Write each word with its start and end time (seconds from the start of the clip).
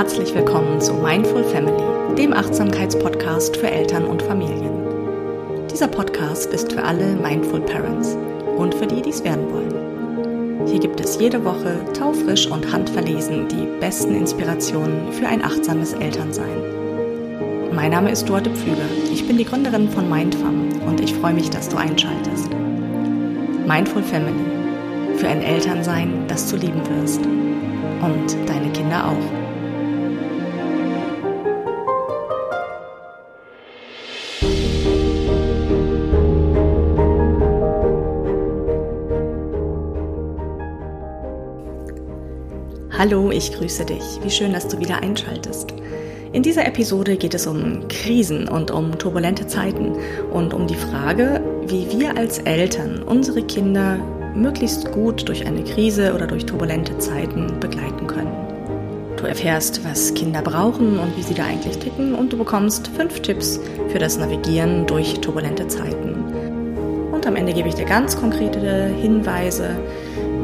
herzlich 0.00 0.34
willkommen 0.34 0.80
zu 0.80 0.94
Mindful 0.94 1.44
Family, 1.44 2.16
dem 2.16 2.32
Achtsamkeitspodcast 2.32 3.54
für 3.58 3.70
Eltern 3.70 4.06
und 4.06 4.22
Familien. 4.22 5.68
Dieser 5.70 5.88
Podcast 5.88 6.54
ist 6.54 6.72
für 6.72 6.82
alle 6.82 7.16
Mindful 7.16 7.60
Parents 7.60 8.16
und 8.56 8.74
für 8.74 8.86
die, 8.86 9.02
die 9.02 9.10
es 9.10 9.22
werden 9.22 9.44
wollen. 9.52 10.66
Hier 10.66 10.80
gibt 10.80 11.00
es 11.00 11.20
jede 11.20 11.44
Woche 11.44 11.84
taufrisch 11.92 12.46
und 12.46 12.72
handverlesen 12.72 13.46
die 13.48 13.68
besten 13.78 14.14
Inspirationen 14.14 15.12
für 15.12 15.28
ein 15.28 15.44
achtsames 15.44 15.92
Elternsein. 15.92 17.68
Mein 17.74 17.90
Name 17.90 18.10
ist 18.10 18.26
Duarte 18.26 18.48
Pflüger. 18.48 18.88
Ich 19.12 19.26
bin 19.26 19.36
die 19.36 19.44
Gründerin 19.44 19.90
von 19.90 20.08
Mindfam 20.08 20.66
und 20.86 21.02
ich 21.02 21.12
freue 21.12 21.34
mich, 21.34 21.50
dass 21.50 21.68
du 21.68 21.76
einschaltest. 21.76 22.48
Mindful 23.68 24.02
Family. 24.02 24.46
Für 25.18 25.28
ein 25.28 25.42
Elternsein, 25.42 26.24
das 26.26 26.50
du 26.50 26.56
lieben 26.56 26.80
wirst. 26.88 27.20
Und 27.20 28.48
deine 28.48 28.72
Kinder 28.72 29.06
auch. 29.06 29.39
Hallo, 43.00 43.30
ich 43.30 43.54
grüße 43.54 43.86
dich. 43.86 44.02
Wie 44.22 44.28
schön, 44.28 44.52
dass 44.52 44.68
du 44.68 44.78
wieder 44.78 45.02
einschaltest. 45.02 45.72
In 46.34 46.42
dieser 46.42 46.66
Episode 46.66 47.16
geht 47.16 47.32
es 47.32 47.46
um 47.46 47.88
Krisen 47.88 48.46
und 48.46 48.70
um 48.70 48.98
turbulente 48.98 49.46
Zeiten 49.46 49.96
und 50.30 50.52
um 50.52 50.66
die 50.66 50.74
Frage, 50.74 51.40
wie 51.66 51.90
wir 51.98 52.18
als 52.18 52.40
Eltern 52.40 53.02
unsere 53.02 53.42
Kinder 53.42 53.96
möglichst 54.34 54.92
gut 54.92 55.26
durch 55.26 55.46
eine 55.46 55.64
Krise 55.64 56.12
oder 56.14 56.26
durch 56.26 56.44
turbulente 56.44 56.98
Zeiten 56.98 57.58
begleiten 57.58 58.06
können. 58.06 58.36
Du 59.16 59.24
erfährst, 59.24 59.82
was 59.82 60.12
Kinder 60.12 60.42
brauchen 60.42 60.98
und 60.98 61.16
wie 61.16 61.22
sie 61.22 61.32
da 61.32 61.46
eigentlich 61.46 61.78
ticken 61.78 62.14
und 62.14 62.34
du 62.34 62.36
bekommst 62.36 62.88
fünf 62.88 63.20
Tipps 63.20 63.58
für 63.88 63.98
das 63.98 64.18
Navigieren 64.18 64.86
durch 64.86 65.14
turbulente 65.20 65.66
Zeiten. 65.68 66.22
Und 67.12 67.26
am 67.26 67.36
Ende 67.36 67.54
gebe 67.54 67.70
ich 67.70 67.76
dir 67.76 67.86
ganz 67.86 68.14
konkrete 68.14 68.88
Hinweise, 69.00 69.70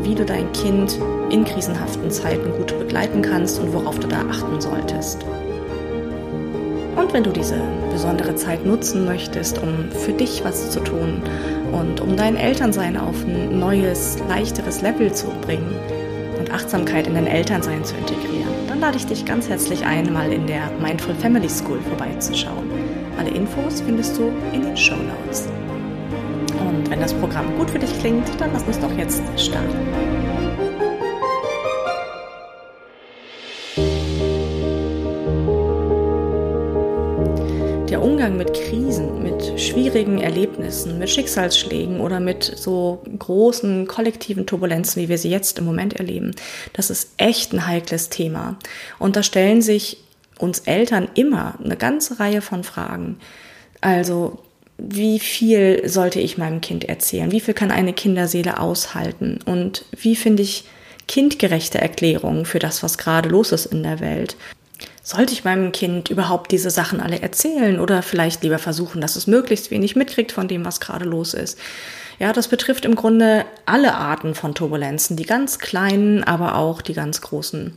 wie 0.01 0.15
du 0.15 0.25
dein 0.25 0.51
Kind 0.53 0.99
in 1.31 1.45
krisenhaften 1.45 2.11
Zeiten 2.11 2.51
gut 2.53 2.79
begleiten 2.79 3.23
kannst 3.23 3.61
und 3.61 3.73
worauf 3.73 3.99
du 3.99 4.07
da 4.07 4.25
achten 4.31 4.61
solltest. 4.61 5.25
Und 6.97 7.13
wenn 7.13 7.25
du 7.25 7.31
diese 7.31 7.61
besondere 7.93 8.35
Zeit 8.37 8.65
nutzen 8.65 9.05
möchtest, 9.05 9.59
um 9.59 9.91
für 9.91 10.13
dich 10.13 10.43
was 10.45 10.71
zu 10.71 10.81
tun 10.81 11.23
und 11.73 12.01
um 12.01 12.17
dein 12.17 12.37
Elternsein 12.37 12.97
auf 12.97 13.25
ein 13.25 13.59
neues, 13.59 14.19
leichteres 14.29 14.83
Level 14.83 15.13
zu 15.13 15.27
bringen 15.43 15.75
und 16.39 16.51
Achtsamkeit 16.53 17.07
in 17.07 17.15
dein 17.15 17.27
Elternsein 17.27 17.85
zu 17.85 17.95
integrieren, 17.97 18.49
dann 18.69 18.81
lade 18.81 18.97
ich 18.97 19.07
dich 19.07 19.25
ganz 19.25 19.49
herzlich 19.49 19.85
ein, 19.85 20.13
mal 20.13 20.33
in 20.33 20.47
der 20.47 20.71
Mindful 20.81 21.15
Family 21.15 21.49
School 21.49 21.81
vorbeizuschauen. 21.81 22.71
Alle 23.19 23.31
Infos 23.31 23.83
findest 23.83 24.17
du 24.19 24.33
in 24.53 24.63
den 24.63 24.77
Show 24.77 24.97
Notes. 24.97 25.49
Und 26.61 26.91
wenn 26.91 27.01
das 27.01 27.13
Programm 27.15 27.47
gut 27.59 27.71
für 27.71 27.79
dich 27.79 27.99
klingt, 28.01 28.29
dann 28.39 28.51
lass 28.53 28.63
uns 28.65 28.79
doch 28.81 28.93
jetzt 28.97 29.23
starten. 29.37 30.16
Umgang 38.07 38.37
mit 38.37 38.55
Krisen, 38.55 39.25
mit 39.25 39.61
schwierigen 39.61 40.21
Erlebnissen, 40.21 40.97
mit 40.97 41.11
Schicksalsschlägen 41.11 41.99
oder 41.99 42.21
mit 42.21 42.45
so 42.45 43.03
großen 43.19 43.89
kollektiven 43.89 44.47
Turbulenzen, 44.47 45.03
wie 45.03 45.09
wir 45.09 45.19
sie 45.19 45.29
jetzt 45.29 45.59
im 45.59 45.65
Moment 45.65 45.95
erleben, 45.95 46.31
das 46.73 46.89
ist 46.89 47.11
echt 47.17 47.53
ein 47.53 47.67
heikles 47.67 48.09
Thema. 48.09 48.59
Und 49.01 49.17
da 49.17 49.25
stellen 49.25 49.61
sich 49.61 49.99
uns 50.39 50.61
Eltern 50.61 51.09
immer 51.15 51.59
eine 51.63 51.77
ganze 51.77 52.21
Reihe 52.21 52.43
von 52.43 52.63
Fragen. 52.63 53.19
Also 53.81 54.39
wie 54.79 55.19
viel 55.19 55.89
sollte 55.89 56.21
ich 56.21 56.39
meinem 56.39 56.61
Kind 56.61 56.85
erzählen? 56.85 57.33
Wie 57.33 57.41
viel 57.41 57.55
kann 57.55 57.73
eine 57.73 57.93
Kinderseele 57.93 58.61
aushalten? 58.61 59.41
Und 59.47 59.85
wie 59.91 60.15
finde 60.15 60.45
ich 60.45 60.63
kindgerechte 61.09 61.81
Erklärungen 61.81 62.45
für 62.45 62.61
das, 62.61 62.85
was 62.85 62.99
gerade 62.99 63.29
los 63.29 63.51
ist 63.51 63.67
in 63.67 63.83
der 63.83 63.99
Welt? 63.99 64.37
Sollte 65.09 65.35
ich 65.35 65.45
meinem 65.45 65.71
Kind 65.71 66.11
überhaupt 66.11 66.51
diese 66.51 66.69
Sachen 66.69 66.99
alle 66.99 67.23
erzählen 67.23 67.79
oder 67.79 68.03
vielleicht 68.03 68.43
lieber 68.43 68.59
versuchen, 68.59 69.01
dass 69.01 69.15
es 69.15 69.29
möglichst 69.29 69.71
wenig 69.71 69.95
mitkriegt 69.95 70.33
von 70.33 70.49
dem, 70.49 70.65
was 70.65 70.81
gerade 70.81 71.05
los 71.05 71.33
ist? 71.33 71.61
Ja, 72.19 72.33
das 72.33 72.49
betrifft 72.49 72.85
im 72.85 72.97
Grunde 72.97 73.45
alle 73.67 73.95
Arten 73.95 74.35
von 74.35 74.57
Turbulenzen, 74.57 75.17
die 75.17 75.23
ganz 75.23 75.61
kleinen, 75.61 76.25
aber 76.25 76.57
auch 76.57 76.83
die 76.83 76.93
ganz 76.93 77.21
großen 77.21 77.75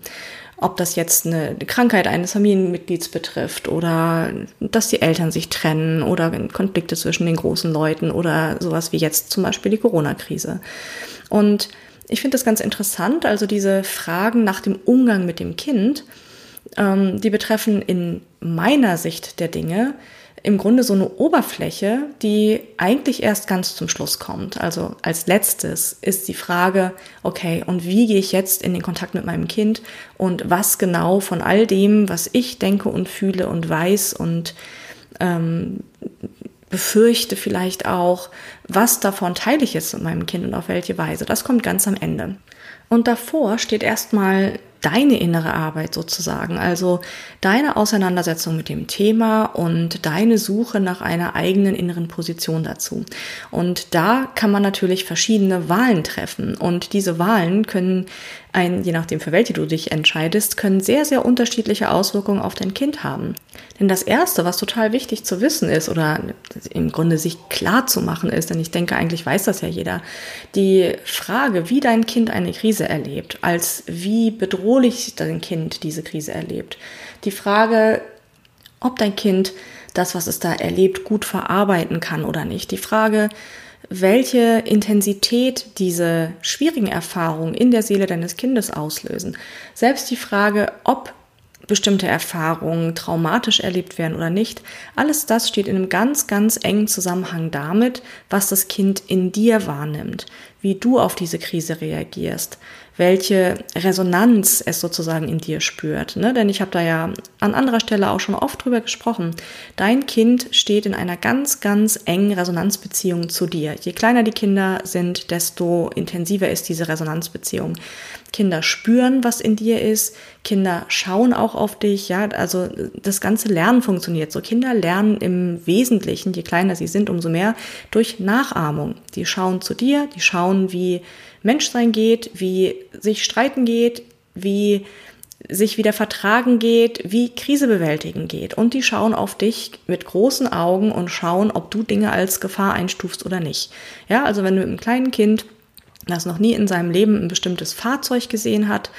ob 0.61 0.75
das 0.75 0.95
jetzt 0.95 1.25
eine 1.25 1.55
Krankheit 1.67 2.05
eines 2.05 2.33
Familienmitglieds 2.33 3.09
betrifft 3.09 3.69
oder 3.69 4.29
dass 4.59 4.89
die 4.89 5.01
Eltern 5.01 5.31
sich 5.31 5.47
trennen 5.49 6.01
oder 6.03 6.31
Konflikte 6.49 6.95
zwischen 6.95 7.27
den 7.27 7.37
großen 7.37 7.71
Leuten 7.71 8.11
oder 8.11 8.57
sowas 8.59 8.91
wie 8.91 8.97
jetzt 8.97 9.31
zum 9.31 9.43
Beispiel 9.43 9.71
die 9.71 9.77
Corona-Krise. 9.77 10.59
Und 11.29 11.69
ich 12.09 12.19
finde 12.19 12.35
das 12.35 12.43
ganz 12.43 12.59
interessant, 12.59 13.25
also 13.25 13.45
diese 13.45 13.85
Fragen 13.85 14.43
nach 14.43 14.59
dem 14.59 14.75
Umgang 14.83 15.25
mit 15.25 15.39
dem 15.39 15.55
Kind, 15.55 16.03
ähm, 16.77 17.19
die 17.21 17.29
betreffen 17.29 17.81
in 17.81 18.21
meiner 18.39 18.97
Sicht 18.97 19.39
der 19.39 19.47
Dinge 19.47 19.95
im 20.43 20.57
Grunde 20.57 20.83
so 20.83 20.93
eine 20.93 21.09
Oberfläche, 21.09 22.03
die 22.21 22.61
eigentlich 22.77 23.23
erst 23.23 23.47
ganz 23.47 23.75
zum 23.75 23.89
Schluss 23.89 24.19
kommt. 24.19 24.59
Also 24.59 24.95
als 25.01 25.27
letztes 25.27 25.97
ist 26.01 26.27
die 26.27 26.33
Frage, 26.33 26.93
okay, 27.23 27.63
und 27.65 27.85
wie 27.85 28.07
gehe 28.07 28.19
ich 28.19 28.31
jetzt 28.31 28.63
in 28.63 28.73
den 28.73 28.81
Kontakt 28.81 29.13
mit 29.13 29.25
meinem 29.25 29.47
Kind 29.47 29.81
und 30.17 30.49
was 30.49 30.77
genau 30.77 31.19
von 31.19 31.41
all 31.41 31.67
dem, 31.67 32.09
was 32.09 32.29
ich 32.31 32.59
denke 32.59 32.89
und 32.89 33.09
fühle 33.09 33.49
und 33.49 33.67
weiß 33.67 34.13
und 34.13 34.55
ähm, 35.19 35.81
befürchte 36.69 37.35
vielleicht 37.35 37.85
auch, 37.85 38.29
was 38.67 38.99
davon 38.99 39.35
teile 39.35 39.63
ich 39.63 39.73
jetzt 39.73 39.93
mit 39.93 40.03
meinem 40.03 40.25
Kind 40.25 40.45
und 40.45 40.53
auf 40.53 40.69
welche 40.69 40.97
Weise. 40.97 41.25
Das 41.25 41.43
kommt 41.43 41.63
ganz 41.63 41.87
am 41.87 41.95
Ende. 41.95 42.35
Und 42.89 43.07
davor 43.07 43.57
steht 43.57 43.83
erstmal 43.83 44.59
deine 44.81 45.19
innere 45.19 45.53
Arbeit 45.53 45.93
sozusagen, 45.93 46.57
also 46.57 47.01
deine 47.41 47.77
Auseinandersetzung 47.77 48.55
mit 48.55 48.69
dem 48.69 48.87
Thema 48.87 49.45
und 49.45 50.05
deine 50.05 50.37
Suche 50.37 50.79
nach 50.79 51.01
einer 51.01 51.35
eigenen 51.35 51.75
inneren 51.75 52.07
Position 52.07 52.63
dazu. 52.63 53.05
Und 53.51 53.93
da 53.93 54.29
kann 54.35 54.51
man 54.51 54.63
natürlich 54.63 55.05
verschiedene 55.05 55.69
Wahlen 55.69 56.03
treffen 56.03 56.55
und 56.55 56.93
diese 56.93 57.19
Wahlen 57.19 57.65
können 57.65 58.05
ein, 58.51 58.83
je 58.83 58.91
nachdem 58.91 59.19
für 59.19 59.31
welche 59.31 59.53
du 59.53 59.65
dich 59.65 59.91
entscheidest, 59.91 60.57
können 60.57 60.79
sehr, 60.79 61.05
sehr 61.05 61.25
unterschiedliche 61.25 61.91
Auswirkungen 61.91 62.41
auf 62.41 62.55
dein 62.55 62.73
Kind 62.73 63.03
haben. 63.03 63.35
Denn 63.79 63.87
das 63.87 64.03
Erste, 64.03 64.43
was 64.43 64.57
total 64.57 64.91
wichtig 64.91 65.23
zu 65.23 65.39
wissen 65.39 65.69
ist 65.69 65.87
oder 65.87 66.19
im 66.71 66.91
Grunde 66.91 67.17
sich 67.17 67.37
klar 67.49 67.87
zu 67.87 68.01
machen 68.01 68.29
ist, 68.29 68.49
denn 68.49 68.59
ich 68.59 68.71
denke, 68.71 68.95
eigentlich 68.95 69.25
weiß 69.25 69.45
das 69.45 69.61
ja 69.61 69.69
jeder, 69.69 70.01
die 70.55 70.95
Frage, 71.05 71.69
wie 71.69 71.79
dein 71.79 72.05
Kind 72.05 72.29
eine 72.29 72.51
Krise 72.51 72.89
erlebt, 72.89 73.39
als 73.41 73.83
wie 73.87 74.31
bedrohlich 74.31 75.15
dein 75.15 75.39
Kind 75.39 75.83
diese 75.83 76.03
Krise 76.03 76.33
erlebt. 76.33 76.77
Die 77.23 77.31
Frage, 77.31 78.01
ob 78.81 78.99
dein 78.99 79.15
Kind 79.15 79.53
das, 79.93 80.13
was 80.13 80.27
es 80.27 80.39
da 80.39 80.53
erlebt, 80.53 81.03
gut 81.03 81.25
verarbeiten 81.25 81.99
kann 81.99 82.25
oder 82.25 82.45
nicht. 82.45 82.71
Die 82.71 82.77
Frage, 82.77 83.29
welche 83.89 84.59
Intensität 84.65 85.65
diese 85.79 86.33
schwierigen 86.41 86.87
Erfahrungen 86.87 87.53
in 87.53 87.71
der 87.71 87.81
Seele 87.81 88.05
deines 88.05 88.37
Kindes 88.37 88.71
auslösen. 88.71 89.37
Selbst 89.73 90.11
die 90.11 90.15
Frage, 90.15 90.71
ob 90.83 91.13
bestimmte 91.69 92.07
Erfahrungen 92.07 92.95
traumatisch 92.95 93.61
erlebt 93.61 93.97
werden 93.97 94.17
oder 94.17 94.29
nicht, 94.29 94.61
alles 94.97 95.25
das 95.25 95.47
steht 95.47 95.69
in 95.69 95.77
einem 95.77 95.87
ganz, 95.87 96.27
ganz 96.27 96.59
engen 96.61 96.87
Zusammenhang 96.87 97.51
damit, 97.51 98.03
was 98.29 98.49
das 98.49 98.67
Kind 98.67 99.01
in 99.07 99.31
dir 99.31 99.65
wahrnimmt, 99.65 100.25
wie 100.59 100.75
du 100.75 100.99
auf 100.99 101.15
diese 101.15 101.39
Krise 101.39 101.79
reagierst, 101.79 102.57
welche 102.99 103.55
Resonanz 103.75 104.61
es 104.65 104.81
sozusagen 104.81 105.29
in 105.29 105.37
dir 105.37 105.61
spürt. 105.61 106.17
Ne? 106.17 106.33
Denn 106.33 106.49
ich 106.49 106.59
habe 106.59 106.69
da 106.69 106.81
ja 106.81 107.13
an 107.39 107.55
anderer 107.55 107.79
Stelle 107.79 108.09
auch 108.09 108.19
schon 108.19 108.35
oft 108.35 108.63
drüber 108.65 108.81
gesprochen. 108.81 109.35
Dein 109.77 110.05
Kind 110.05 110.49
steht 110.51 110.85
in 110.85 110.93
einer 110.93 111.15
ganz, 111.15 111.61
ganz 111.61 112.01
engen 112.03 112.33
Resonanzbeziehung 112.33 113.29
zu 113.29 113.47
dir. 113.47 113.75
Je 113.79 113.93
kleiner 113.93 114.23
die 114.23 114.31
Kinder 114.31 114.79
sind, 114.83 115.31
desto 115.31 115.89
intensiver 115.95 116.49
ist 116.49 116.67
diese 116.67 116.89
Resonanzbeziehung. 116.89 117.75
Kinder 118.33 118.61
spüren, 118.61 119.23
was 119.23 119.39
in 119.39 119.55
dir 119.55 119.81
ist. 119.81 120.15
Kinder 120.43 120.85
schauen 120.89 121.33
auch 121.33 121.55
auf 121.55 121.79
dich. 121.79 122.09
Ja, 122.09 122.27
also 122.27 122.67
das 123.01 123.21
ganze 123.21 123.47
Lernen 123.47 123.81
funktioniert 123.81 124.33
so. 124.33 124.41
Kinder 124.41 124.73
lernen 124.73 125.17
im 125.17 125.65
Wesentlichen, 125.65 126.33
je 126.33 126.43
kleiner 126.43 126.75
sie 126.75 126.87
sind, 126.87 127.09
umso 127.09 127.29
mehr 127.29 127.55
durch 127.91 128.19
Nachahmung. 128.19 128.95
Die 129.15 129.25
schauen 129.25 129.61
zu 129.61 129.73
dir, 129.73 130.09
die 130.13 130.19
schauen, 130.21 130.73
wie 130.73 131.01
Menschsein 131.43 131.91
geht, 131.91 132.31
wie 132.33 132.75
sich 132.99 133.23
streiten 133.23 133.65
geht, 133.65 134.03
wie 134.35 134.85
sich 135.47 135.77
wieder 135.77 135.93
vertragen 135.93 136.59
geht, 136.59 137.01
wie 137.05 137.33
Krise 137.33 137.67
bewältigen 137.67 138.27
geht. 138.27 138.55
Und 138.55 138.73
die 138.73 138.83
schauen 138.83 139.13
auf 139.13 139.35
dich 139.35 139.71
mit 139.87 140.05
großen 140.05 140.51
Augen 140.51 140.91
und 140.91 141.09
schauen, 141.09 141.49
ob 141.51 141.71
du 141.71 141.83
Dinge 141.83 142.11
als 142.11 142.41
Gefahr 142.41 142.73
einstufst 142.73 143.25
oder 143.25 143.39
nicht. 143.39 143.71
Ja, 144.09 144.25
also 144.25 144.43
wenn 144.43 144.55
du 144.55 144.61
mit 144.61 144.67
einem 144.67 144.79
kleinen 144.79 145.11
Kind, 145.11 145.45
das 146.07 146.25
noch 146.25 146.39
nie 146.39 146.53
in 146.53 146.67
seinem 146.67 146.91
Leben 146.91 147.21
ein 147.21 147.27
bestimmtes 147.29 147.73
Fahrzeug 147.73 148.29
gesehen 148.29 148.67
hat, 148.67 148.91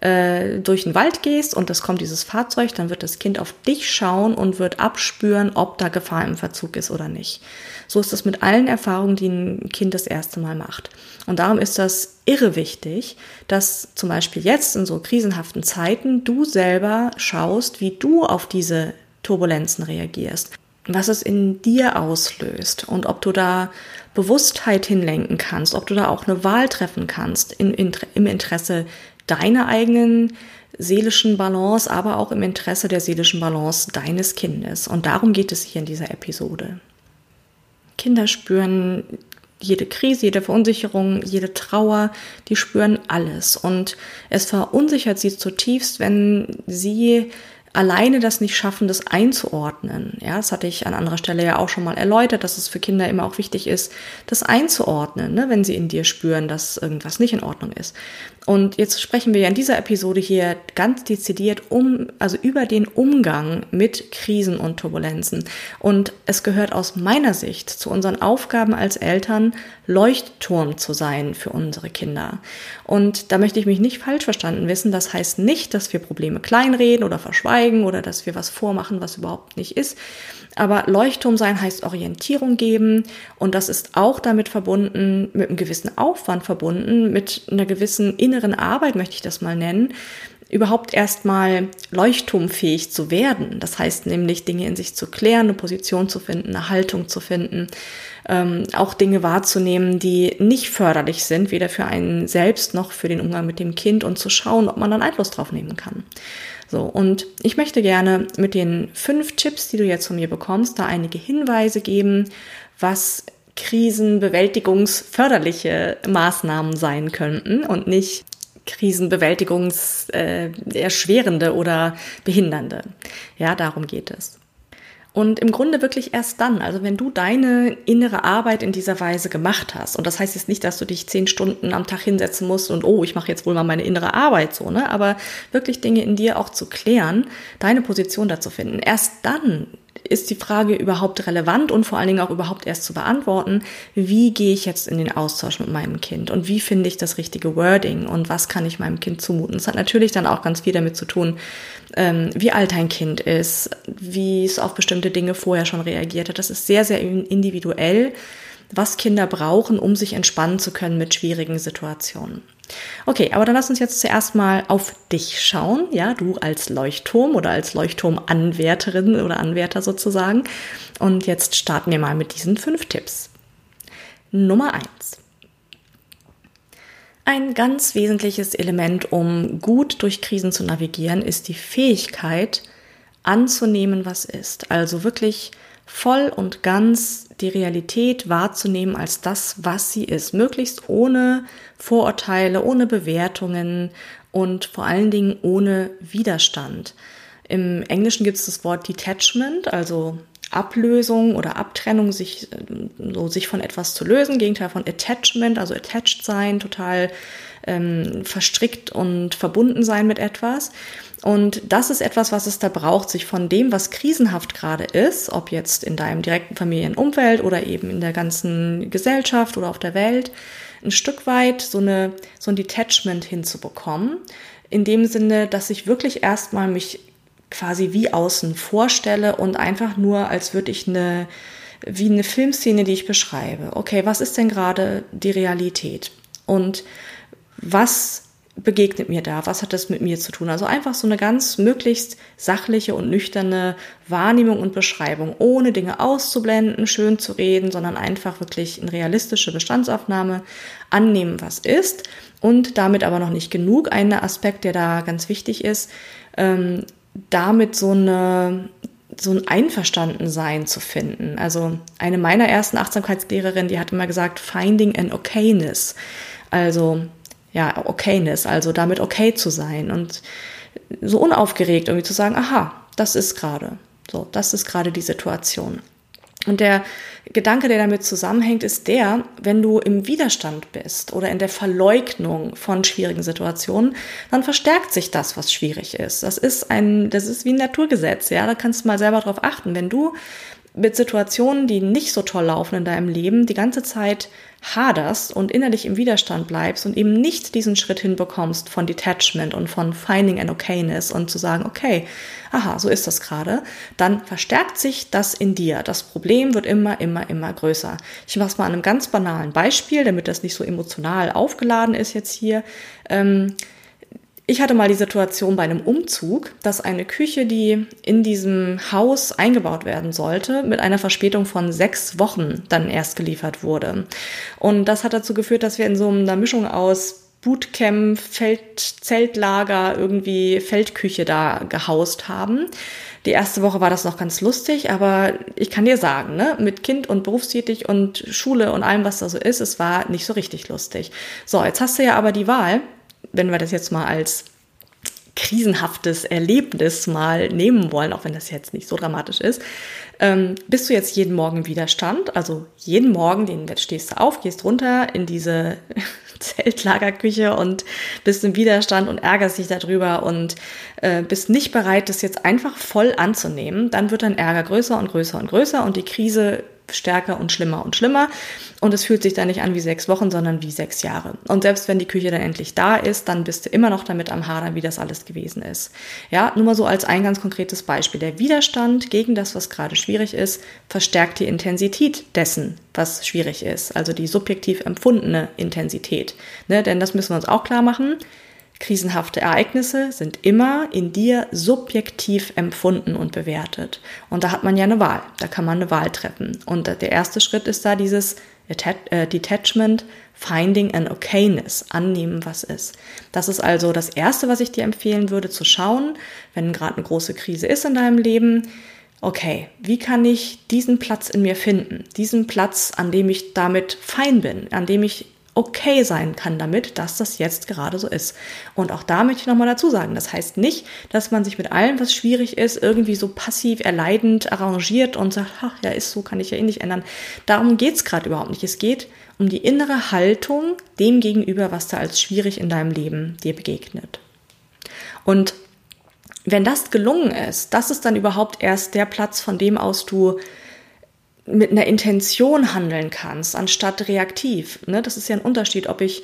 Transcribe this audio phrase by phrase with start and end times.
[0.00, 3.52] äh, durch den Wald gehst und es kommt dieses Fahrzeug, dann wird das Kind auf
[3.66, 7.42] dich schauen und wird abspüren, ob da Gefahr im Verzug ist oder nicht.
[7.88, 10.90] So ist es mit allen Erfahrungen, die ein Kind das erste Mal macht.
[11.28, 13.16] Und darum ist das irre wichtig,
[13.46, 18.94] dass zum Beispiel jetzt in so krisenhaften Zeiten du selber schaust, wie du auf diese
[19.22, 20.52] Turbulenzen reagierst
[20.88, 23.70] was es in dir auslöst und ob du da
[24.14, 27.74] Bewusstheit hinlenken kannst, ob du da auch eine Wahl treffen kannst in,
[28.14, 28.86] im Interesse
[29.26, 30.36] deiner eigenen
[30.78, 34.88] seelischen Balance, aber auch im Interesse der seelischen Balance deines Kindes.
[34.88, 36.80] Und darum geht es hier in dieser Episode.
[37.98, 39.04] Kinder spüren
[39.60, 42.12] jede Krise, jede Verunsicherung, jede Trauer,
[42.48, 43.56] die spüren alles.
[43.56, 43.96] Und
[44.30, 47.30] es verunsichert sie zutiefst, wenn sie
[47.72, 50.18] alleine das nicht schaffen, das einzuordnen.
[50.20, 52.80] Ja, das hatte ich an anderer Stelle ja auch schon mal erläutert, dass es für
[52.80, 53.92] Kinder immer auch wichtig ist,
[54.26, 57.94] das einzuordnen, ne, wenn sie in dir spüren, dass irgendwas nicht in Ordnung ist.
[58.46, 62.86] Und jetzt sprechen wir ja in dieser Episode hier ganz dezidiert um, also über den
[62.86, 65.44] Umgang mit Krisen und Turbulenzen.
[65.78, 69.52] Und es gehört aus meiner Sicht zu unseren Aufgaben als Eltern,
[69.88, 72.40] Leuchtturm zu sein für unsere Kinder.
[72.84, 74.92] Und da möchte ich mich nicht falsch verstanden wissen.
[74.92, 79.16] Das heißt nicht, dass wir Probleme kleinreden oder verschweigen oder dass wir was vormachen, was
[79.16, 79.96] überhaupt nicht ist.
[80.56, 83.04] Aber Leuchtturm sein heißt Orientierung geben
[83.38, 88.54] und das ist auch damit verbunden, mit einem gewissen Aufwand verbunden, mit einer gewissen inneren
[88.54, 89.94] Arbeit, möchte ich das mal nennen,
[90.50, 93.60] überhaupt erstmal leuchtturmfähig zu werden.
[93.60, 97.20] Das heißt nämlich, Dinge in sich zu klären, eine Position zu finden, eine Haltung zu
[97.20, 97.68] finden,
[98.28, 103.20] ähm, auch Dinge wahrzunehmen, die nicht förderlich sind, weder für einen selbst noch für den
[103.20, 106.04] Umgang mit dem Kind und zu schauen, ob man dann Einfluss drauf nehmen kann.
[106.70, 110.78] So, und ich möchte gerne mit den fünf Tipps, die du jetzt von mir bekommst,
[110.78, 112.28] da einige Hinweise geben,
[112.78, 113.24] was
[113.56, 118.26] krisenbewältigungsförderliche Maßnahmen sein könnten und nicht
[118.66, 122.82] krisenbewältigungserschwerende äh, oder behindernde.
[123.38, 124.37] Ja, darum geht es.
[125.14, 129.28] Und im Grunde wirklich erst dann, also wenn du deine innere Arbeit in dieser Weise
[129.28, 132.46] gemacht hast, und das heißt jetzt nicht, dass du dich zehn Stunden am Tag hinsetzen
[132.46, 134.88] musst und oh, ich mache jetzt wohl mal meine innere Arbeit so, ne?
[134.90, 135.16] Aber
[135.50, 137.26] wirklich Dinge in dir auch zu klären,
[137.58, 138.78] deine Position dazu finden.
[138.78, 139.66] Erst dann
[140.08, 143.62] ist die Frage überhaupt relevant und vor allen Dingen auch überhaupt erst zu beantworten,
[143.94, 147.18] wie gehe ich jetzt in den Austausch mit meinem Kind und wie finde ich das
[147.18, 149.54] richtige Wording und was kann ich meinem Kind zumuten.
[149.54, 151.38] Das hat natürlich dann auch ganz viel damit zu tun,
[151.96, 156.38] ähm, wie alt ein Kind ist, wie es auf bestimmte Dinge vorher schon reagiert hat.
[156.38, 158.12] Das ist sehr, sehr individuell,
[158.72, 162.42] was Kinder brauchen, um sich entspannen zu können mit schwierigen Situationen.
[163.06, 167.34] Okay, aber dann lass uns jetzt zuerst mal auf dich schauen, ja, du als Leuchtturm
[167.36, 170.44] oder als Leuchtturmanwärterin oder Anwärter sozusagen.
[170.98, 173.30] Und jetzt starten wir mal mit diesen fünf Tipps.
[174.30, 175.18] Nummer eins.
[177.24, 182.62] Ein ganz wesentliches Element, um gut durch Krisen zu navigieren, ist die Fähigkeit
[183.22, 184.70] anzunehmen, was ist.
[184.70, 185.50] Also wirklich
[185.88, 190.34] voll und ganz die Realität wahrzunehmen als das, was sie ist.
[190.34, 191.44] Möglichst ohne
[191.78, 193.90] Vorurteile, ohne Bewertungen
[194.30, 196.94] und vor allen Dingen ohne Widerstand.
[197.48, 200.18] Im Englischen gibt es das Wort Detachment, also
[200.50, 202.48] Ablösung oder Abtrennung, sich,
[202.98, 207.10] so sich von etwas zu lösen, Gegenteil von Attachment, also attached sein, total
[207.66, 210.72] ähm, verstrickt und verbunden sein mit etwas.
[211.22, 215.30] Und das ist etwas, was es da braucht, sich von dem, was krisenhaft gerade ist,
[215.30, 219.94] ob jetzt in deinem direkten Familienumfeld oder eben in der ganzen Gesellschaft oder auf der
[219.94, 220.30] Welt,
[220.84, 224.18] ein Stück weit so, eine, so ein Detachment hinzubekommen.
[224.70, 227.00] In dem Sinne, dass ich wirklich erstmal mich
[227.50, 231.26] quasi wie außen vorstelle und einfach nur, als würde ich eine,
[231.84, 233.70] wie eine Filmszene, die ich beschreibe.
[233.74, 236.12] Okay, was ist denn gerade die Realität?
[236.46, 236.84] Und
[237.56, 238.27] was
[238.62, 239.46] begegnet mir da?
[239.46, 240.48] Was hat das mit mir zu tun?
[240.48, 243.76] Also einfach so eine ganz möglichst sachliche und nüchterne
[244.08, 250.42] Wahrnehmung und Beschreibung, ohne Dinge auszublenden, schön zu reden, sondern einfach wirklich eine realistische Bestandsaufnahme
[250.90, 252.08] annehmen, was ist.
[252.40, 253.92] Und damit aber noch nicht genug.
[253.92, 255.90] Ein Aspekt, der da ganz wichtig ist,
[256.36, 256.84] ähm,
[257.30, 258.68] damit so eine
[259.20, 261.38] so ein Einverstandensein zu finden.
[261.38, 265.96] Also eine meiner ersten Achtsamkeitslehrerin, die hat immer gesagt, finding an okayness.
[266.50, 267.02] Also
[267.52, 270.22] ja, Okayness, also damit okay zu sein und
[271.00, 273.78] so unaufgeregt irgendwie zu sagen, aha, das ist gerade,
[274.10, 275.80] so, das ist gerade die Situation.
[276.46, 276.84] Und der
[277.32, 282.56] Gedanke, der damit zusammenhängt, ist der, wenn du im Widerstand bist oder in der Verleugnung
[282.56, 283.96] von schwierigen Situationen,
[284.30, 286.22] dann verstärkt sich das, was schwierig ist.
[286.22, 289.42] Das ist ein, das ist wie ein Naturgesetz, ja, da kannst du mal selber drauf
[289.42, 289.74] achten.
[289.74, 290.14] Wenn du
[290.74, 294.28] mit Situationen, die nicht so toll laufen in deinem Leben, die ganze Zeit
[294.62, 299.68] haderst und innerlich im Widerstand bleibst und eben nicht diesen Schritt hinbekommst von Detachment und
[299.68, 302.06] von Finding an Okayness und zu sagen, okay,
[302.50, 303.62] aha, so ist das gerade,
[303.96, 305.82] dann verstärkt sich das in dir.
[305.84, 307.96] Das Problem wird immer, immer, immer größer.
[308.26, 311.94] Ich mache es mal an einem ganz banalen Beispiel, damit das nicht so emotional aufgeladen
[311.94, 312.64] ist jetzt hier.
[313.08, 313.54] Ähm,
[314.50, 319.30] ich hatte mal die Situation bei einem Umzug, dass eine Küche, die in diesem Haus
[319.32, 324.06] eingebaut werden sollte, mit einer Verspätung von sechs Wochen dann erst geliefert wurde.
[324.58, 329.98] Und das hat dazu geführt, dass wir in so einer Mischung aus Bootcamp, Feld, Zeltlager,
[329.98, 332.68] irgendwie Feldküche da gehaust haben.
[333.26, 336.82] Die erste Woche war das noch ganz lustig, aber ich kann dir sagen, ne, mit
[336.82, 340.32] Kind und berufstätig und Schule und allem, was da so ist, es war nicht so
[340.32, 341.12] richtig lustig.
[341.44, 342.80] So, jetzt hast du ja aber die Wahl,
[343.32, 344.44] wenn wir das jetzt mal als
[345.38, 349.62] krisenhaftes Erlebnis mal nehmen wollen, auch wenn das jetzt nicht so dramatisch ist,
[350.18, 352.36] ähm, bist du jetzt jeden Morgen Widerstand.
[352.36, 355.76] Also jeden Morgen, den stehst du auf, gehst runter in diese
[356.40, 357.84] Zeltlagerküche und
[358.24, 360.56] bist im Widerstand und ärgerst dich darüber und
[361.02, 363.90] äh, bist nicht bereit, das jetzt einfach voll anzunehmen.
[363.90, 367.84] Dann wird dein Ärger größer und größer und größer und die Krise stärker und schlimmer
[367.84, 368.28] und schlimmer.
[368.80, 371.34] Und es fühlt sich dann nicht an wie sechs Wochen, sondern wie sechs Jahre.
[371.48, 374.30] Und selbst wenn die Küche dann endlich da ist, dann bist du immer noch damit
[374.30, 375.90] am Hadern, wie das alles gewesen ist.
[376.30, 378.20] Ja, nur mal so als ein ganz konkretes Beispiel.
[378.20, 383.96] Der Widerstand gegen das, was gerade schwierig ist, verstärkt die Intensität dessen, was schwierig ist.
[383.96, 386.34] Also die subjektiv empfundene Intensität.
[386.68, 388.16] Ne, denn das müssen wir uns auch klar machen.
[388.80, 394.00] Krisenhafte Ereignisse sind immer in dir subjektiv empfunden und bewertet.
[394.30, 395.22] Und da hat man ja eine Wahl.
[395.40, 396.58] Da kann man eine Wahl treffen.
[396.64, 398.36] Und der erste Schritt ist da dieses
[398.68, 400.04] äh, Detachment,
[400.34, 402.96] Finding an Okayness, annehmen, was ist.
[403.32, 406.16] Das ist also das Erste, was ich dir empfehlen würde, zu schauen,
[406.54, 408.68] wenn gerade eine große Krise ist in deinem Leben.
[409.20, 412.04] Okay, wie kann ich diesen Platz in mir finden?
[412.16, 415.26] Diesen Platz, an dem ich damit fein bin, an dem ich
[415.58, 418.36] okay sein kann damit, dass das jetzt gerade so ist.
[418.76, 421.72] Und auch da möchte ich nochmal dazu sagen, das heißt nicht, dass man sich mit
[421.72, 426.22] allem, was schwierig ist, irgendwie so passiv erleidend arrangiert und sagt, ach ja, ist so,
[426.22, 427.02] kann ich ja eh nicht ändern.
[427.44, 428.62] Darum geht's gerade überhaupt nicht.
[428.62, 433.36] Es geht um die innere Haltung dem gegenüber, was da als schwierig in deinem Leben
[433.42, 434.20] dir begegnet.
[435.24, 435.54] Und
[436.44, 440.38] wenn das gelungen ist, das ist dann überhaupt erst der Platz, von dem aus du
[441.50, 444.80] mit einer Intention handeln kannst, anstatt reaktiv.
[444.86, 445.02] Ne?
[445.02, 446.22] Das ist ja ein Unterschied, ob ich,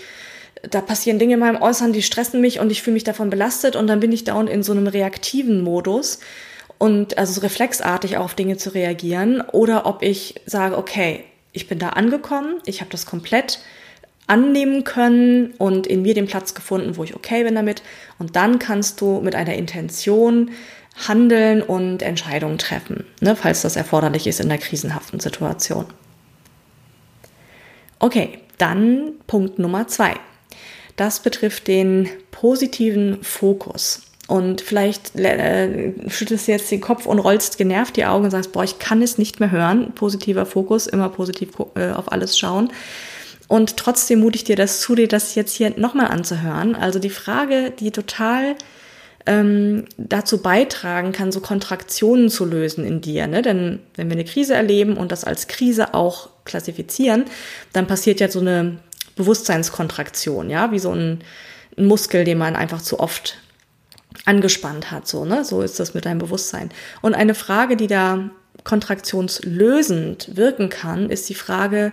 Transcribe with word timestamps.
da 0.62 0.80
passieren 0.80 1.18
Dinge 1.18 1.34
in 1.34 1.40
meinem 1.40 1.60
Äußeren, 1.60 1.92
die 1.92 2.02
stressen 2.02 2.40
mich 2.40 2.60
und 2.60 2.70
ich 2.70 2.82
fühle 2.82 2.94
mich 2.94 3.04
davon 3.04 3.30
belastet 3.30 3.76
und 3.76 3.86
dann 3.86 4.00
bin 4.00 4.12
ich 4.12 4.24
dauernd 4.24 4.50
in 4.50 4.62
so 4.62 4.72
einem 4.72 4.86
reaktiven 4.86 5.62
Modus 5.62 6.20
und 6.78 7.18
also 7.18 7.40
reflexartig 7.40 8.16
auf 8.16 8.34
Dinge 8.34 8.56
zu 8.56 8.74
reagieren 8.74 9.40
oder 9.40 9.86
ob 9.86 10.02
ich 10.02 10.36
sage, 10.46 10.76
okay, 10.76 11.24
ich 11.52 11.68
bin 11.68 11.78
da 11.78 11.90
angekommen, 11.90 12.56
ich 12.66 12.80
habe 12.80 12.90
das 12.90 13.06
komplett 13.06 13.60
annehmen 14.26 14.84
können 14.84 15.52
und 15.58 15.86
in 15.86 16.02
mir 16.02 16.14
den 16.14 16.26
Platz 16.26 16.54
gefunden, 16.54 16.96
wo 16.96 17.04
ich 17.04 17.14
okay 17.14 17.44
bin 17.44 17.54
damit 17.54 17.82
und 18.18 18.36
dann 18.36 18.58
kannst 18.58 19.00
du 19.00 19.20
mit 19.20 19.34
einer 19.34 19.54
Intention 19.54 20.50
handeln 20.94 21.62
und 21.62 22.02
Entscheidungen 22.02 22.58
treffen, 22.58 23.04
ne, 23.20 23.36
falls 23.36 23.62
das 23.62 23.76
erforderlich 23.76 24.26
ist 24.26 24.40
in 24.40 24.48
der 24.48 24.58
krisenhaften 24.58 25.20
Situation. 25.20 25.86
Okay, 27.98 28.38
dann 28.58 29.12
Punkt 29.26 29.58
Nummer 29.58 29.88
zwei. 29.88 30.14
Das 30.96 31.20
betrifft 31.20 31.66
den 31.66 32.08
positiven 32.30 33.22
Fokus. 33.22 34.02
Und 34.26 34.62
vielleicht 34.62 35.16
äh, 35.16 35.92
schüttelst 36.08 36.48
du 36.48 36.52
jetzt 36.52 36.70
den 36.70 36.80
Kopf 36.80 37.04
und 37.04 37.18
rollst 37.18 37.58
genervt 37.58 37.96
die 37.96 38.06
Augen 38.06 38.24
und 38.24 38.30
sagst, 38.30 38.52
boah, 38.52 38.64
ich 38.64 38.78
kann 38.78 39.02
es 39.02 39.18
nicht 39.18 39.38
mehr 39.38 39.50
hören. 39.50 39.92
Positiver 39.92 40.46
Fokus, 40.46 40.86
immer 40.86 41.10
positiv 41.10 41.50
äh, 41.74 41.90
auf 41.90 42.10
alles 42.10 42.38
schauen. 42.38 42.72
Und 43.48 43.76
trotzdem 43.76 44.20
mute 44.20 44.36
ich 44.36 44.44
dir 44.44 44.56
das 44.56 44.80
zu, 44.80 44.94
dir 44.94 45.08
das 45.08 45.34
jetzt 45.34 45.54
hier 45.54 45.74
nochmal 45.76 46.06
anzuhören. 46.06 46.74
Also 46.74 46.98
die 46.98 47.10
Frage, 47.10 47.70
die 47.78 47.90
total 47.90 48.54
ähm, 49.26 49.86
dazu 49.96 50.38
beitragen 50.38 51.12
kann, 51.12 51.32
so 51.32 51.40
Kontraktionen 51.40 52.28
zu 52.28 52.44
lösen 52.44 52.84
in 52.84 53.00
dir. 53.00 53.26
Ne? 53.26 53.42
Denn 53.42 53.80
wenn 53.96 54.08
wir 54.08 54.16
eine 54.16 54.24
Krise 54.24 54.54
erleben 54.54 54.96
und 54.96 55.12
das 55.12 55.24
als 55.24 55.48
Krise 55.48 55.94
auch 55.94 56.28
klassifizieren, 56.44 57.24
dann 57.72 57.86
passiert 57.86 58.20
ja 58.20 58.28
so 58.28 58.40
eine 58.40 58.78
Bewusstseinskontraktion, 59.16 60.50
ja, 60.50 60.72
wie 60.72 60.78
so 60.78 60.92
ein, 60.92 61.20
ein 61.78 61.86
Muskel, 61.86 62.24
den 62.24 62.38
man 62.38 62.56
einfach 62.56 62.82
zu 62.82 63.00
oft 63.00 63.38
angespannt 64.26 64.90
hat, 64.90 65.06
so, 65.06 65.24
ne? 65.24 65.44
So 65.44 65.62
ist 65.62 65.80
das 65.80 65.94
mit 65.94 66.04
deinem 66.04 66.18
Bewusstsein. 66.18 66.70
Und 67.02 67.14
eine 67.14 67.34
Frage, 67.34 67.76
die 67.76 67.86
da 67.86 68.30
kontraktionslösend 68.64 70.36
wirken 70.36 70.68
kann, 70.68 71.10
ist 71.10 71.28
die 71.28 71.34
Frage, 71.34 71.92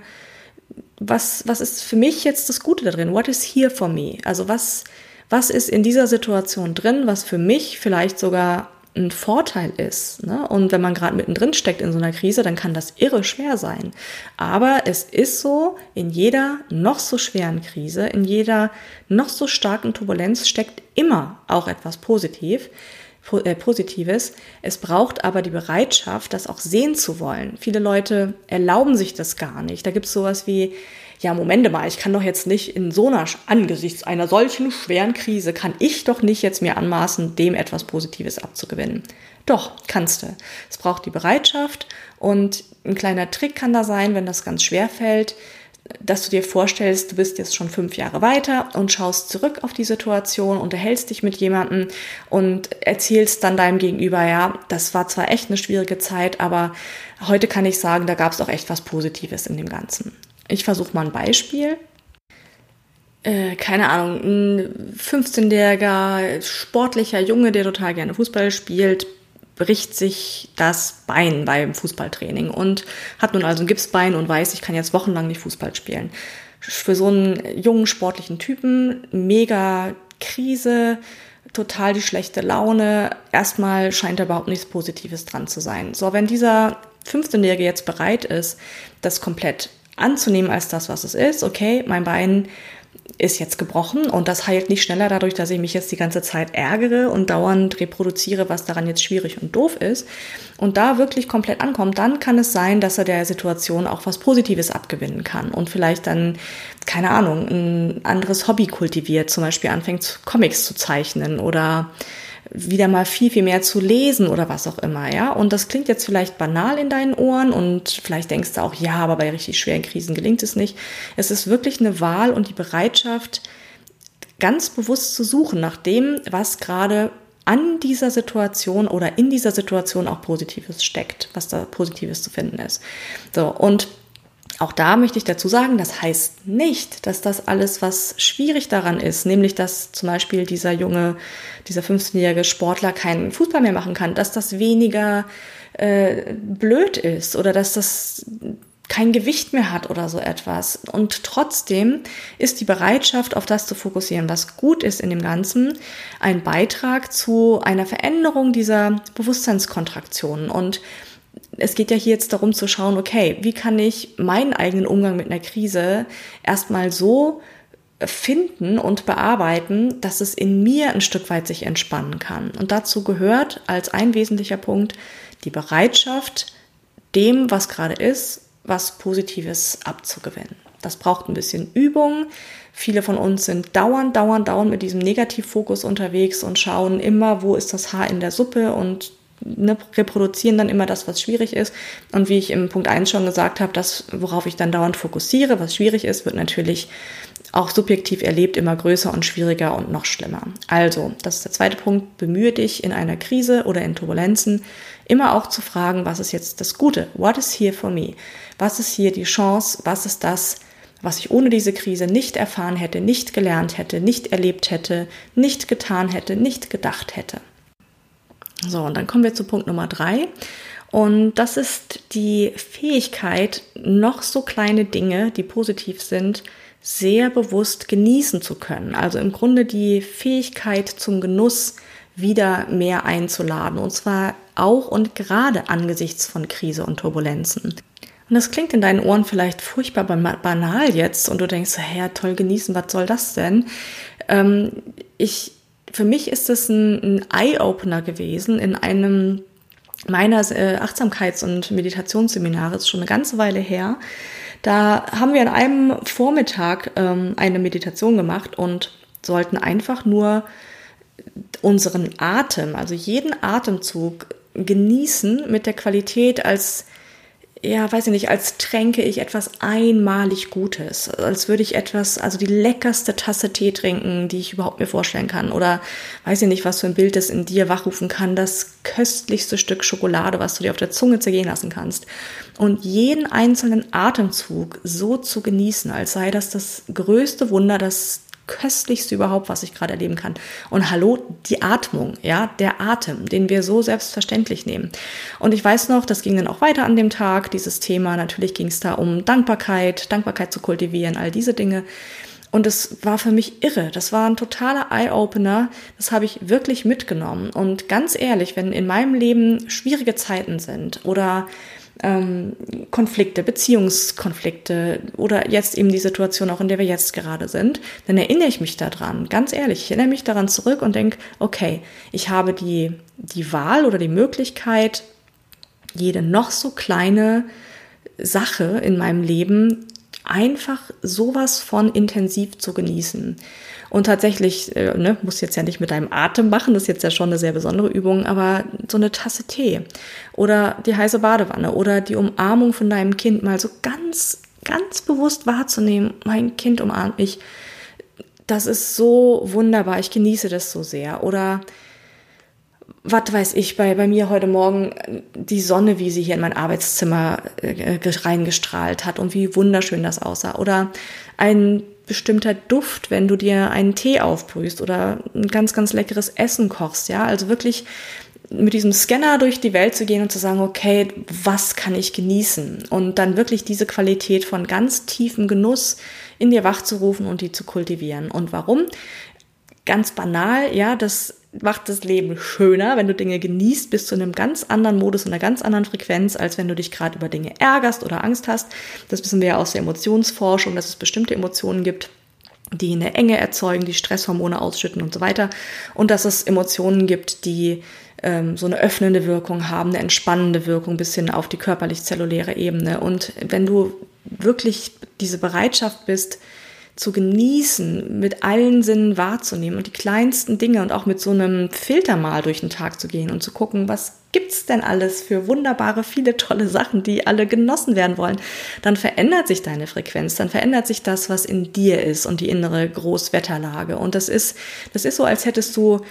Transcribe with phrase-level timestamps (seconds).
[1.00, 3.14] was, was ist für mich jetzt das Gute da drin?
[3.14, 4.18] What is here for me?
[4.24, 4.84] Also was,
[5.32, 10.26] was ist in dieser Situation drin, was für mich vielleicht sogar ein Vorteil ist.
[10.26, 10.46] Ne?
[10.50, 13.56] Und wenn man gerade mittendrin steckt in so einer Krise, dann kann das irre schwer
[13.56, 13.94] sein.
[14.36, 18.70] Aber es ist so, in jeder noch so schweren Krise, in jeder
[19.08, 22.70] noch so starken Turbulenz steckt immer auch etwas positiv,
[23.46, 24.34] äh, Positives.
[24.62, 27.56] Es braucht aber die Bereitschaft, das auch sehen zu wollen.
[27.58, 29.86] Viele Leute erlauben sich das gar nicht.
[29.86, 30.74] Da gibt es sowas wie,
[31.22, 35.14] ja, Moment mal, ich kann doch jetzt nicht in so einer, angesichts einer solchen schweren
[35.14, 39.04] Krise, kann ich doch nicht jetzt mir anmaßen, dem etwas Positives abzugewinnen.
[39.46, 40.36] Doch, kannst du.
[40.70, 41.88] Es braucht die Bereitschaft
[42.18, 45.36] und ein kleiner Trick kann da sein, wenn das ganz schwer fällt,
[46.00, 49.74] dass du dir vorstellst, du bist jetzt schon fünf Jahre weiter und schaust zurück auf
[49.74, 51.88] die Situation, unterhältst dich mit jemandem
[52.30, 56.74] und erzählst dann deinem Gegenüber, ja, das war zwar echt eine schwierige Zeit, aber
[57.28, 60.16] heute kann ich sagen, da gab es auch echt was Positives in dem Ganzen.
[60.52, 61.78] Ich versuche mal ein Beispiel.
[63.24, 69.06] Äh, keine Ahnung, ein 15-jähriger sportlicher Junge, der total gerne Fußball spielt,
[69.56, 72.86] bricht sich das Bein beim Fußballtraining und
[73.20, 76.10] hat nun also ein Gipsbein und weiß, ich kann jetzt wochenlang nicht Fußball spielen.
[76.60, 80.98] Für so einen jungen sportlichen Typen mega Krise,
[81.54, 83.12] total die schlechte Laune.
[83.32, 85.94] Erstmal scheint da überhaupt nichts Positives dran zu sein.
[85.94, 86.78] So, wenn dieser
[87.08, 88.60] 15-Jährige jetzt bereit ist,
[89.02, 89.70] das komplett
[90.02, 92.48] anzunehmen als das, was es ist, okay, mein Bein
[93.18, 96.22] ist jetzt gebrochen und das heilt nicht schneller dadurch, dass ich mich jetzt die ganze
[96.22, 100.08] Zeit ärgere und dauernd reproduziere, was daran jetzt schwierig und doof ist.
[100.58, 104.18] Und da wirklich komplett ankommt, dann kann es sein, dass er der Situation auch was
[104.18, 106.38] Positives abgewinnen kann und vielleicht dann,
[106.86, 111.90] keine Ahnung, ein anderes Hobby kultiviert, zum Beispiel anfängt Comics zu zeichnen oder
[112.54, 115.32] wieder mal viel, viel mehr zu lesen oder was auch immer, ja.
[115.32, 118.96] Und das klingt jetzt vielleicht banal in deinen Ohren und vielleicht denkst du auch, ja,
[118.96, 120.78] aber bei richtig schweren Krisen gelingt es nicht.
[121.16, 123.42] Es ist wirklich eine Wahl und die Bereitschaft,
[124.40, 127.12] ganz bewusst zu suchen nach dem, was gerade
[127.46, 132.60] an dieser Situation oder in dieser Situation auch Positives steckt, was da Positives zu finden
[132.60, 132.82] ist.
[133.34, 133.88] So, und
[134.62, 139.00] auch da möchte ich dazu sagen, das heißt nicht, dass das alles, was schwierig daran
[139.00, 141.18] ist, nämlich dass zum Beispiel dieser junge,
[141.68, 145.26] dieser 15-jährige Sportler keinen Fußball mehr machen kann, dass das weniger
[145.74, 148.26] äh, blöd ist oder dass das
[148.88, 150.80] kein Gewicht mehr hat oder so etwas.
[150.92, 152.02] Und trotzdem
[152.38, 155.78] ist die Bereitschaft, auf das zu fokussieren, was gut ist in dem Ganzen,
[156.20, 160.52] ein Beitrag zu einer Veränderung dieser Bewusstseinskontraktionen.
[160.52, 160.82] Und
[161.58, 165.16] es geht ja hier jetzt darum zu schauen, okay, wie kann ich meinen eigenen Umgang
[165.16, 166.06] mit einer Krise
[166.44, 167.42] erstmal so
[168.04, 172.52] finden und bearbeiten, dass es in mir ein Stück weit sich entspannen kann.
[172.60, 174.94] Und dazu gehört als ein wesentlicher Punkt
[175.44, 176.54] die Bereitschaft,
[177.16, 180.56] dem, was gerade ist, was Positives abzugewinnen.
[180.82, 182.28] Das braucht ein bisschen Übung.
[182.74, 187.56] Viele von uns sind dauernd, dauernd, dauernd mit diesem Negativfokus unterwegs und schauen immer, wo
[187.56, 189.12] ist das Haar in der Suppe und
[189.44, 191.74] ne, reproduzieren dann immer das, was schwierig ist.
[192.12, 195.60] Und wie ich im Punkt 1 schon gesagt habe, das, worauf ich dann dauernd fokussiere,
[195.60, 196.88] was schwierig ist, wird natürlich
[197.52, 200.44] auch subjektiv erlebt immer größer und schwieriger und noch schlimmer.
[200.68, 204.64] Also, das ist der zweite Punkt, bemühe dich in einer Krise oder in Turbulenzen
[205.06, 207.08] immer auch zu fragen, was ist jetzt das Gute?
[207.14, 208.14] What is here for me?
[208.58, 209.80] Was ist hier die Chance?
[209.84, 210.58] Was ist das,
[211.02, 215.68] was ich ohne diese Krise nicht erfahren hätte, nicht gelernt hätte, nicht erlebt hätte, nicht
[215.68, 217.42] getan hätte, nicht gedacht hätte?
[218.68, 220.28] So, und dann kommen wir zu Punkt Nummer drei.
[220.92, 226.44] Und das ist die Fähigkeit, noch so kleine Dinge, die positiv sind,
[226.82, 228.96] sehr bewusst genießen zu können.
[228.96, 231.76] Also im Grunde die Fähigkeit zum Genuss
[232.16, 233.80] wieder mehr einzuladen.
[233.80, 237.76] Und zwar auch und gerade angesichts von Krise und Turbulenzen.
[238.32, 242.34] Und das klingt in deinen Ohren vielleicht furchtbar banal jetzt und du denkst, ja, toll
[242.34, 243.66] genießen, was soll das denn?
[244.28, 244.72] Ähm,
[245.18, 245.52] ich
[245.92, 249.44] für mich ist es ein, ein Eye-Opener gewesen in einem
[250.08, 253.98] meiner äh, Achtsamkeits- und Meditationsseminare, ist schon eine ganze Weile her.
[254.62, 258.92] Da haben wir an einem Vormittag ähm, eine Meditation gemacht und
[259.24, 260.44] sollten einfach nur
[261.62, 266.86] unseren Atem, also jeden Atemzug genießen mit der Qualität als
[267.64, 272.40] ja, weiß ich nicht, als tränke ich etwas einmalig Gutes, als würde ich etwas, also
[272.40, 275.52] die leckerste Tasse Tee trinken, die ich überhaupt mir vorstellen kann.
[275.52, 275.80] Oder
[276.26, 279.84] weiß ich nicht, was für ein Bild das in dir wachrufen kann, das köstlichste Stück
[279.84, 282.08] Schokolade, was du dir auf der Zunge zergehen lassen kannst.
[282.58, 288.22] Und jeden einzelnen Atemzug so zu genießen, als sei das das größte Wunder, das
[288.52, 290.36] köstlichste überhaupt, was ich gerade erleben kann.
[290.70, 294.92] Und hallo, die Atmung, ja, der Atem, den wir so selbstverständlich nehmen.
[295.40, 298.18] Und ich weiß noch, das ging dann auch weiter an dem Tag, dieses Thema.
[298.18, 301.84] Natürlich ging es da um Dankbarkeit, Dankbarkeit zu kultivieren, all diese Dinge.
[302.52, 303.92] Und es war für mich irre.
[303.94, 305.70] Das war ein totaler Eye-Opener.
[305.96, 307.50] Das habe ich wirklich mitgenommen.
[307.50, 311.48] Und ganz ehrlich, wenn in meinem Leben schwierige Zeiten sind oder
[312.04, 312.56] ähm,
[312.90, 318.18] Konflikte, Beziehungskonflikte oder jetzt eben die Situation auch, in der wir jetzt gerade sind, dann
[318.18, 322.30] erinnere ich mich daran, ganz ehrlich, ich erinnere mich daran zurück und denke, okay, ich
[322.30, 325.04] habe die, die Wahl oder die Möglichkeit,
[325.94, 327.46] jede noch so kleine
[328.18, 329.88] Sache in meinem Leben
[330.24, 333.36] einfach sowas von intensiv zu genießen.
[333.90, 337.04] Und tatsächlich, äh, ne, muss jetzt ja nicht mit deinem Atem machen, das ist jetzt
[337.04, 339.82] ja schon eine sehr besondere Übung, aber so eine Tasse Tee
[340.34, 345.46] oder die heiße Badewanne oder die Umarmung von deinem Kind mal so ganz, ganz bewusst
[345.46, 347.40] wahrzunehmen, mein Kind umarmt mich.
[348.48, 351.24] Das ist so wunderbar, ich genieße das so sehr.
[351.24, 351.62] Oder
[353.04, 354.94] was weiß ich, bei, bei mir heute Morgen
[355.34, 360.22] die Sonne, wie sie hier in mein Arbeitszimmer äh, reingestrahlt hat und wie wunderschön das
[360.22, 360.56] aussah.
[360.56, 360.92] Oder
[361.38, 366.70] ein bestimmter Duft, wenn du dir einen Tee aufbrühst oder ein ganz, ganz leckeres Essen
[366.70, 367.26] kochst, ja.
[367.26, 367.86] Also wirklich
[368.52, 371.08] mit diesem Scanner durch die Welt zu gehen und zu sagen, okay,
[371.44, 372.84] was kann ich genießen?
[372.90, 375.98] Und dann wirklich diese Qualität von ganz tiefem Genuss
[376.38, 378.30] in dir wachzurufen und die zu kultivieren.
[378.30, 378.88] Und warum?
[379.86, 384.32] Ganz banal, ja, das macht das Leben schöner, wenn du Dinge genießt, bist zu einem
[384.32, 387.54] ganz anderen Modus und einer ganz anderen Frequenz, als wenn du dich gerade über Dinge
[387.60, 388.68] ärgerst oder Angst hast.
[389.10, 392.10] Das wissen wir ja aus der Emotionsforschung, dass es bestimmte Emotionen gibt,
[392.74, 395.50] die eine Enge erzeugen, die Stresshormone ausschütten und so weiter.
[395.94, 397.84] Und dass es Emotionen gibt, die
[398.24, 403.02] ähm, so eine öffnende Wirkung haben, eine entspannende Wirkung bis hin auf die körperlich-zelluläre Ebene.
[403.02, 406.40] Und wenn du wirklich diese Bereitschaft bist,
[407.02, 411.72] zu genießen, mit allen Sinnen wahrzunehmen und die kleinsten Dinge und auch mit so einem
[411.72, 415.48] Filter mal durch den Tag zu gehen und zu gucken, was gibt's denn alles für
[415.48, 418.38] wunderbare, viele tolle Sachen, die alle genossen werden wollen,
[418.84, 422.50] dann verändert sich deine Frequenz, dann verändert sich das, was in dir ist und die
[422.50, 423.98] innere Großwetterlage.
[423.98, 424.56] Und das ist,
[424.94, 426.02] das ist so, als hättest du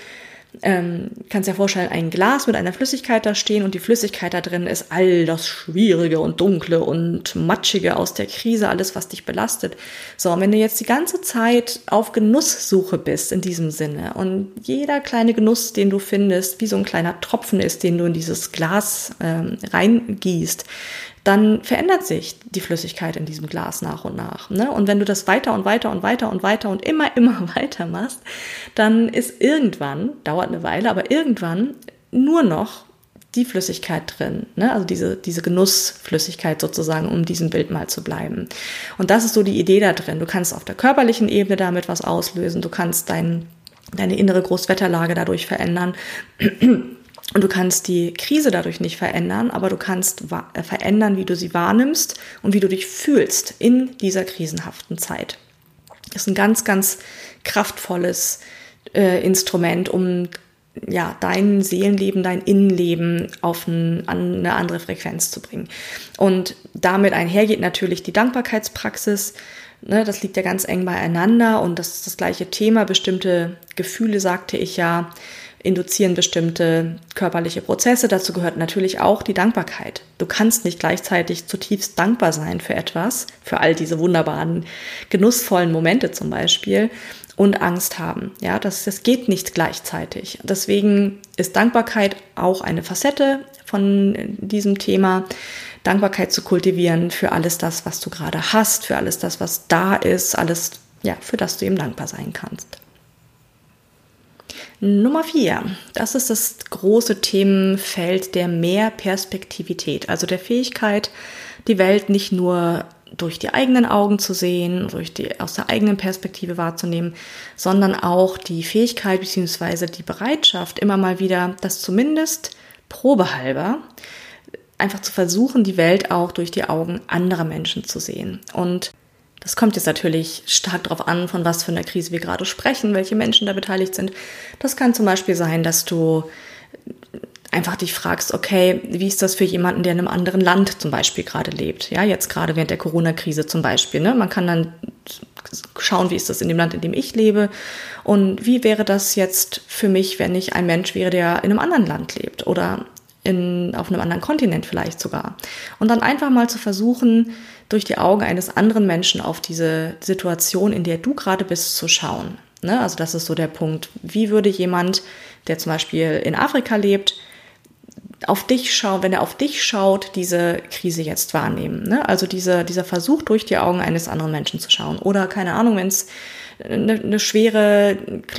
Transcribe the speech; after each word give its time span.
ähm, 0.62 1.10
kannst 1.28 1.48
dir 1.48 1.54
vorstellen, 1.54 1.90
ein 1.90 2.10
Glas 2.10 2.46
mit 2.46 2.56
einer 2.56 2.72
Flüssigkeit 2.72 3.24
da 3.24 3.34
stehen 3.34 3.62
und 3.62 3.74
die 3.74 3.78
Flüssigkeit 3.78 4.34
da 4.34 4.40
drin 4.40 4.66
ist 4.66 4.86
all 4.90 5.24
das 5.24 5.46
Schwierige 5.46 6.20
und 6.20 6.40
Dunkle 6.40 6.80
und 6.80 7.36
Matschige 7.36 7.96
aus 7.96 8.14
der 8.14 8.26
Krise, 8.26 8.68
alles, 8.68 8.96
was 8.96 9.08
dich 9.08 9.24
belastet. 9.24 9.76
So, 10.16 10.32
und 10.32 10.40
wenn 10.40 10.52
du 10.52 10.58
jetzt 10.58 10.80
die 10.80 10.84
ganze 10.84 11.20
Zeit 11.20 11.80
auf 11.86 12.12
Genusssuche 12.12 12.98
bist 12.98 13.32
in 13.32 13.40
diesem 13.40 13.70
Sinne 13.70 14.14
und 14.14 14.52
jeder 14.62 15.00
kleine 15.00 15.34
Genuss, 15.34 15.72
den 15.72 15.90
du 15.90 15.98
findest, 15.98 16.60
wie 16.60 16.66
so 16.66 16.76
ein 16.76 16.84
kleiner 16.84 17.20
Tropfen 17.20 17.60
ist, 17.60 17.82
den 17.82 17.98
du 17.98 18.06
in 18.06 18.12
dieses 18.12 18.52
Glas 18.52 19.12
ähm, 19.20 19.58
reingießt, 19.72 20.64
dann 21.24 21.62
verändert 21.62 22.06
sich 22.06 22.37
die 22.50 22.61
Flüssigkeit 22.61 23.16
in 23.16 23.26
diesem 23.26 23.46
Glas 23.46 23.83
nach 23.83 24.04
und 24.04 24.16
nach. 24.16 24.50
Ne? 24.50 24.70
Und 24.70 24.88
wenn 24.88 24.98
du 24.98 25.04
das 25.04 25.26
weiter 25.26 25.52
und 25.52 25.64
weiter 25.64 25.90
und 25.90 26.02
weiter 26.02 26.30
und 26.30 26.42
weiter 26.42 26.70
und 26.70 26.85
immer, 26.85 27.11
immer 27.16 27.48
weiter 27.54 27.87
machst, 27.87 28.20
dann 28.74 29.09
ist 29.09 29.40
irgendwann, 29.40 30.12
dauert 30.24 30.48
eine 30.48 30.62
Weile, 30.62 30.90
aber 30.90 31.11
irgendwann 31.11 31.74
nur 32.11 32.42
noch 32.42 32.85
die 33.37 33.44
Flüssigkeit 33.44 34.14
drin, 34.18 34.46
ne? 34.56 34.72
also 34.72 34.85
diese, 34.85 35.14
diese 35.14 35.40
Genussflüssigkeit 35.40 36.61
sozusagen, 36.61 37.09
um 37.09 37.24
diesem 37.24 37.48
Bild 37.48 37.70
mal 37.70 37.87
zu 37.87 38.02
bleiben. 38.02 38.48
Und 38.98 39.11
das 39.11 39.24
ist 39.24 39.35
so 39.35 39.44
die 39.44 39.61
Idee 39.61 39.78
da 39.78 39.92
drin. 39.92 40.18
Du 40.18 40.26
kannst 40.26 40.52
auf 40.52 40.64
der 40.64 40.74
körperlichen 40.74 41.28
Ebene 41.28 41.56
damit 41.56 41.88
was 41.88 42.00
auslösen, 42.00 42.61
du 42.61 42.68
kannst 42.68 43.09
dein, 43.09 43.46
deine 43.96 44.18
innere 44.18 44.42
Großwetterlage 44.42 45.14
dadurch 45.14 45.46
verändern. 45.46 45.94
Und 47.32 47.44
du 47.44 47.48
kannst 47.48 47.86
die 47.86 48.12
Krise 48.12 48.50
dadurch 48.50 48.80
nicht 48.80 48.96
verändern, 48.96 49.50
aber 49.50 49.68
du 49.68 49.76
kannst 49.76 50.24
äh, 50.54 50.62
verändern, 50.62 51.16
wie 51.16 51.24
du 51.24 51.36
sie 51.36 51.54
wahrnimmst 51.54 52.18
und 52.42 52.54
wie 52.54 52.60
du 52.60 52.68
dich 52.68 52.86
fühlst 52.86 53.54
in 53.58 53.96
dieser 53.98 54.24
krisenhaften 54.24 54.98
Zeit. 54.98 55.38
Das 56.12 56.22
ist 56.22 56.28
ein 56.28 56.34
ganz, 56.34 56.64
ganz 56.64 56.98
kraftvolles 57.44 58.40
äh, 58.94 59.24
Instrument, 59.24 59.88
um 59.88 60.28
ja, 60.88 61.16
dein 61.20 61.62
Seelenleben, 61.62 62.22
dein 62.22 62.42
Innenleben 62.42 63.30
auf 63.40 63.66
ein, 63.66 64.08
an 64.08 64.36
eine 64.36 64.54
andere 64.54 64.80
Frequenz 64.80 65.30
zu 65.30 65.40
bringen. 65.40 65.68
Und 66.16 66.56
damit 66.74 67.12
einhergeht 67.12 67.60
natürlich 67.60 68.02
die 68.02 68.12
Dankbarkeitspraxis. 68.12 69.34
Ne, 69.82 70.04
das 70.04 70.22
liegt 70.22 70.36
ja 70.36 70.42
ganz 70.42 70.66
eng 70.66 70.84
beieinander 70.84 71.62
und 71.62 71.78
das 71.78 71.88
ist 71.94 72.06
das 72.06 72.16
gleiche 72.16 72.50
Thema. 72.50 72.84
Bestimmte 72.84 73.56
Gefühle, 73.76 74.20
sagte 74.20 74.56
ich 74.56 74.76
ja, 74.76 75.10
induzieren 75.62 76.14
bestimmte 76.14 76.96
körperliche 77.14 77.61
Prozesse. 77.61 78.09
Dazu 78.09 78.33
gehört 78.33 78.57
natürlich 78.57 79.01
auch 79.01 79.23
die 79.23 79.35
Dankbarkeit. 79.35 80.03
Du 80.18 80.27
kannst 80.27 80.64
nicht 80.64 80.79
gleichzeitig 80.79 81.46
zutiefst 81.46 81.99
dankbar 81.99 82.33
sein 82.33 82.61
für 82.61 82.75
etwas, 82.75 83.27
für 83.42 83.61
all 83.61 83.75
diese 83.75 83.99
wunderbaren, 83.99 84.64
genussvollen 85.11 85.70
Momente 85.70 86.11
zum 86.12 86.31
Beispiel 86.31 86.90
und 87.37 87.62
Angst 87.62 87.99
haben. 87.99 88.33
Ja, 88.40 88.59
das, 88.59 88.85
das 88.85 89.03
geht 89.03 89.29
nicht 89.29 89.55
gleichzeitig. 89.55 90.38
Deswegen 90.42 91.20
ist 91.37 91.57
Dankbarkeit 91.57 92.16
auch 92.35 92.61
eine 92.61 92.83
Facette 92.83 93.40
von 93.64 94.37
diesem 94.38 94.79
Thema. 94.79 95.25
Dankbarkeit 95.83 96.33
zu 96.33 96.42
kultivieren 96.42 97.11
für 97.11 97.33
alles 97.33 97.57
das, 97.57 97.87
was 97.87 98.01
du 98.01 98.11
gerade 98.11 98.53
hast, 98.53 98.87
für 98.87 98.96
alles 98.96 99.18
das, 99.18 99.40
was 99.40 99.66
da 99.68 99.96
ist, 99.96 100.37
alles, 100.37 100.73
ja, 101.03 101.16
für 101.20 101.37
das 101.37 101.57
du 101.57 101.64
eben 101.64 101.77
dankbar 101.77 102.07
sein 102.07 102.33
kannst. 102.33 102.79
Nummer 104.80 105.24
vier, 105.24 105.62
das 105.92 106.14
ist 106.14 106.30
das 106.30 106.56
große 106.70 107.20
Themenfeld 107.20 108.34
der 108.34 108.48
Mehrperspektivität, 108.48 110.08
also 110.08 110.26
der 110.26 110.38
Fähigkeit, 110.38 111.10
die 111.68 111.76
Welt 111.76 112.08
nicht 112.08 112.32
nur 112.32 112.86
durch 113.14 113.38
die 113.38 113.52
eigenen 113.52 113.84
Augen 113.84 114.18
zu 114.18 114.32
sehen, 114.32 114.88
durch 114.88 115.12
die, 115.12 115.38
aus 115.38 115.54
der 115.54 115.68
eigenen 115.68 115.98
Perspektive 115.98 116.56
wahrzunehmen, 116.56 117.14
sondern 117.56 117.94
auch 117.94 118.38
die 118.38 118.62
Fähigkeit 118.62 119.20
bzw. 119.20 119.86
die 119.86 120.02
Bereitschaft, 120.02 120.78
immer 120.78 120.96
mal 120.96 121.18
wieder 121.18 121.56
das 121.60 121.82
zumindest 121.82 122.56
probehalber 122.88 123.78
einfach 124.78 125.02
zu 125.02 125.12
versuchen, 125.12 125.62
die 125.62 125.76
Welt 125.76 126.10
auch 126.10 126.32
durch 126.32 126.50
die 126.50 126.64
Augen 126.64 127.02
anderer 127.06 127.44
Menschen 127.44 127.84
zu 127.84 128.00
sehen. 128.00 128.40
Und 128.54 128.92
das 129.40 129.57
kommt 129.57 129.74
jetzt 129.74 129.87
natürlich 129.87 130.42
stark 130.46 130.85
darauf 130.85 131.09
an, 131.09 131.26
von 131.26 131.44
was 131.44 131.64
für 131.64 131.72
einer 131.72 131.83
Krise 131.83 132.12
wir 132.12 132.20
gerade 132.20 132.44
sprechen, 132.44 132.94
welche 132.94 133.16
Menschen 133.16 133.46
da 133.46 133.55
beteiligt 133.55 133.94
sind. 133.94 134.12
Das 134.59 134.76
kann 134.76 134.94
zum 134.94 135.07
Beispiel 135.07 135.35
sein, 135.35 135.62
dass 135.62 135.85
du 135.87 136.24
einfach 137.50 137.76
dich 137.76 137.94
fragst, 137.94 138.33
okay, 138.33 138.81
wie 138.88 139.09
ist 139.09 139.22
das 139.22 139.35
für 139.35 139.44
jemanden, 139.44 139.83
der 139.83 139.92
in 139.92 139.98
einem 139.98 140.09
anderen 140.09 140.40
Land 140.40 140.81
zum 140.81 140.90
Beispiel 140.90 141.24
gerade 141.24 141.50
lebt? 141.50 141.90
Ja, 141.90 142.05
jetzt 142.05 142.29
gerade 142.29 142.55
während 142.55 142.70
der 142.70 142.79
Corona-Krise 142.79 143.46
zum 143.46 143.62
Beispiel. 143.62 144.00
Ne? 144.00 144.14
Man 144.14 144.29
kann 144.29 144.46
dann 144.46 144.72
schauen, 145.79 146.11
wie 146.11 146.16
ist 146.16 146.31
das 146.31 146.42
in 146.42 146.48
dem 146.48 146.59
Land, 146.59 146.74
in 146.74 146.81
dem 146.81 146.92
ich 146.92 147.14
lebe 147.16 147.48
und 148.05 148.46
wie 148.46 148.62
wäre 148.62 148.85
das 148.85 149.16
jetzt 149.16 149.62
für 149.66 149.88
mich, 149.88 150.18
wenn 150.18 150.35
ich 150.35 150.53
ein 150.53 150.66
Mensch 150.66 150.94
wäre, 150.94 151.11
der 151.11 151.42
in 151.42 151.50
einem 151.50 151.59
anderen 151.59 151.87
Land 151.87 152.14
lebt 152.14 152.46
oder 152.46 152.87
in, 153.22 153.74
auf 153.74 153.90
einem 153.90 154.00
anderen 154.00 154.22
Kontinent 154.22 154.66
vielleicht 154.66 155.00
sogar. 155.00 155.37
Und 155.78 155.88
dann 155.88 156.00
einfach 156.00 156.30
mal 156.30 156.48
zu 156.48 156.59
versuchen, 156.59 157.35
durch 157.68 157.85
die 157.85 157.98
Augen 157.98 158.22
eines 158.22 158.56
anderen 158.56 158.87
Menschen 158.87 159.20
auf 159.20 159.40
diese 159.40 159.94
Situation, 160.00 160.72
in 160.72 160.85
der 160.85 160.98
du 160.98 161.14
gerade 161.14 161.44
bist, 161.44 161.76
zu 161.76 161.87
schauen. 161.88 162.38
Ne? 162.62 162.80
Also 162.80 162.96
das 162.96 163.14
ist 163.14 163.26
so 163.26 163.35
der 163.35 163.46
Punkt. 163.46 163.90
Wie 164.02 164.30
würde 164.30 164.48
jemand, 164.48 165.02
der 165.46 165.59
zum 165.59 165.72
Beispiel 165.72 166.20
in 166.24 166.35
Afrika 166.35 166.76
lebt, 166.76 167.14
auf 168.26 168.46
dich 168.46 168.74
schauen, 168.74 169.02
wenn 169.02 169.12
er 169.12 169.22
auf 169.22 169.35
dich 169.35 169.62
schaut, 169.62 170.12
diese 170.14 170.59
Krise 170.70 171.02
jetzt 171.02 171.33
wahrnehmen. 171.33 171.85
Ne? 171.85 172.06
Also 172.06 172.26
diese, 172.26 172.64
dieser 172.64 172.85
Versuch, 172.85 173.22
durch 173.22 173.46
die 173.46 173.56
Augen 173.56 173.80
eines 173.80 174.09
anderen 174.09 174.33
Menschen 174.33 174.61
zu 174.61 174.70
schauen. 174.70 174.98
Oder 174.98 175.26
keine 175.26 175.54
Ahnung, 175.54 175.76
wenn 175.76 175.88
es 175.88 176.09
eine, 176.64 176.94
eine 176.94 177.18
schwere, 177.18 177.96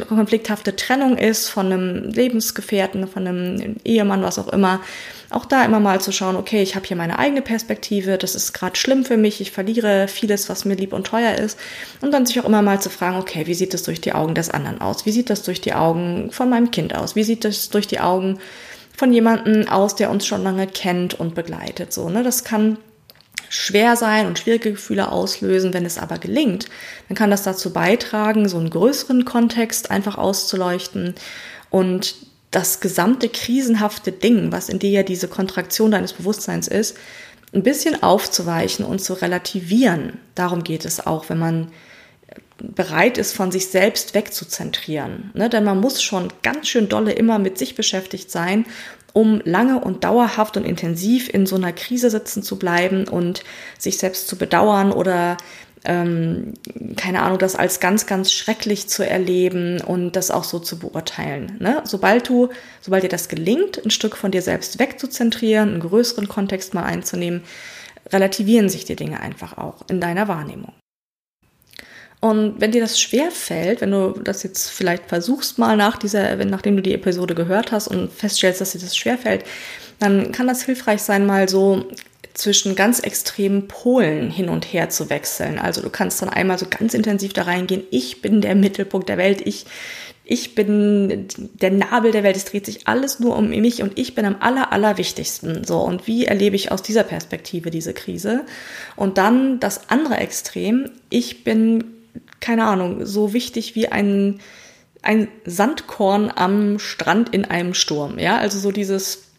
konflikthafte 0.08 0.76
Trennung 0.76 1.18
ist 1.18 1.50
von 1.50 1.68
einem 1.68 2.04
Lebensgefährten, 2.12 3.08
von 3.08 3.28
einem 3.28 3.76
Ehemann, 3.84 4.24
was 4.24 4.40
auch 4.40 4.48
immer, 4.50 4.82
auch 5.30 5.46
da 5.46 5.64
immer 5.64 5.80
mal 5.80 6.02
zu 6.02 6.12
schauen, 6.12 6.36
okay, 6.36 6.62
ich 6.62 6.76
habe 6.76 6.86
hier 6.86 6.98
meine 6.98 7.18
eigene 7.18 7.42
Perspektive, 7.42 8.18
das 8.18 8.36
ist 8.36 8.54
gerade 8.54 8.76
schlimm 8.76 9.06
für 9.06 9.18
mich, 9.18 9.42
ich 9.42 9.52
verliere 9.52 10.08
vieles, 10.08 10.50
was 10.50 10.66
mir 10.66 10.76
lieb 10.76 10.94
und 10.94 11.08
teuer 11.08 11.36
ist. 11.36 11.58
Und 12.02 12.12
dann 12.12 12.26
sich 12.26 12.40
auch 12.40 12.46
immer 12.46 12.62
mal 12.62 12.82
zu 12.82 12.90
fragen, 12.90 13.18
okay, 13.18 13.48
wie 13.48 13.54
sieht 13.54 13.74
das 13.74 13.84
durch 13.84 14.02
die 14.02 14.14
Augen 14.14 14.36
des 14.36 14.50
anderen 14.50 14.82
aus? 14.82 15.06
Wie 15.06 15.12
sieht 15.12 15.30
das 15.30 15.44
durch 15.44 15.62
die 15.62 15.74
Augen 15.74 16.32
von 16.32 16.50
meinem 16.50 16.72
Kind 16.72 16.96
aus? 16.96 17.16
Wie 17.16 17.24
sieht 17.24 17.46
das 17.46 17.70
durch 17.70 17.88
die 17.88 18.00
Augen 18.00 18.40
von 18.96 19.14
jemandem 19.14 19.68
aus, 19.68 19.96
der 19.96 20.12
uns 20.12 20.26
schon 20.26 20.44
lange 20.44 20.68
kennt 20.68 21.20
und 21.20 21.34
begleitet? 21.36 21.94
So, 21.94 22.10
ne? 22.10 22.24
Das 22.24 22.44
kann 22.44 22.78
schwer 23.52 23.98
sein 23.98 24.28
und 24.28 24.40
schwierige 24.40 24.72
Gefühle 24.72 25.12
auslösen. 25.12 25.74
Wenn 25.74 25.86
es 25.86 25.98
aber 25.98 26.18
gelingt, 26.18 26.68
dann 27.08 27.18
kann 27.18 27.30
das 27.30 27.44
dazu 27.44 27.74
beitragen, 27.74 28.48
so 28.48 28.58
einen 28.58 28.70
größeren 28.70 29.26
Kontext 29.26 29.92
einfach 29.92 30.18
auszuleuchten 30.18 31.16
und 31.70 32.16
das 32.50 32.80
gesamte 32.80 33.30
krisenhafte 33.30 34.12
Ding, 34.12 34.52
was 34.52 34.70
in 34.70 34.80
dir 34.80 34.90
ja 34.90 35.04
diese 35.04 35.28
Kontraktion 35.28 35.92
deines 35.92 36.14
Bewusstseins 36.14 36.68
ist, 36.68 36.98
ein 37.54 37.64
bisschen 37.64 38.02
aufzuweichen 38.02 38.86
und 38.86 39.00
zu 39.00 39.14
relativieren. 39.14 40.18
Darum 40.36 40.64
geht 40.64 40.86
es 40.86 41.06
auch, 41.06 41.30
wenn 41.30 41.40
man 41.40 41.72
bereit 42.76 43.18
ist, 43.18 43.34
von 43.34 43.52
sich 43.52 43.68
selbst 43.68 44.14
wegzuzentrieren. 44.14 45.32
Ne? 45.34 45.50
Denn 45.50 45.64
man 45.64 45.80
muss 45.80 46.02
schon 46.02 46.32
ganz 46.42 46.68
schön 46.68 46.90
dolle 46.90 47.12
immer 47.12 47.40
mit 47.40 47.58
sich 47.58 47.76
beschäftigt 47.76 48.32
sein, 48.32 48.66
um 49.14 49.42
lange 49.44 49.80
und 49.80 50.04
dauerhaft 50.04 50.58
und 50.58 50.66
intensiv 50.66 51.30
in 51.34 51.46
so 51.46 51.56
einer 51.56 51.74
Krise 51.74 52.10
sitzen 52.10 52.44
zu 52.44 52.58
bleiben 52.58 53.08
und 53.08 53.44
sich 53.78 53.98
selbst 53.98 54.28
zu 54.28 54.38
bedauern 54.38 54.92
oder 54.92 55.38
ähm, 55.84 56.54
keine 56.96 57.24
Ahnung, 57.24 57.40
das 57.40 57.56
als 57.56 57.80
ganz, 57.80 58.06
ganz 58.06 58.32
schrecklich 58.32 58.88
zu 58.88 59.08
erleben 59.08 59.82
und 59.82 60.16
das 60.16 60.30
auch 60.32 60.44
so 60.44 60.60
zu 60.60 60.78
beurteilen. 60.78 61.58
Ne? 61.60 61.82
Sobald 61.86 62.30
du, 62.30 62.50
sobald 62.82 63.04
dir 63.04 63.10
das 63.10 63.30
gelingt, 63.30 63.84
ein 63.84 63.92
Stück 63.92 64.16
von 64.16 64.32
dir 64.32 64.42
selbst 64.42 64.80
wegzuzentrieren, 64.80 65.70
einen 65.70 65.80
größeren 65.80 66.28
Kontext 66.28 66.74
mal 66.74 66.84
einzunehmen, 66.84 67.44
relativieren 68.12 68.70
sich 68.70 68.86
die 68.86 68.96
Dinge 68.96 69.20
einfach 69.20 69.58
auch 69.58 69.82
in 69.90 70.00
deiner 70.00 70.28
Wahrnehmung. 70.28 70.74
Und 72.22 72.62
wenn 72.62 72.72
dir 72.72 72.82
das 72.82 73.02
schwer 73.02 73.32
fällt, 73.32 73.82
wenn 73.82 73.92
du 73.92 74.12
das 74.24 74.44
jetzt 74.44 74.70
vielleicht 74.70 75.10
versuchst 75.10 75.58
mal 75.58 75.76
nach 75.76 75.98
dieser, 75.98 76.38
wenn, 76.38 76.50
nachdem 76.50 76.76
du 76.76 76.84
die 76.84 76.94
Episode 76.94 77.34
gehört 77.34 77.72
hast 77.72 77.88
und 77.88 78.12
feststellst, 78.12 78.62
dass 78.62 78.74
dir 78.74 78.80
das 78.80 78.96
schwer 78.96 79.18
fällt, 79.18 79.44
dann 79.98 80.32
kann 80.32 80.48
das 80.48 80.64
hilfreich 80.64 81.02
sein, 81.02 81.26
mal 81.26 81.50
so 81.50 81.86
zwischen 82.34 82.76
ganz 82.76 83.00
extremen 83.00 83.68
Polen 83.68 84.30
hin 84.30 84.50
und 84.50 84.72
her 84.72 84.90
zu 84.90 85.10
wechseln. 85.10 85.60
Also 85.60 85.82
du 85.82 85.90
kannst 85.90 86.22
dann 86.22 86.30
einmal 86.30 86.58
so 86.58 86.68
ganz 86.70 86.94
intensiv 86.94 87.34
da 87.34 87.44
reingehen, 87.44 87.84
ich 87.90 88.22
bin 88.22 88.42
der 88.42 88.56
Mittelpunkt 88.56 89.10
der 89.10 89.18
Welt, 89.18 89.42
ich, 89.46 89.66
ich 90.24 90.56
bin 90.56 91.28
der 91.38 91.72
Nabel 91.72 92.12
der 92.12 92.24
Welt, 92.24 92.38
es 92.38 92.46
dreht 92.46 92.66
sich 92.66 92.88
alles 92.88 93.20
nur 93.20 93.36
um 93.36 93.50
mich 93.50 93.82
und 93.82 93.98
ich 93.98 94.16
bin 94.16 94.26
am 94.26 94.38
aller, 94.40 94.72
allerwichtigsten. 94.72 95.64
So, 95.64 95.80
und 95.80 96.08
wie 96.08 96.26
erlebe 96.26 96.56
ich 96.56 96.72
aus 96.72 96.84
dieser 96.84 97.04
Perspektive 97.04 97.72
diese 97.72 97.94
Krise? 97.94 98.46
Und 98.96 99.18
dann 99.18 99.60
das 99.60 99.90
andere 99.90 100.18
Extrem, 100.18 100.92
ich 101.10 101.44
bin, 101.44 101.84
keine 102.40 102.66
Ahnung, 102.66 103.06
so 103.06 103.34
wichtig 103.34 103.76
wie 103.76 103.88
ein, 103.88 104.40
ein 105.02 105.28
Sandkorn 105.46 106.32
am 106.34 106.80
Strand 106.80 107.34
in 107.34 107.46
einem 107.46 107.74
Sturm. 107.74 108.20
Ja, 108.20 108.38
also 108.38 108.60
so 108.60 108.72
dieses, 108.72 109.30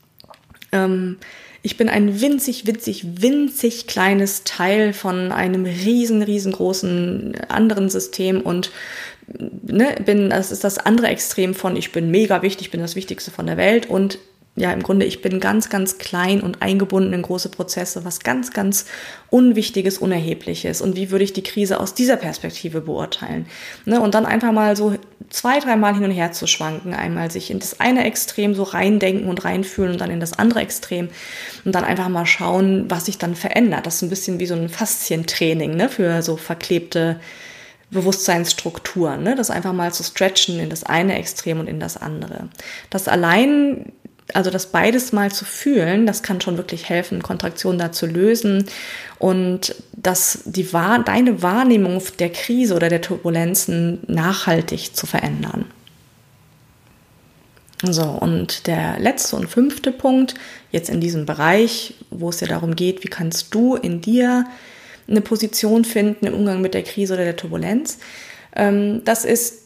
ähm, 0.72 1.18
ich 1.62 1.76
bin 1.76 1.88
ein 1.88 2.20
winzig, 2.20 2.66
winzig, 2.66 3.04
winzig 3.22 3.86
kleines 3.86 4.44
Teil 4.44 4.92
von 4.92 5.32
einem 5.32 5.64
riesen, 5.64 6.22
riesengroßen 6.22 7.36
anderen 7.48 7.88
System 7.88 8.40
und 8.40 8.72
ne, 9.28 9.94
bin, 10.04 10.30
das 10.30 10.50
ist 10.50 10.64
das 10.64 10.78
andere 10.78 11.08
Extrem 11.08 11.54
von 11.54 11.76
ich 11.76 11.92
bin 11.92 12.10
mega 12.10 12.42
wichtig, 12.42 12.70
bin 12.70 12.80
das 12.80 12.96
Wichtigste 12.96 13.30
von 13.30 13.46
der 13.46 13.56
Welt 13.56 13.88
und 13.88 14.18
ja, 14.54 14.70
im 14.70 14.82
Grunde, 14.82 15.06
ich 15.06 15.22
bin 15.22 15.40
ganz, 15.40 15.70
ganz 15.70 15.96
klein 15.96 16.42
und 16.42 16.60
eingebunden 16.60 17.14
in 17.14 17.22
große 17.22 17.48
Prozesse, 17.48 18.04
was 18.04 18.20
ganz, 18.20 18.52
ganz 18.52 18.84
Unwichtiges, 19.30 19.96
Unerhebliches. 19.96 20.82
Und 20.82 20.94
wie 20.94 21.10
würde 21.10 21.24
ich 21.24 21.32
die 21.32 21.42
Krise 21.42 21.80
aus 21.80 21.94
dieser 21.94 22.16
Perspektive 22.16 22.82
beurteilen? 22.82 23.46
Ne? 23.86 23.98
Und 23.98 24.14
dann 24.14 24.26
einfach 24.26 24.52
mal 24.52 24.76
so 24.76 24.94
zwei, 25.30 25.58
dreimal 25.58 25.94
hin 25.94 26.04
und 26.04 26.10
her 26.10 26.32
zu 26.32 26.46
schwanken. 26.46 26.92
Einmal 26.92 27.30
sich 27.30 27.50
in 27.50 27.60
das 27.60 27.80
eine 27.80 28.04
Extrem 28.04 28.54
so 28.54 28.64
reindenken 28.64 29.26
und 29.26 29.42
reinfühlen 29.42 29.92
und 29.92 30.00
dann 30.02 30.10
in 30.10 30.20
das 30.20 30.34
andere 30.34 30.60
Extrem. 30.60 31.08
Und 31.64 31.74
dann 31.74 31.84
einfach 31.84 32.10
mal 32.10 32.26
schauen, 32.26 32.90
was 32.90 33.06
sich 33.06 33.16
dann 33.16 33.34
verändert. 33.34 33.86
Das 33.86 33.96
ist 33.96 34.02
ein 34.02 34.10
bisschen 34.10 34.38
wie 34.38 34.46
so 34.46 34.54
ein 34.54 34.68
Faszientraining 34.68 35.76
ne? 35.76 35.88
für 35.88 36.20
so 36.20 36.36
verklebte 36.36 37.18
Bewusstseinsstrukturen, 37.90 39.22
ne? 39.22 39.34
das 39.34 39.50
einfach 39.50 39.72
mal 39.72 39.92
zu 39.92 40.02
stretchen 40.02 40.58
in 40.58 40.68
das 40.68 40.84
eine 40.84 41.18
Extrem 41.18 41.60
und 41.60 41.68
in 41.68 41.80
das 41.80 41.96
andere. 41.96 42.48
Das 42.90 43.08
allein 43.08 43.92
also 44.34 44.50
das 44.50 44.66
beides 44.66 45.12
mal 45.12 45.30
zu 45.30 45.44
fühlen, 45.44 46.06
das 46.06 46.22
kann 46.22 46.40
schon 46.40 46.56
wirklich 46.56 46.88
helfen, 46.88 47.22
Kontraktion 47.22 47.78
da 47.78 47.92
zu 47.92 48.06
lösen 48.06 48.66
und 49.18 49.74
dass 49.92 50.40
die 50.44 50.68
deine 50.72 51.42
Wahrnehmung 51.42 52.02
der 52.18 52.30
Krise 52.30 52.74
oder 52.74 52.88
der 52.88 53.00
Turbulenzen 53.00 54.00
nachhaltig 54.06 54.94
zu 54.96 55.06
verändern. 55.06 55.66
So, 57.84 58.04
und 58.04 58.68
der 58.68 59.00
letzte 59.00 59.34
und 59.34 59.48
fünfte 59.48 59.90
Punkt, 59.90 60.34
jetzt 60.70 60.88
in 60.88 61.00
diesem 61.00 61.26
Bereich, 61.26 61.94
wo 62.10 62.28
es 62.28 62.38
ja 62.40 62.46
darum 62.46 62.76
geht, 62.76 63.02
wie 63.02 63.08
kannst 63.08 63.52
du 63.54 63.74
in 63.74 64.00
dir 64.00 64.46
eine 65.08 65.20
Position 65.20 65.84
finden 65.84 66.26
im 66.26 66.34
Umgang 66.34 66.60
mit 66.60 66.74
der 66.74 66.84
Krise 66.84 67.14
oder 67.14 67.24
der 67.24 67.36
Turbulenz, 67.36 67.98
ähm, 68.54 69.02
das 69.04 69.24
ist 69.24 69.62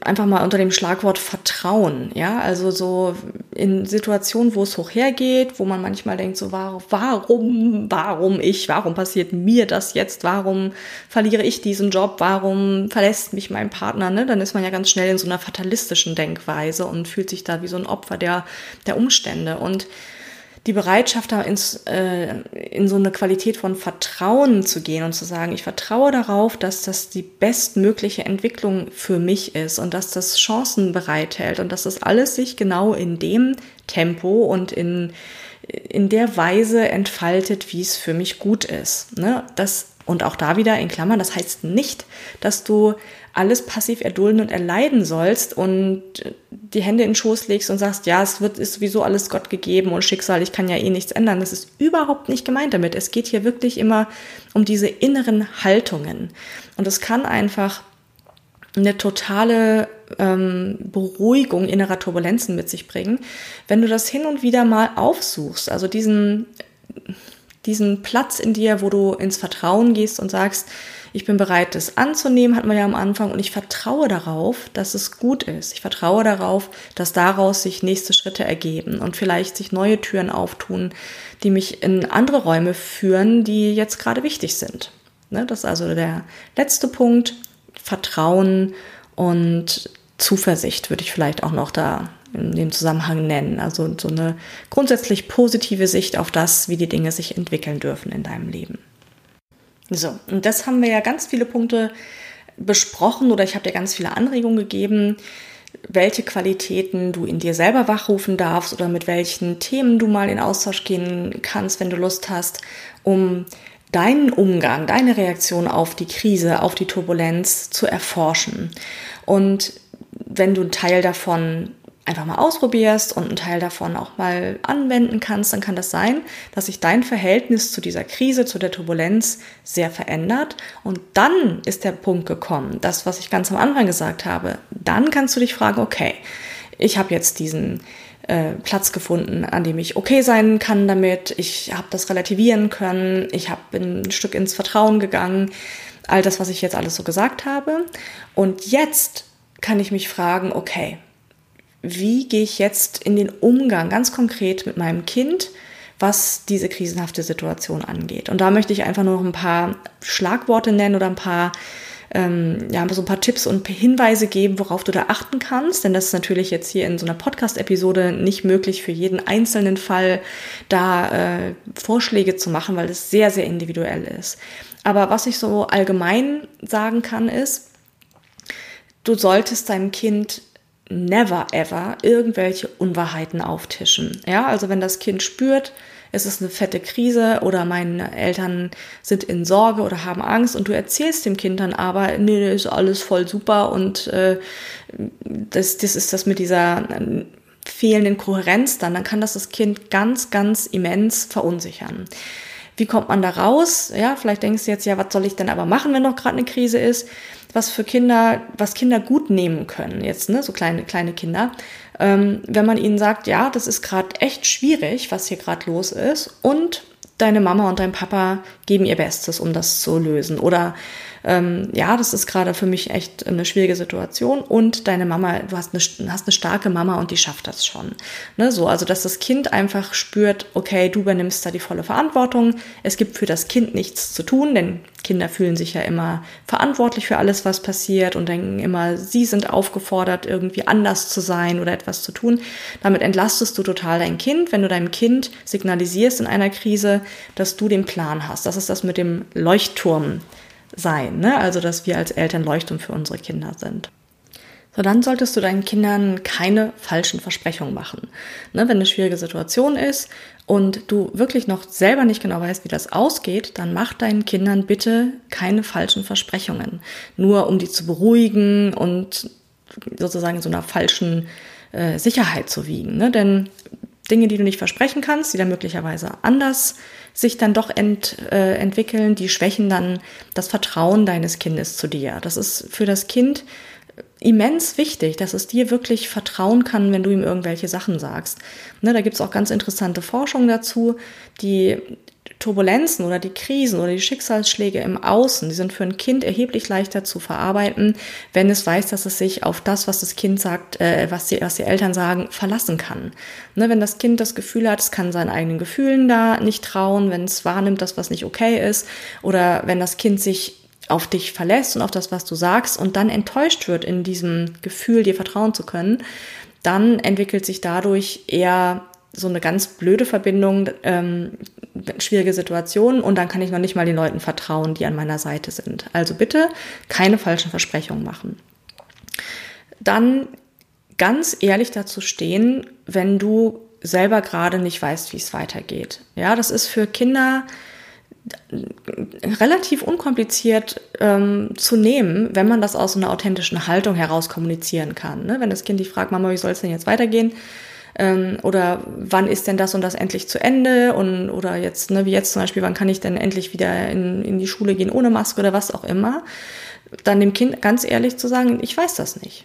einfach 0.00 0.26
mal 0.26 0.42
unter 0.42 0.58
dem 0.58 0.70
Schlagwort 0.70 1.18
Vertrauen, 1.18 2.10
ja, 2.14 2.40
also 2.40 2.70
so 2.70 3.14
in 3.54 3.86
Situationen, 3.86 4.54
wo 4.54 4.62
es 4.62 4.78
hoch 4.78 4.90
hergeht, 4.90 5.58
wo 5.58 5.64
man 5.64 5.82
manchmal 5.82 6.16
denkt, 6.16 6.36
so 6.36 6.52
warum, 6.52 7.86
warum 7.90 8.40
ich, 8.40 8.68
warum 8.68 8.94
passiert 8.94 9.32
mir 9.32 9.66
das 9.66 9.94
jetzt, 9.94 10.24
warum 10.24 10.72
verliere 11.08 11.42
ich 11.42 11.60
diesen 11.60 11.90
Job, 11.90 12.16
warum 12.18 12.90
verlässt 12.90 13.32
mich 13.32 13.50
mein 13.50 13.70
Partner, 13.70 14.10
ne, 14.10 14.26
dann 14.26 14.40
ist 14.40 14.54
man 14.54 14.64
ja 14.64 14.70
ganz 14.70 14.90
schnell 14.90 15.10
in 15.10 15.18
so 15.18 15.26
einer 15.26 15.38
fatalistischen 15.38 16.14
Denkweise 16.14 16.86
und 16.86 17.08
fühlt 17.08 17.30
sich 17.30 17.44
da 17.44 17.62
wie 17.62 17.68
so 17.68 17.76
ein 17.76 17.86
Opfer 17.86 18.16
der, 18.16 18.44
der 18.86 18.96
Umstände. 18.96 19.58
Und 19.58 19.86
die 20.66 20.72
Bereitschaft, 20.74 21.32
da 21.32 21.40
ins, 21.40 21.84
äh, 21.86 22.34
in 22.52 22.86
so 22.86 22.96
eine 22.96 23.10
Qualität 23.10 23.56
von 23.56 23.76
Vertrauen 23.76 24.64
zu 24.64 24.82
gehen 24.82 25.04
und 25.04 25.14
zu 25.14 25.24
sagen, 25.24 25.52
ich 25.52 25.62
vertraue 25.62 26.12
darauf, 26.12 26.56
dass 26.56 26.82
das 26.82 27.08
die 27.08 27.22
bestmögliche 27.22 28.26
Entwicklung 28.26 28.88
für 28.90 29.18
mich 29.18 29.54
ist 29.54 29.78
und 29.78 29.94
dass 29.94 30.10
das 30.10 30.36
Chancen 30.36 30.92
bereithält 30.92 31.60
und 31.60 31.72
dass 31.72 31.84
das 31.84 32.02
alles 32.02 32.34
sich 32.34 32.56
genau 32.56 32.92
in 32.92 33.18
dem 33.18 33.56
Tempo 33.86 34.44
und 34.44 34.70
in, 34.70 35.14
in 35.66 36.10
der 36.10 36.36
Weise 36.36 36.88
entfaltet, 36.88 37.72
wie 37.72 37.80
es 37.80 37.96
für 37.96 38.12
mich 38.12 38.38
gut 38.38 38.66
ist. 38.66 39.16
Ne? 39.16 39.44
Das, 39.56 39.88
und 40.10 40.24
auch 40.24 40.34
da 40.34 40.56
wieder 40.56 40.76
in 40.76 40.88
Klammern, 40.88 41.20
das 41.20 41.36
heißt 41.36 41.62
nicht, 41.62 42.04
dass 42.40 42.64
du 42.64 42.94
alles 43.32 43.64
passiv 43.64 44.00
erdulden 44.00 44.40
und 44.40 44.50
erleiden 44.50 45.04
sollst 45.04 45.56
und 45.56 46.02
die 46.50 46.82
Hände 46.82 47.04
in 47.04 47.10
den 47.10 47.14
Schoß 47.14 47.46
legst 47.46 47.70
und 47.70 47.78
sagst, 47.78 48.06
ja, 48.06 48.20
es 48.20 48.40
wird, 48.40 48.58
ist 48.58 48.74
sowieso 48.74 49.04
alles 49.04 49.30
Gott 49.30 49.50
gegeben 49.50 49.92
und 49.92 50.02
Schicksal, 50.02 50.42
ich 50.42 50.50
kann 50.50 50.68
ja 50.68 50.76
eh 50.76 50.90
nichts 50.90 51.12
ändern. 51.12 51.38
Das 51.38 51.52
ist 51.52 51.70
überhaupt 51.78 52.28
nicht 52.28 52.44
gemeint 52.44 52.74
damit. 52.74 52.96
Es 52.96 53.12
geht 53.12 53.28
hier 53.28 53.44
wirklich 53.44 53.78
immer 53.78 54.08
um 54.52 54.64
diese 54.64 54.88
inneren 54.88 55.46
Haltungen. 55.62 56.30
Und 56.76 56.88
es 56.88 57.00
kann 57.00 57.24
einfach 57.24 57.84
eine 58.76 58.98
totale 58.98 59.88
ähm, 60.18 60.78
Beruhigung 60.80 61.68
innerer 61.68 62.00
Turbulenzen 62.00 62.56
mit 62.56 62.68
sich 62.68 62.88
bringen, 62.88 63.20
wenn 63.68 63.80
du 63.80 63.86
das 63.86 64.08
hin 64.08 64.26
und 64.26 64.42
wieder 64.42 64.64
mal 64.64 64.90
aufsuchst. 64.96 65.70
Also 65.70 65.86
diesen, 65.86 66.46
diesen 67.66 68.02
Platz 68.02 68.38
in 68.38 68.54
dir, 68.54 68.80
wo 68.80 68.88
du 68.88 69.12
ins 69.12 69.36
Vertrauen 69.36 69.92
gehst 69.92 70.18
und 70.18 70.30
sagst, 70.30 70.68
ich 71.12 71.24
bin 71.24 71.36
bereit, 71.36 71.74
das 71.74 71.96
anzunehmen, 71.96 72.56
hat 72.56 72.64
man 72.64 72.76
ja 72.76 72.84
am 72.84 72.94
Anfang, 72.94 73.32
und 73.32 73.40
ich 73.40 73.50
vertraue 73.50 74.06
darauf, 74.06 74.70
dass 74.72 74.94
es 74.94 75.18
gut 75.18 75.42
ist. 75.42 75.72
Ich 75.72 75.80
vertraue 75.80 76.22
darauf, 76.22 76.70
dass 76.94 77.12
daraus 77.12 77.62
sich 77.62 77.82
nächste 77.82 78.12
Schritte 78.12 78.44
ergeben 78.44 79.00
und 79.00 79.16
vielleicht 79.16 79.56
sich 79.56 79.72
neue 79.72 80.00
Türen 80.00 80.30
auftun, 80.30 80.92
die 81.42 81.50
mich 81.50 81.82
in 81.82 82.04
andere 82.10 82.44
Räume 82.44 82.74
führen, 82.74 83.42
die 83.44 83.74
jetzt 83.74 83.98
gerade 83.98 84.22
wichtig 84.22 84.56
sind. 84.56 84.92
Ne, 85.30 85.46
das 85.46 85.60
ist 85.60 85.64
also 85.64 85.94
der 85.94 86.24
letzte 86.56 86.88
Punkt. 86.88 87.34
Vertrauen 87.82 88.74
und 89.16 89.90
Zuversicht 90.18 90.90
würde 90.90 91.02
ich 91.02 91.12
vielleicht 91.12 91.42
auch 91.42 91.52
noch 91.52 91.70
da 91.70 92.10
in 92.32 92.52
dem 92.52 92.72
Zusammenhang 92.72 93.26
nennen. 93.26 93.60
Also 93.60 93.94
so 93.98 94.08
eine 94.08 94.36
grundsätzlich 94.70 95.28
positive 95.28 95.86
Sicht 95.86 96.18
auf 96.18 96.30
das, 96.30 96.68
wie 96.68 96.76
die 96.76 96.88
Dinge 96.88 97.12
sich 97.12 97.36
entwickeln 97.36 97.80
dürfen 97.80 98.12
in 98.12 98.22
deinem 98.22 98.48
Leben. 98.48 98.78
So, 99.90 100.18
und 100.30 100.46
das 100.46 100.66
haben 100.66 100.82
wir 100.82 100.88
ja 100.88 101.00
ganz 101.00 101.26
viele 101.26 101.44
Punkte 101.44 101.90
besprochen 102.56 103.32
oder 103.32 103.42
ich 103.42 103.54
habe 103.54 103.64
dir 103.64 103.72
ganz 103.72 103.94
viele 103.94 104.16
Anregungen 104.16 104.58
gegeben, 104.58 105.16
welche 105.88 106.22
Qualitäten 106.22 107.12
du 107.12 107.24
in 107.24 107.38
dir 107.38 107.54
selber 107.54 107.88
wachrufen 107.88 108.36
darfst 108.36 108.72
oder 108.72 108.88
mit 108.88 109.06
welchen 109.06 109.58
Themen 109.58 109.98
du 109.98 110.06
mal 110.06 110.28
in 110.28 110.38
Austausch 110.38 110.84
gehen 110.84 111.40
kannst, 111.42 111.80
wenn 111.80 111.90
du 111.90 111.96
Lust 111.96 112.28
hast, 112.28 112.60
um 113.02 113.46
deinen 113.92 114.30
Umgang, 114.30 114.86
deine 114.86 115.16
Reaktion 115.16 115.66
auf 115.66 115.94
die 115.94 116.06
Krise, 116.06 116.62
auf 116.62 116.74
die 116.74 116.86
Turbulenz 116.86 117.70
zu 117.70 117.86
erforschen. 117.86 118.70
Und 119.26 119.72
wenn 120.12 120.54
du 120.54 120.60
einen 120.62 120.70
Teil 120.70 121.02
davon 121.02 121.72
einfach 122.06 122.24
mal 122.24 122.36
ausprobierst 122.36 123.16
und 123.16 123.24
einen 123.24 123.36
Teil 123.36 123.60
davon 123.60 123.96
auch 123.96 124.16
mal 124.16 124.58
anwenden 124.62 125.20
kannst, 125.20 125.52
dann 125.52 125.60
kann 125.60 125.76
das 125.76 125.90
sein, 125.90 126.22
dass 126.54 126.66
sich 126.66 126.80
dein 126.80 127.02
Verhältnis 127.02 127.72
zu 127.72 127.80
dieser 127.80 128.04
Krise, 128.04 128.44
zu 128.44 128.58
der 128.58 128.70
Turbulenz 128.70 129.38
sehr 129.64 129.90
verändert. 129.90 130.56
Und 130.82 131.00
dann 131.14 131.60
ist 131.66 131.84
der 131.84 131.92
Punkt 131.92 132.26
gekommen, 132.26 132.78
das, 132.80 133.06
was 133.06 133.18
ich 133.18 133.30
ganz 133.30 133.50
am 133.52 133.58
Anfang 133.58 133.86
gesagt 133.86 134.24
habe, 134.24 134.58
dann 134.70 135.10
kannst 135.10 135.36
du 135.36 135.40
dich 135.40 135.54
fragen, 135.54 135.80
okay, 135.80 136.14
ich 136.78 136.96
habe 136.96 137.14
jetzt 137.14 137.38
diesen 137.38 137.80
äh, 138.26 138.52
Platz 138.62 138.92
gefunden, 138.92 139.44
an 139.44 139.62
dem 139.62 139.78
ich 139.78 139.96
okay 139.96 140.22
sein 140.22 140.58
kann 140.58 140.88
damit, 140.88 141.34
ich 141.36 141.72
habe 141.74 141.86
das 141.90 142.08
relativieren 142.08 142.70
können, 142.70 143.28
ich 143.32 143.50
hab, 143.50 143.70
bin 143.70 144.02
ein 144.02 144.10
Stück 144.10 144.34
ins 144.34 144.54
Vertrauen 144.54 145.00
gegangen, 145.00 145.50
all 146.06 146.22
das, 146.22 146.40
was 146.40 146.48
ich 146.48 146.62
jetzt 146.62 146.74
alles 146.74 146.96
so 146.96 147.02
gesagt 147.02 147.44
habe. 147.44 147.84
Und 148.34 148.66
jetzt 148.66 149.26
kann 149.60 149.78
ich 149.78 149.92
mich 149.92 150.08
fragen, 150.08 150.52
okay, 150.52 150.98
wie 151.82 152.28
gehe 152.28 152.42
ich 152.42 152.58
jetzt 152.58 153.02
in 153.04 153.16
den 153.16 153.28
Umgang 153.28 153.88
ganz 153.88 154.12
konkret 154.12 154.66
mit 154.66 154.76
meinem 154.76 155.06
Kind, 155.06 155.50
was 155.98 156.44
diese 156.46 156.68
krisenhafte 156.68 157.22
Situation 157.22 157.84
angeht. 157.84 158.28
Und 158.28 158.40
da 158.40 158.50
möchte 158.50 158.72
ich 158.72 158.84
einfach 158.84 159.02
nur 159.02 159.16
noch 159.16 159.24
ein 159.24 159.32
paar 159.32 159.76
Schlagworte 160.02 160.72
nennen 160.72 160.94
oder 160.94 161.06
ein 161.06 161.14
paar 161.14 161.52
ähm, 162.12 162.68
ja, 162.72 162.86
so 162.90 163.02
ein 163.02 163.06
paar 163.06 163.20
Tipps 163.20 163.46
und 163.46 163.66
Hinweise 163.68 164.26
geben, 164.26 164.58
worauf 164.58 164.82
du 164.82 164.90
da 164.92 165.06
achten 165.08 165.38
kannst. 165.38 165.84
Denn 165.84 165.94
das 165.94 166.06
ist 166.06 166.12
natürlich 166.12 166.50
jetzt 166.50 166.70
hier 166.70 166.86
in 166.86 166.98
so 166.98 167.06
einer 167.06 167.14
Podcast-Episode 167.14 168.12
nicht 168.12 168.44
möglich, 168.44 168.82
für 168.82 168.90
jeden 168.90 169.24
einzelnen 169.26 169.76
Fall 169.76 170.20
da 170.68 171.48
äh, 171.48 171.54
Vorschläge 171.74 172.36
zu 172.36 172.50
machen, 172.50 172.76
weil 172.76 172.90
es 172.90 173.10
sehr, 173.10 173.30
sehr 173.30 173.44
individuell 173.44 174.02
ist. 174.02 174.38
Aber 174.82 175.10
was 175.10 175.26
ich 175.26 175.38
so 175.38 175.66
allgemein 175.66 176.48
sagen 176.62 177.02
kann, 177.02 177.28
ist, 177.28 177.70
du 179.04 179.14
solltest 179.14 179.68
deinem 179.68 179.92
Kind 179.92 180.42
never 180.90 181.46
ever 181.52 181.96
irgendwelche 182.02 182.68
Unwahrheiten 182.78 183.40
auftischen. 183.40 184.20
Ja, 184.26 184.46
also 184.46 184.68
wenn 184.68 184.80
das 184.80 184.98
Kind 184.98 185.22
spürt, 185.22 185.72
es 186.12 186.26
ist 186.26 186.40
eine 186.40 186.50
fette 186.50 186.80
Krise 186.80 187.40
oder 187.42 187.64
meine 187.64 188.14
Eltern 188.16 188.70
sind 189.02 189.22
in 189.22 189.44
Sorge 189.44 189.82
oder 189.82 190.04
haben 190.04 190.22
Angst 190.22 190.56
und 190.56 190.66
du 190.68 190.72
erzählst 190.72 191.24
dem 191.24 191.36
Kind 191.36 191.60
dann 191.60 191.72
aber, 191.72 192.18
nee, 192.18 192.52
ist 192.52 192.66
alles 192.66 193.00
voll 193.02 193.28
super 193.28 193.72
und 193.72 194.08
äh, 194.08 194.38
das, 195.22 195.76
das 195.76 195.94
ist 195.94 196.12
das 196.12 196.26
mit 196.26 196.38
dieser 196.38 196.90
äh, 196.90 197.24
fehlenden 197.64 198.16
Kohärenz 198.16 198.78
dann, 198.78 198.94
dann 198.94 199.04
kann 199.04 199.20
das 199.20 199.34
das 199.34 199.50
Kind 199.50 199.90
ganz, 199.90 200.30
ganz 200.30 200.66
immens 200.66 201.26
verunsichern. 201.26 202.06
Wie 202.80 202.86
kommt 202.86 203.10
man 203.10 203.20
da 203.20 203.28
raus? 203.28 203.92
Ja, 203.94 204.16
vielleicht 204.16 204.42
denkst 204.42 204.64
du 204.64 204.70
jetzt, 204.70 204.86
ja, 204.86 204.96
was 204.96 205.12
soll 205.12 205.26
ich 205.26 205.36
denn 205.36 205.50
aber 205.50 205.66
machen, 205.66 205.92
wenn 205.92 206.02
noch 206.02 206.16
gerade 206.16 206.38
eine 206.38 206.46
Krise 206.46 206.78
ist? 206.78 207.06
Was 207.52 207.68
für 207.68 207.84
Kinder, 207.84 208.40
was 208.56 208.72
Kinder 208.72 209.00
gut 209.00 209.28
nehmen 209.28 209.66
können, 209.66 210.02
jetzt, 210.02 210.30
ne, 210.30 210.42
so 210.42 210.52
kleine, 210.52 210.84
kleine 210.84 211.12
Kinder. 211.12 211.52
Ähm, 211.98 212.40
wenn 212.46 212.64
man 212.64 212.78
ihnen 212.78 212.96
sagt, 212.96 213.26
ja, 213.26 213.50
das 213.50 213.66
ist 213.66 213.82
gerade 213.82 214.18
echt 214.20 214.46
schwierig, 214.46 215.12
was 215.12 215.26
hier 215.26 215.36
gerade 215.36 215.70
los 215.70 215.92
ist, 215.92 216.38
und 216.40 216.82
deine 217.18 217.42
Mama 217.42 217.68
und 217.68 217.78
dein 217.80 217.92
Papa 217.92 218.38
geben 218.64 218.86
ihr 218.86 218.96
Bestes, 218.96 219.40
um 219.40 219.52
das 219.52 219.82
zu 219.82 219.98
lösen. 219.98 220.38
Oder 220.38 220.74
ähm, 221.24 221.68
ja, 221.72 221.96
das 221.96 222.14
ist 222.14 222.26
gerade 222.26 222.54
für 222.54 222.66
mich 222.66 222.90
echt 222.90 223.26
eine 223.26 223.44
schwierige 223.44 223.76
Situation 223.76 224.40
und 224.40 224.88
deine 224.88 225.06
Mama, 225.06 225.40
du 225.40 225.56
hast 225.56 225.74
eine, 225.74 226.12
hast 226.12 226.26
eine 226.26 226.32
starke 226.32 226.70
Mama 226.70 226.98
und 226.98 227.10
die 227.10 227.16
schafft 227.16 227.46
das 227.46 227.66
schon. 227.66 227.92
Ne, 228.36 228.50
so, 228.52 228.66
also 228.68 228.84
dass 228.84 229.02
das 229.02 229.18
Kind 229.18 229.52
einfach 229.52 229.92
spürt, 229.94 230.46
okay, 230.54 230.88
du 230.88 231.00
übernimmst 231.00 231.44
da 231.44 231.50
die 231.50 231.58
volle 231.58 231.82
Verantwortung. 231.82 232.54
Es 232.82 232.96
gibt 232.96 233.18
für 233.18 233.26
das 233.26 233.48
Kind 233.48 233.74
nichts 233.74 234.14
zu 234.14 234.22
tun, 234.22 234.54
denn 234.54 234.80
Kinder 235.02 235.28
fühlen 235.28 235.56
sich 235.56 235.74
ja 235.74 235.82
immer 235.82 236.22
verantwortlich 236.46 237.06
für 237.06 237.16
alles, 237.16 237.44
was 237.44 237.60
passiert 237.60 238.16
und 238.16 238.28
denken 238.28 238.58
immer, 238.58 238.96
sie 238.96 239.24
sind 239.24 239.50
aufgefordert, 239.50 240.26
irgendwie 240.26 240.66
anders 240.66 241.08
zu 241.08 241.20
sein 241.20 241.60
oder 241.60 241.72
etwas 241.72 242.02
zu 242.02 242.12
tun. 242.12 242.40
Damit 242.82 243.02
entlastest 243.02 243.56
du 243.56 243.62
total 243.62 243.98
dein 243.98 244.18
Kind, 244.18 244.52
wenn 244.52 244.62
du 244.62 244.68
deinem 244.68 244.90
Kind 244.90 245.30
signalisierst 245.44 246.20
in 246.20 246.26
einer 246.26 246.50
Krise, 246.50 247.00
dass 247.34 247.56
du 247.56 247.68
den 247.68 247.84
Plan 247.84 248.28
hast. 248.28 248.46
Das 248.46 248.56
ist 248.56 248.68
das 248.68 248.84
mit 248.84 248.96
dem 248.96 249.24
Leuchtturm 249.34 250.20
sein. 250.76 251.20
Ne? 251.20 251.36
Also, 251.36 251.60
dass 251.60 251.86
wir 251.86 251.96
als 251.96 252.10
Eltern 252.10 252.44
Leuchtturm 252.44 252.78
für 252.78 252.92
unsere 252.92 253.18
Kinder 253.18 253.52
sind. 253.56 253.90
So, 254.74 254.82
dann 254.82 255.02
solltest 255.02 255.36
du 255.36 255.40
deinen 255.40 255.64
Kindern 255.64 256.22
keine 256.22 256.72
falschen 256.76 257.18
Versprechungen 257.18 257.74
machen. 257.74 258.08
Ne, 258.52 258.68
wenn 258.68 258.76
eine 258.76 258.86
schwierige 258.86 259.16
Situation 259.16 259.74
ist 259.74 260.08
und 260.46 260.92
du 260.92 261.10
wirklich 261.12 261.48
noch 261.48 261.68
selber 261.68 262.04
nicht 262.04 262.22
genau 262.22 262.40
weißt, 262.40 262.64
wie 262.64 262.68
das 262.68 262.92
ausgeht, 262.92 263.58
dann 263.58 263.74
mach 263.74 263.94
deinen 263.94 264.24
Kindern 264.24 264.66
bitte 264.66 265.08
keine 265.28 265.64
falschen 265.64 266.04
Versprechungen. 266.04 266.80
Nur 267.16 267.48
um 267.48 267.58
die 267.58 267.68
zu 267.68 267.84
beruhigen 267.84 268.72
und 268.72 269.28
sozusagen 269.98 270.40
so 270.40 270.48
einer 270.48 270.62
falschen 270.62 271.26
äh, 271.72 271.98
Sicherheit 271.98 272.48
zu 272.48 272.66
wiegen. 272.66 272.96
Ne? 272.96 273.10
Denn 273.10 273.48
Dinge, 274.10 274.28
die 274.28 274.36
du 274.36 274.42
nicht 274.42 274.58
versprechen 274.58 275.02
kannst, 275.02 275.32
die 275.32 275.38
dann 275.38 275.48
möglicherweise 275.48 276.12
anders 276.22 276.74
sich 277.12 277.36
dann 277.36 277.54
doch 277.54 277.70
ent, 277.70 278.16
äh, 278.30 278.54
entwickeln, 278.54 279.14
die 279.14 279.28
schwächen 279.28 279.68
dann 279.68 280.00
das 280.34 280.48
Vertrauen 280.48 281.06
deines 281.06 281.38
Kindes 281.38 281.76
zu 281.76 281.86
dir. 281.86 282.18
Das 282.20 282.36
ist 282.36 282.66
für 282.70 282.86
das 282.86 283.06
Kind 283.06 283.44
immens 284.20 284.78
wichtig, 284.78 285.16
dass 285.16 285.34
es 285.34 285.46
dir 285.46 285.70
wirklich 285.70 286.08
vertrauen 286.08 286.64
kann, 286.64 286.92
wenn 286.92 287.02
du 287.02 287.10
ihm 287.10 287.22
irgendwelche 287.22 287.68
Sachen 287.68 287.98
sagst. 287.98 288.38
Ne, 288.82 288.92
da 288.92 289.00
gibt 289.00 289.14
es 289.14 289.20
auch 289.20 289.30
ganz 289.30 289.50
interessante 289.50 290.02
Forschung 290.02 290.46
dazu, 290.46 290.96
die 291.40 291.78
Turbulenzen 292.38 293.04
oder 293.04 293.18
die 293.18 293.34
Krisen 293.34 293.80
oder 293.80 293.92
die 293.92 294.00
Schicksalsschläge 294.00 294.80
im 294.80 295.02
Außen, 295.02 295.48
die 295.48 295.54
sind 295.54 295.72
für 295.72 295.84
ein 295.84 295.96
Kind 295.98 296.24
erheblich 296.24 296.68
leichter 296.68 297.04
zu 297.04 297.20
verarbeiten, 297.20 297.96
wenn 298.32 298.48
es 298.48 298.66
weiß, 298.66 298.88
dass 298.88 299.04
es 299.06 299.18
sich 299.18 299.44
auf 299.44 299.60
das, 299.60 299.86
was 299.86 300.00
das 300.00 300.16
Kind 300.16 300.40
sagt, 300.40 300.80
äh, 300.80 301.10
was, 301.10 301.26
die, 301.28 301.40
was 301.40 301.56
die 301.56 301.62
Eltern 301.62 301.92
sagen, 301.92 302.28
verlassen 302.30 302.78
kann. 302.78 303.12
Ne, 303.54 303.68
wenn 303.68 303.80
das 303.80 303.98
Kind 303.98 304.20
das 304.20 304.34
Gefühl 304.34 304.68
hat, 304.68 304.80
es 304.80 304.90
kann 304.90 305.12
seinen 305.12 305.28
eigenen 305.28 305.58
Gefühlen 305.58 306.08
da 306.08 306.40
nicht 306.40 306.64
trauen, 306.64 307.10
wenn 307.10 307.24
es 307.24 307.44
wahrnimmt, 307.44 307.82
dass 307.82 307.96
was 307.96 308.10
nicht 308.10 308.24
okay 308.24 308.66
ist, 308.66 308.86
oder 309.22 309.62
wenn 309.66 309.80
das 309.80 309.98
Kind 309.98 310.20
sich 310.20 310.56
auf 310.88 311.06
dich 311.06 311.32
verlässt 311.32 311.76
und 311.76 311.82
auf 311.82 311.90
das, 311.90 312.10
was 312.10 312.24
du 312.24 312.34
sagst 312.34 312.78
und 312.78 312.96
dann 312.96 313.10
enttäuscht 313.10 313.68
wird 313.68 313.84
in 313.84 314.02
diesem 314.02 314.54
Gefühl, 314.62 315.02
dir 315.02 315.14
vertrauen 315.14 315.54
zu 315.54 315.64
können, 315.64 316.02
dann 316.62 316.98
entwickelt 316.98 317.46
sich 317.46 317.60
dadurch 317.60 318.24
eher 318.26 318.86
so 319.12 319.28
eine 319.28 319.40
ganz 319.40 319.66
blöde 319.66 320.04
Verbindung, 320.04 320.70
ähm, 320.82 321.32
schwierige 321.98 322.32
Situationen 322.32 323.00
und 323.00 323.16
dann 323.16 323.28
kann 323.28 323.42
ich 323.42 323.50
noch 323.50 323.58
nicht 323.58 323.74
mal 323.74 323.86
den 323.86 323.96
Leuten 323.96 324.20
vertrauen, 324.20 324.74
die 324.74 324.86
an 324.86 324.94
meiner 324.94 325.18
Seite 325.18 325.50
sind. 325.50 325.86
Also 325.92 326.14
bitte 326.14 326.48
keine 326.88 327.18
falschen 327.18 327.50
Versprechungen 327.50 328.04
machen. 328.04 328.36
Dann 329.80 330.28
ganz 330.98 331.36
ehrlich 331.40 331.70
dazu 331.70 332.00
stehen, 332.00 332.66
wenn 332.86 333.18
du 333.18 333.60
selber 333.82 334.20
gerade 334.20 334.58
nicht 334.58 334.80
weißt, 334.80 335.12
wie 335.12 335.16
es 335.16 335.32
weitergeht. 335.32 336.02
Ja, 336.14 336.36
das 336.36 336.50
ist 336.50 336.66
für 336.66 336.86
Kinder 336.86 337.44
relativ 339.24 339.82
unkompliziert 339.82 340.80
ähm, 341.00 341.50
zu 341.56 341.76
nehmen, 341.76 342.30
wenn 342.34 342.48
man 342.48 342.60
das 342.60 342.76
aus 342.76 342.96
einer 342.96 343.10
authentischen 343.10 343.66
Haltung 343.66 343.94
heraus 343.94 344.28
kommunizieren 344.28 344.94
kann. 344.94 345.24
Ne? 345.24 345.36
Wenn 345.40 345.50
das 345.50 345.64
Kind 345.64 345.80
dich 345.80 345.88
fragt, 345.88 346.12
Mama, 346.12 346.30
wie 346.30 346.36
soll 346.36 346.50
es 346.50 346.60
denn 346.60 346.70
jetzt 346.70 346.86
weitergehen? 346.86 347.32
Ähm, 348.00 348.38
oder 348.42 348.80
wann 348.86 349.28
ist 349.28 349.46
denn 349.46 349.58
das 349.58 349.74
und 349.74 349.82
das 349.82 349.94
endlich 349.94 350.26
zu 350.26 350.40
Ende? 350.40 350.94
Und, 350.94 351.28
oder 351.28 351.56
jetzt, 351.56 351.90
ne, 351.90 352.06
wie 352.06 352.12
jetzt 352.12 352.32
zum 352.32 352.40
Beispiel, 352.40 352.62
wann 352.62 352.72
kann 352.72 352.88
ich 352.88 353.00
denn 353.00 353.18
endlich 353.18 353.52
wieder 353.52 353.90
in, 353.90 354.24
in 354.24 354.38
die 354.38 354.46
Schule 354.46 354.74
gehen 354.74 354.90
ohne 354.90 355.10
Maske 355.10 355.40
oder 355.40 355.52
was 355.52 355.70
auch 355.70 355.84
immer? 355.84 356.24
Dann 357.04 357.20
dem 357.20 357.34
Kind 357.34 357.60
ganz 357.60 357.84
ehrlich 357.84 358.16
zu 358.16 358.26
sagen, 358.26 358.58
ich 358.62 358.74
weiß 358.74 358.94
das 358.94 359.20
nicht. 359.20 359.44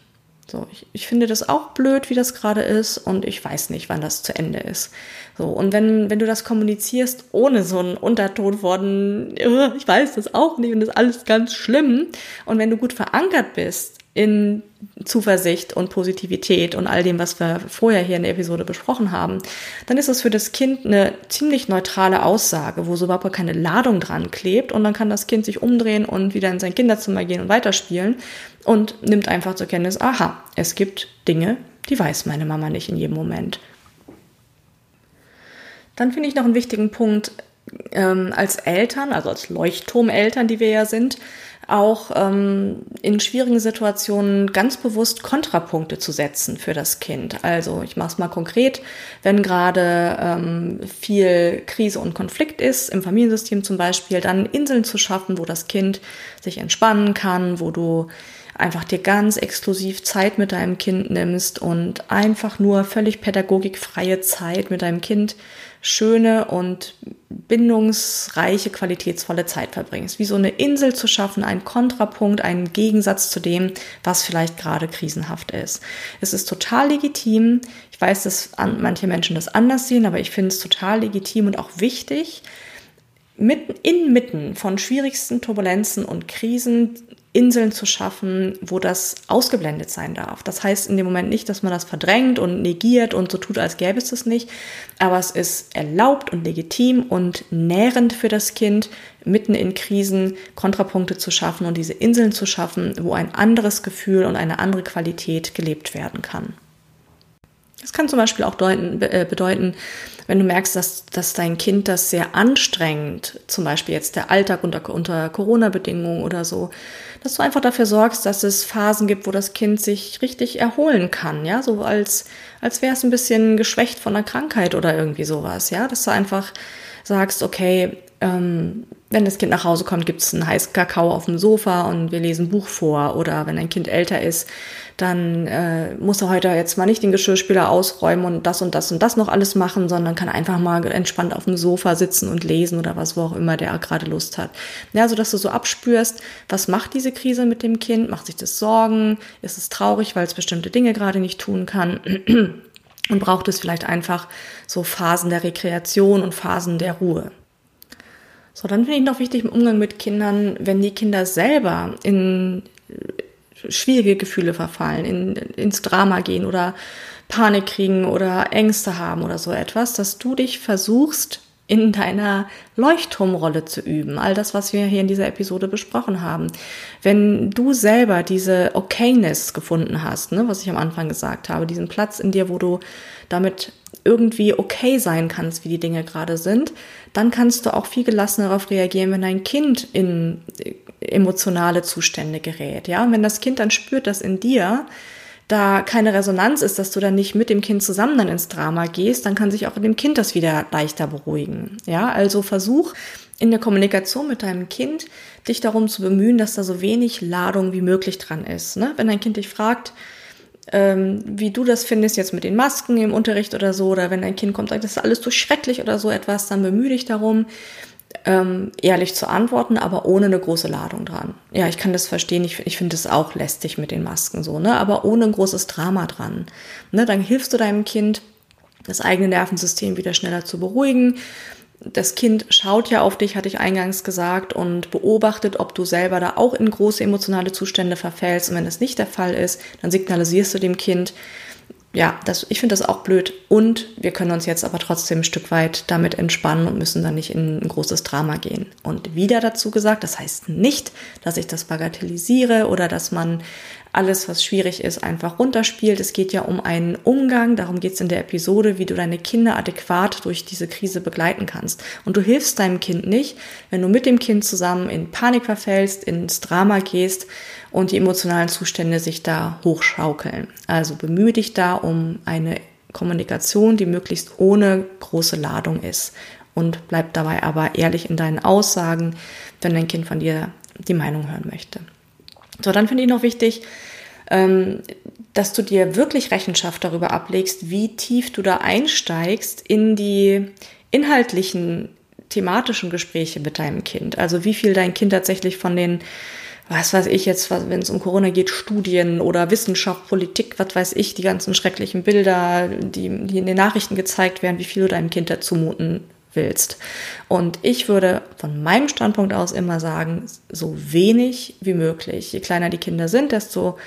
So, 0.49 0.67
ich, 0.71 0.87
ich 0.93 1.05
finde 1.05 1.27
das 1.27 1.49
auch 1.49 1.71
blöd, 1.71 2.09
wie 2.09 2.13
das 2.13 2.33
gerade 2.33 2.61
ist 2.61 2.97
und 2.97 3.25
ich 3.25 3.43
weiß 3.43 3.71
nicht, 3.71 3.89
wann 3.89 3.99
das 3.99 4.23
zu 4.23 4.33
Ende 4.33 4.59
ist. 4.59 4.91
So, 5.37 5.47
und 5.47 5.73
wenn, 5.73 6.09
wenn 6.09 6.19
du 6.19 6.25
das 6.25 6.45
kommunizierst 6.45 7.25
ohne 7.33 7.63
so 7.63 7.79
einen 7.79 7.97
Unterton 7.97 8.59
von, 8.59 9.35
ich 9.35 9.87
weiß 9.87 10.15
das 10.15 10.33
auch 10.33 10.57
nicht 10.59 10.71
und 10.71 10.79
das 10.79 10.89
ist 10.89 10.97
alles 10.97 11.25
ganz 11.25 11.53
schlimm 11.53 12.07
und 12.45 12.57
wenn 12.57 12.69
du 12.69 12.77
gut 12.77 12.93
verankert 12.93 13.53
bist 13.55 14.04
in 14.15 14.63
Zuversicht 15.03 15.73
und 15.73 15.89
Positivität 15.89 16.73
und 16.73 16.87
all 16.87 17.03
dem, 17.03 17.19
was 17.19 17.37
wir 17.41 17.59
vorher 17.67 18.01
hier 18.01 18.15
in 18.15 18.23
der 18.23 18.31
Episode 18.31 18.63
besprochen 18.63 19.11
haben, 19.11 19.39
dann 19.87 19.97
ist 19.97 20.07
es 20.07 20.21
für 20.21 20.29
das 20.29 20.53
Kind 20.53 20.85
eine 20.85 21.13
ziemlich 21.27 21.67
neutrale 21.67 22.23
Aussage, 22.23 22.87
wo 22.87 22.95
so 22.95 23.05
überhaupt 23.05 23.31
keine 23.33 23.51
Ladung 23.51 23.99
dran 23.99 24.31
klebt 24.31 24.71
und 24.71 24.85
dann 24.85 24.93
kann 24.93 25.09
das 25.09 25.27
Kind 25.27 25.43
sich 25.43 25.61
umdrehen 25.61 26.05
und 26.05 26.33
wieder 26.33 26.49
in 26.49 26.61
sein 26.61 26.73
Kinderzimmer 26.73 27.25
gehen 27.25 27.41
und 27.41 27.49
weiterspielen 27.49 28.15
und 28.63 28.95
nimmt 29.03 29.27
einfach 29.27 29.55
zur 29.55 29.67
Kenntnis, 29.67 29.99
aha, 29.99 30.41
es 30.55 30.75
gibt 30.75 31.09
Dinge, 31.27 31.57
die 31.89 31.99
weiß 31.99 32.25
meine 32.25 32.45
Mama 32.45 32.69
nicht 32.69 32.87
in 32.87 32.95
jedem 32.95 33.17
Moment. 33.17 33.59
Dann 35.97 36.13
finde 36.13 36.29
ich 36.29 36.35
noch 36.35 36.45
einen 36.45 36.55
wichtigen 36.55 36.89
Punkt, 36.89 37.33
ähm, 37.91 38.31
als 38.35 38.57
Eltern, 38.57 39.11
also 39.11 39.29
als 39.29 39.49
Leuchtturmeltern, 39.49 40.47
die 40.47 40.59
wir 40.59 40.69
ja 40.69 40.85
sind, 40.85 41.17
auch 41.67 42.11
ähm, 42.15 42.83
in 43.01 43.19
schwierigen 43.19 43.59
Situationen 43.59 44.53
ganz 44.53 44.77
bewusst 44.77 45.23
Kontrapunkte 45.23 45.97
zu 45.97 46.11
setzen 46.11 46.57
für 46.57 46.73
das 46.73 46.99
Kind. 46.99 47.43
Also 47.43 47.81
ich 47.83 47.97
mache 47.97 48.09
es 48.09 48.17
mal 48.17 48.27
konkret, 48.27 48.81
wenn 49.23 49.41
gerade 49.41 50.17
ähm, 50.19 50.79
viel 50.83 51.63
Krise 51.65 51.99
und 51.99 52.13
Konflikt 52.13 52.61
ist, 52.61 52.89
im 52.89 53.01
Familiensystem 53.01 53.63
zum 53.63 53.77
Beispiel, 53.77 54.21
dann 54.21 54.45
Inseln 54.45 54.83
zu 54.83 54.97
schaffen, 54.97 55.37
wo 55.37 55.45
das 55.45 55.67
Kind 55.67 56.01
sich 56.41 56.57
entspannen 56.57 57.13
kann, 57.13 57.59
wo 57.59 57.71
du 57.71 58.07
einfach 58.57 58.85
dir 58.85 58.99
ganz 58.99 59.37
exklusiv 59.37 60.03
Zeit 60.03 60.37
mit 60.37 60.51
deinem 60.51 60.77
Kind 60.77 61.09
nimmst 61.09 61.59
und 61.61 62.09
einfach 62.09 62.57
nur 62.57 62.85
völlig 62.85 63.21
pädagogikfreie 63.21 64.21
Zeit 64.21 64.71
mit 64.71 64.81
deinem 64.81 65.01
Kind 65.01 65.35
schöne 65.85 66.45
und 66.45 66.95
bindungsreiche, 67.29 68.71
qualitätsvolle 68.71 69.45
Zeit 69.45 69.73
verbringst. 69.73 70.17
Wie 70.17 70.25
so 70.25 70.33
eine 70.33 70.49
Insel 70.49 70.95
zu 70.95 71.05
schaffen, 71.05 71.43
ein 71.43 71.63
Kontrapunkt, 71.63 72.41
einen 72.41 72.73
Gegensatz 72.73 73.29
zu 73.29 73.39
dem, 73.39 73.71
was 74.03 74.23
vielleicht 74.23 74.57
gerade 74.57 74.87
krisenhaft 74.87 75.51
ist. 75.51 75.83
Es 76.21 76.33
ist 76.33 76.49
total 76.49 76.89
legitim. 76.89 77.61
Ich 77.91 78.01
weiß, 78.01 78.23
dass 78.23 78.49
manche 78.79 79.05
Menschen 79.05 79.35
das 79.35 79.47
anders 79.47 79.87
sehen, 79.87 80.07
aber 80.07 80.19
ich 80.19 80.31
finde 80.31 80.47
es 80.47 80.59
total 80.59 81.01
legitim 81.01 81.45
und 81.45 81.59
auch 81.59 81.69
wichtig, 81.75 82.41
mitten 83.37 83.75
inmitten 83.83 84.55
von 84.55 84.77
schwierigsten 84.77 85.41
Turbulenzen 85.41 86.05
und 86.05 86.27
Krisen 86.27 86.95
Inseln 87.35 87.73
zu 87.73 87.85
schaffen, 87.85 88.57
wo 88.61 88.79
das 88.79 89.15
ausgeblendet 89.27 89.89
sein 89.89 90.13
darf. 90.13 90.41
Das 90.41 90.63
heißt 90.63 90.89
in 90.89 90.95
dem 90.95 91.05
Moment 91.05 91.27
nicht, 91.27 91.49
dass 91.49 91.63
man 91.63 91.73
das 91.73 91.83
verdrängt 91.83 92.39
und 92.39 92.61
negiert 92.61 93.13
und 93.13 93.29
so 93.29 93.37
tut, 93.37 93.57
als 93.57 93.75
gäbe 93.75 93.97
es 93.97 94.09
das 94.09 94.25
nicht, 94.25 94.49
aber 94.99 95.19
es 95.19 95.31
ist 95.31 95.75
erlaubt 95.75 96.31
und 96.31 96.45
legitim 96.45 97.03
und 97.09 97.43
nährend 97.51 98.13
für 98.13 98.29
das 98.29 98.53
Kind, 98.53 98.89
mitten 99.25 99.53
in 99.53 99.73
Krisen 99.73 100.37
Kontrapunkte 100.55 101.17
zu 101.17 101.29
schaffen 101.29 101.67
und 101.67 101.75
diese 101.75 101.93
Inseln 101.93 102.31
zu 102.31 102.45
schaffen, 102.45 102.93
wo 103.01 103.13
ein 103.13 103.35
anderes 103.35 103.83
Gefühl 103.83 104.23
und 104.23 104.37
eine 104.37 104.59
andere 104.59 104.83
Qualität 104.83 105.55
gelebt 105.55 105.93
werden 105.93 106.21
kann. 106.21 106.53
Das 107.85 107.93
kann 107.93 108.09
zum 108.09 108.17
Beispiel 108.17 108.43
auch 108.45 108.55
deuten, 108.55 108.99
äh, 109.03 109.27
bedeuten, 109.29 109.75
wenn 110.25 110.39
du 110.39 110.43
merkst, 110.43 110.75
dass, 110.75 111.05
dass 111.05 111.33
dein 111.33 111.59
Kind 111.59 111.87
das 111.87 112.09
sehr 112.09 112.33
anstrengend, 112.33 113.39
zum 113.45 113.63
Beispiel 113.63 113.93
jetzt 113.93 114.15
der 114.15 114.31
Alltag 114.31 114.63
unter, 114.63 114.89
unter 114.89 115.29
Corona-Bedingungen 115.29 116.23
oder 116.23 116.45
so, 116.45 116.71
dass 117.21 117.35
du 117.35 117.43
einfach 117.43 117.61
dafür 117.61 117.85
sorgst, 117.85 118.25
dass 118.25 118.41
es 118.41 118.63
Phasen 118.63 119.05
gibt, 119.05 119.27
wo 119.27 119.31
das 119.31 119.53
Kind 119.53 119.79
sich 119.79 120.23
richtig 120.23 120.59
erholen 120.59 121.11
kann, 121.11 121.45
ja, 121.45 121.61
so 121.61 121.83
als, 121.83 122.25
als 122.59 122.81
wäre 122.81 122.93
es 122.93 123.03
ein 123.03 123.11
bisschen 123.11 123.55
geschwächt 123.55 123.99
von 123.99 124.15
einer 124.15 124.25
Krankheit 124.25 124.73
oder 124.73 124.97
irgendwie 124.97 125.25
sowas, 125.25 125.69
ja, 125.69 125.87
dass 125.87 126.05
du 126.05 126.11
einfach 126.11 126.53
sagst, 127.03 127.43
okay, 127.43 127.97
ähm, 128.21 128.85
wenn 129.09 129.25
das 129.25 129.37
Kind 129.37 129.51
nach 129.51 129.63
Hause 129.63 129.83
kommt, 129.83 130.05
gibt 130.05 130.21
es 130.21 130.33
einen 130.33 130.47
heißen 130.47 130.73
Kakao 130.73 131.11
auf 131.11 131.25
dem 131.25 131.37
Sofa 131.37 131.83
und 131.83 132.11
wir 132.11 132.19
lesen 132.19 132.49
Buch 132.49 132.67
vor. 132.67 133.15
Oder 133.15 133.45
wenn 133.45 133.57
ein 133.57 133.69
Kind 133.69 133.87
älter 133.87 134.21
ist, 134.21 134.49
dann 134.97 135.47
äh, 135.47 135.95
muss 135.95 136.21
er 136.21 136.29
heute 136.29 136.47
jetzt 136.49 136.77
mal 136.77 136.85
nicht 136.85 137.03
den 137.03 137.11
Geschirrspüler 137.11 137.69
ausräumen 137.69 138.25
und 138.25 138.47
das 138.47 138.61
und 138.61 138.75
das 138.75 138.91
und 138.91 139.01
das 139.03 139.15
noch 139.15 139.27
alles 139.27 139.55
machen, 139.55 139.89
sondern 139.89 140.15
kann 140.15 140.29
einfach 140.29 140.57
mal 140.57 140.85
entspannt 140.85 141.35
auf 141.35 141.45
dem 141.45 141.55
Sofa 141.57 141.95
sitzen 141.95 142.29
und 142.29 142.43
lesen 142.43 142.79
oder 142.79 142.95
was, 142.95 143.15
wo 143.15 143.21
auch 143.21 143.35
immer 143.35 143.57
der 143.57 143.77
gerade 143.77 144.05
Lust 144.05 144.37
hat. 144.37 144.49
Ja, 144.93 145.07
so 145.07 145.15
dass 145.15 145.31
du 145.31 145.37
so 145.37 145.49
abspürst, 145.49 146.21
was 146.49 146.67
macht 146.67 146.93
diese 146.93 147.11
Krise 147.11 147.45
mit 147.45 147.63
dem 147.63 147.79
Kind? 147.79 148.09
Macht 148.09 148.25
sich 148.25 148.35
das 148.35 148.57
Sorgen? 148.57 149.17
Ist 149.41 149.57
es 149.57 149.69
traurig, 149.69 150.15
weil 150.15 150.25
es 150.25 150.33
bestimmte 150.33 150.69
Dinge 150.69 150.93
gerade 150.93 151.19
nicht 151.19 151.39
tun 151.39 151.65
kann? 151.65 151.99
und 153.09 153.19
braucht 153.19 153.47
es 153.47 153.59
vielleicht 153.59 153.85
einfach 153.85 154.27
so 154.67 154.83
Phasen 154.83 155.29
der 155.29 155.43
Rekreation 155.43 156.23
und 156.23 156.33
Phasen 156.33 156.77
der 156.77 156.93
Ruhe. 156.93 157.31
So, 158.55 158.69
dann 158.69 158.85
finde 158.85 158.99
ich 158.99 159.05
noch 159.05 159.19
wichtig 159.19 159.43
im 159.43 159.51
Umgang 159.51 159.77
mit 159.77 159.99
Kindern, 159.99 160.55
wenn 160.61 160.81
die 160.81 160.91
Kinder 160.91 161.25
selber 161.25 161.93
in 162.03 162.63
äh, 162.87 163.69
schwierige 163.69 164.15
Gefühle 164.15 164.53
verfallen, 164.53 165.03
in, 165.03 165.35
ins 165.35 165.81
Drama 165.81 166.21
gehen 166.21 166.45
oder 166.45 166.73
Panik 167.27 167.65
kriegen 167.65 168.05
oder 168.05 168.53
Ängste 168.53 168.97
haben 168.97 169.23
oder 169.23 169.39
so 169.39 169.51
etwas, 169.51 169.91
dass 169.93 170.19
du 170.19 170.35
dich 170.35 170.59
versuchst, 170.59 171.41
in 171.67 171.91
deiner 171.91 172.47
Leuchtturmrolle 172.75 173.65
zu 173.65 173.81
üben. 173.81 174.19
All 174.19 174.35
das, 174.35 174.53
was 174.53 174.71
wir 174.71 174.85
hier 174.85 175.01
in 175.01 175.07
dieser 175.07 175.27
Episode 175.27 175.67
besprochen 175.67 176.21
haben. 176.21 176.47
Wenn 177.01 177.49
du 177.49 177.73
selber 177.73 178.21
diese 178.21 178.71
Okayness 178.75 179.53
gefunden 179.53 180.03
hast, 180.03 180.31
ne, 180.31 180.47
was 180.47 180.61
ich 180.61 180.69
am 180.69 180.77
Anfang 180.77 181.09
gesagt 181.09 181.49
habe, 181.49 181.65
diesen 181.65 181.87
Platz 181.87 182.19
in 182.19 182.31
dir, 182.31 182.49
wo 182.49 182.59
du 182.59 182.79
damit 183.29 183.71
irgendwie 184.03 184.53
okay 184.53 184.99
sein 184.99 185.27
kannst, 185.27 185.65
wie 185.65 185.69
die 185.69 185.79
Dinge 185.79 186.03
gerade 186.03 186.37
sind, 186.37 186.71
dann 187.15 187.31
kannst 187.31 187.65
du 187.65 187.73
auch 187.73 187.85
viel 187.85 188.03
gelassener 188.03 188.49
darauf 188.49 188.69
reagieren, 188.69 189.11
wenn 189.11 189.21
dein 189.21 189.43
Kind 189.43 189.87
in 189.93 190.41
emotionale 190.99 191.81
Zustände 191.81 192.41
gerät. 192.41 192.89
Ja, 192.89 193.09
wenn 193.09 193.23
das 193.23 193.39
Kind 193.39 193.59
dann 193.59 193.71
spürt, 193.71 194.05
dass 194.05 194.21
in 194.21 194.39
dir 194.39 194.85
da 195.47 195.81
keine 195.81 196.13
Resonanz 196.13 196.61
ist, 196.61 196.77
dass 196.77 196.91
du 196.91 196.99
dann 196.99 197.15
nicht 197.15 197.33
mit 197.33 197.49
dem 197.49 197.61
Kind 197.61 197.83
zusammen 197.83 198.17
dann 198.17 198.27
ins 198.27 198.49
Drama 198.49 198.87
gehst, 198.87 199.25
dann 199.25 199.35
kann 199.35 199.49
sich 199.49 199.67
auch 199.67 199.77
in 199.77 199.83
dem 199.83 199.95
Kind 199.95 200.17
das 200.17 200.35
wieder 200.35 200.65
leichter 200.71 201.07
beruhigen. 201.07 201.77
Ja, 201.85 202.09
also 202.09 202.41
versuch 202.41 202.93
in 203.39 203.51
der 203.51 203.59
Kommunikation 203.59 204.27
mit 204.27 204.43
deinem 204.43 204.67
Kind 204.67 205.05
dich 205.47 205.61
darum 205.61 205.87
zu 205.87 206.01
bemühen, 206.01 206.37
dass 206.37 206.55
da 206.55 206.63
so 206.63 206.81
wenig 206.81 207.21
Ladung 207.21 207.71
wie 207.71 207.81
möglich 207.81 208.17
dran 208.17 208.43
ist. 208.43 208.75
Ne? 208.75 208.93
Wenn 208.97 209.07
dein 209.07 209.19
Kind 209.19 209.37
dich 209.37 209.47
fragt, 209.47 209.93
ähm, 210.71 211.23
wie 211.25 211.51
du 211.51 211.63
das 211.63 211.83
findest 211.83 212.17
jetzt 212.17 212.33
mit 212.33 212.43
den 212.43 212.55
Masken 212.55 212.97
im 212.97 213.13
Unterricht 213.13 213.53
oder 213.53 213.73
so, 213.73 213.89
oder 213.89 214.09
wenn 214.09 214.21
dein 214.21 214.35
Kind 214.35 214.53
kommt 214.53 214.69
sagt, 214.69 214.83
das 214.83 214.91
ist 214.91 215.03
alles 215.03 215.21
so 215.21 215.31
schrecklich 215.31 215.81
oder 215.81 215.99
so 215.99 216.09
etwas, 216.09 216.47
dann 216.47 216.63
bemühe 216.63 216.89
dich 216.89 217.05
darum, 217.05 217.45
ähm, 218.25 218.71
ehrlich 218.81 219.13
zu 219.13 219.27
antworten, 219.27 219.77
aber 219.77 220.05
ohne 220.05 220.27
eine 220.27 220.39
große 220.39 220.67
Ladung 220.67 221.05
dran. 221.05 221.35
Ja, 221.51 221.67
ich 221.67 221.77
kann 221.77 221.93
das 221.93 222.07
verstehen. 222.07 222.43
Ich, 222.43 222.59
ich 222.65 222.77
finde 222.77 222.95
es 222.95 223.07
auch 223.07 223.35
lästig 223.35 223.77
mit 223.77 223.91
den 223.91 224.03
Masken 224.03 224.43
so, 224.43 224.59
ne? 224.59 224.77
Aber 224.77 225.05
ohne 225.05 225.25
ein 225.25 225.31
großes 225.31 225.67
Drama 225.67 226.07
dran. 226.07 226.45
Ne? 226.91 227.05
Dann 227.05 227.21
hilfst 227.21 227.53
du 227.53 227.57
deinem 227.57 227.83
Kind, 227.83 228.21
das 228.85 229.01
eigene 229.01 229.27
Nervensystem 229.27 229.97
wieder 229.97 230.13
schneller 230.13 230.45
zu 230.45 230.59
beruhigen. 230.59 231.15
Das 231.79 232.15
Kind 232.15 232.45
schaut 232.49 232.89
ja 232.89 233.01
auf 233.01 233.17
dich, 233.17 233.35
hatte 233.35 233.47
ich 233.47 233.59
eingangs 233.59 234.03
gesagt, 234.03 234.53
und 234.53 234.91
beobachtet, 234.91 235.59
ob 235.59 235.75
du 235.75 235.85
selber 235.85 236.19
da 236.19 236.33
auch 236.35 236.53
in 236.53 236.69
große 236.69 237.03
emotionale 237.03 237.51
Zustände 237.51 237.95
verfällst. 237.95 238.49
Und 238.49 238.55
wenn 238.55 238.65
das 238.65 238.79
nicht 238.79 238.97
der 238.97 239.07
Fall 239.07 239.33
ist, 239.33 239.61
dann 239.81 239.91
signalisierst 239.91 240.53
du 240.53 240.59
dem 240.59 240.77
Kind, 240.77 241.13
ja, 241.95 242.19
das, 242.25 242.45
ich 242.49 242.59
finde 242.59 242.73
das 242.73 242.81
auch 242.81 243.03
blöd. 243.03 243.33
Und 243.47 243.87
wir 243.95 244.11
können 244.11 244.31
uns 244.31 244.45
jetzt 244.45 244.65
aber 244.65 244.79
trotzdem 244.79 245.19
ein 245.19 245.23
Stück 245.23 245.49
weit 245.49 245.85
damit 245.87 246.19
entspannen 246.19 246.67
und 246.67 246.77
müssen 246.77 247.01
dann 247.01 247.15
nicht 247.15 247.33
in 247.33 247.59
ein 247.59 247.67
großes 247.69 248.03
Drama 248.03 248.35
gehen. 248.35 248.67
Und 248.83 249.15
wieder 249.15 249.39
dazu 249.39 249.71
gesagt, 249.71 250.03
das 250.03 250.19
heißt 250.19 250.49
nicht, 250.49 250.91
dass 251.23 251.37
ich 251.37 251.47
das 251.47 251.63
bagatellisiere 251.63 252.67
oder 252.67 252.89
dass 252.89 253.13
man 253.13 253.41
alles, 253.93 254.27
was 254.27 254.43
schwierig 254.43 254.83
ist, 254.83 255.05
einfach 255.05 255.39
runterspielt. 255.39 256.01
Es 256.01 256.11
geht 256.11 256.33
ja 256.33 256.41
um 256.41 256.59
einen 256.59 256.95
Umgang, 256.95 257.55
darum 257.55 257.79
geht 257.79 257.93
es 257.93 258.01
in 258.01 258.09
der 258.09 258.19
Episode, 258.19 258.77
wie 258.77 258.85
du 258.85 258.93
deine 258.93 259.17
Kinder 259.17 259.55
adäquat 259.55 260.25
durch 260.25 260.43
diese 260.43 260.67
Krise 260.67 260.99
begleiten 260.99 261.45
kannst. 261.45 261.81
Und 262.03 262.17
du 262.17 262.21
hilfst 262.21 262.59
deinem 262.59 262.81
Kind 262.81 263.07
nicht, 263.07 263.37
wenn 263.69 263.81
du 263.81 263.87
mit 263.87 264.05
dem 264.05 264.19
Kind 264.19 264.43
zusammen 264.43 264.89
in 264.89 265.11
Panik 265.11 265.45
verfällst, 265.45 266.03
ins 266.03 266.41
Drama 266.41 266.79
gehst 266.79 267.27
und 267.75 267.91
die 267.91 267.97
emotionalen 267.97 268.47
Zustände 268.47 269.01
sich 269.01 269.21
da 269.21 269.59
hochschaukeln. 269.65 270.47
Also 270.65 270.95
bemühe 270.95 271.33
dich 271.33 271.53
da 271.53 271.73
um 271.73 272.19
eine 272.23 272.61
Kommunikation, 272.93 273.75
die 273.75 273.85
möglichst 273.85 274.39
ohne 274.39 274.85
große 275.01 275.35
Ladung 275.35 275.83
ist. 275.83 276.13
Und 276.53 276.87
bleib 276.87 277.11
dabei 277.11 277.43
aber 277.43 277.75
ehrlich 277.75 278.09
in 278.09 278.15
deinen 278.15 278.39
Aussagen, 278.39 279.17
wenn 279.59 279.73
dein 279.73 279.89
Kind 279.89 280.07
von 280.07 280.21
dir 280.21 280.51
die 280.87 280.93
Meinung 280.93 281.29
hören 281.29 281.49
möchte. 281.51 281.81
So, 282.63 282.71
dann 282.71 282.87
finde 282.87 283.03
ich 283.03 283.09
noch 283.09 283.23
wichtig, 283.23 283.63
ähm, 284.31 284.79
dass 285.33 285.51
du 285.51 285.61
dir 285.61 285.97
wirklich 285.97 286.31
Rechenschaft 286.31 286.81
darüber 286.81 287.11
ablegst, 287.11 287.69
wie 287.69 287.97
tief 287.97 288.31
du 288.31 288.41
da 288.41 288.59
einsteigst 288.59 289.59
in 289.59 289.97
die 289.97 290.47
inhaltlichen, 290.91 291.89
thematischen 292.29 292.89
Gespräche 292.89 293.41
mit 293.41 293.59
deinem 293.59 293.83
Kind. 293.83 294.17
Also 294.17 294.45
wie 294.45 294.53
viel 294.53 294.71
dein 294.71 294.93
Kind 294.93 295.11
tatsächlich 295.11 295.57
von 295.57 295.75
den 295.75 295.99
was 296.67 296.93
weiß 296.93 297.05
ich 297.07 297.25
jetzt, 297.25 297.51
wenn 297.51 297.81
es 297.81 297.89
um 297.89 297.99
Corona 297.99 298.29
geht, 298.29 298.49
Studien 298.49 299.21
oder 299.21 299.51
Wissenschaft, 299.51 300.07
Politik, 300.07 300.57
was 300.57 300.75
weiß 300.75 300.93
ich, 300.93 301.13
die 301.13 301.21
ganzen 301.21 301.53
schrecklichen 301.53 302.03
Bilder, 302.03 302.67
die, 302.67 303.09
die 303.27 303.37
in 303.37 303.45
den 303.45 303.57
Nachrichten 303.57 303.95
gezeigt 303.95 304.41
werden, 304.41 304.57
wie 304.57 304.63
viel 304.63 304.83
du 304.83 304.89
deinem 304.89 305.09
Kind 305.09 305.29
da 305.29 305.39
zumuten 305.39 306.05
willst. 306.33 306.77
Und 307.27 307.59
ich 307.61 307.87
würde 307.87 308.21
von 308.37 308.61
meinem 308.61 308.89
Standpunkt 308.89 309.33
aus 309.33 309.51
immer 309.51 309.79
sagen, 309.79 310.25
so 310.49 310.75
wenig 310.75 311.55
wie 311.61 311.73
möglich. 311.73 312.33
Je 312.33 312.39
kleiner 312.39 312.69
die 312.69 312.77
Kinder 312.77 313.07
sind, 313.07 313.31
desto 313.31 313.77